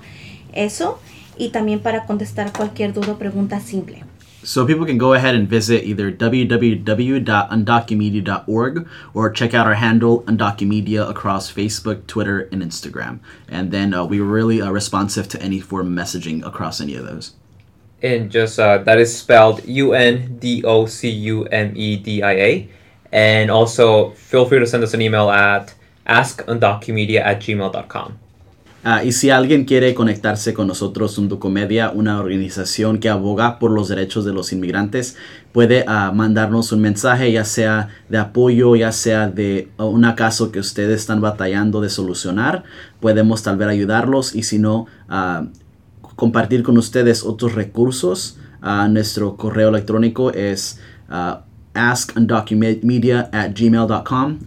eso 0.54 1.00
y 1.38 1.50
también 1.50 1.82
para 1.82 2.06
contestar 2.06 2.52
cualquier 2.52 2.94
duda 2.94 3.14
o 3.14 3.18
pregunta 3.18 3.60
simple. 3.60 4.04
So 4.44 4.68
people 4.68 4.86
can 4.86 4.98
go 4.98 5.14
ahead 5.14 5.36
and 5.36 5.48
visit 5.48 5.86
either 5.86 6.12
www.undocumedia.org 6.12 8.88
or 9.14 9.30
check 9.30 9.54
out 9.54 9.66
our 9.66 9.76
handle 9.76 10.24
Undocumedia 10.24 11.10
across 11.10 11.50
Facebook, 11.52 12.06
Twitter, 12.08 12.42
and 12.52 12.62
Instagram. 12.62 13.20
And 13.48 13.72
then 13.72 13.94
uh, 13.94 14.04
we 14.04 14.20
were 14.20 14.28
really 14.28 14.62
uh, 14.62 14.70
responsive 14.70 15.30
to 15.30 15.42
any 15.42 15.62
form 15.62 15.88
of 15.88 15.94
messaging 16.06 16.46
across 16.46 16.82
any 16.82 16.96
of 16.96 17.06
those. 17.06 17.36
And 18.02 18.30
just 18.30 18.60
uh, 18.60 18.80
that 18.80 19.00
is 19.00 19.18
spelled 19.18 19.66
U 19.66 19.94
N 19.94 20.40
D 20.40 20.62
O 20.66 20.88
C 20.88 21.10
U 21.10 21.46
M 21.46 21.72
E 21.76 21.96
D 21.96 22.22
I 22.22 22.34
A. 22.34 22.70
And 23.14 23.50
also 23.50 24.10
feel 24.12 24.46
free 24.46 24.60
to 24.60 24.68
send 24.68 24.84
us 24.84 24.94
an 24.94 25.02
email 25.02 25.30
at 25.30 25.74
askundocumedia 26.06 27.22
at 27.22 27.40
gmail.com. 27.40 28.20
Ah, 28.86 29.02
y 29.06 29.14
si 29.14 29.30
alguien 29.30 29.64
quiere 29.64 29.94
conectarse 29.94 30.54
con 30.54 30.68
nosotros, 30.68 31.18
Undocomedia, 31.18 31.92
una 31.92 32.20
organización 32.20 32.98
que 33.00 33.08
aboga 33.08 33.58
por 33.58 33.72
los 33.72 33.88
derechos 33.88 34.26
de 34.26 34.34
los 34.34 34.52
inmigrantes, 34.52 35.16
puede 35.54 35.86
ah, 35.88 36.12
mandarnos 36.14 36.74
un 36.74 36.82
mensaje, 36.82 37.32
ya 37.32 37.46
sea 37.46 37.88
de 38.10 38.18
apoyo, 38.18 38.76
ya 38.76 38.92
sea 38.92 39.30
de 39.30 39.70
uh, 39.78 39.86
un 39.86 40.04
caso 40.18 40.52
que 40.52 40.60
ustedes 40.60 41.00
están 41.00 41.22
batallando 41.22 41.80
de 41.80 41.90
solucionar. 41.90 42.66
Podemos 43.00 43.42
tal 43.42 43.56
vez 43.56 43.70
ayudarlos 43.70 44.36
y 44.36 44.44
si 44.44 44.60
no, 44.60 44.88
ah, 45.08 45.46
compartir 46.18 46.62
con 46.62 46.78
ustedes 46.78 47.24
otros 47.24 47.56
recursos. 47.56 48.38
Nuestro 48.90 49.36
correo 49.36 49.68
electrónico 49.68 50.32
es 50.32 50.80
uh, 51.10 51.36
askundocumedia 51.74 53.30
at 53.34 53.52
gmail.com. 53.54 54.40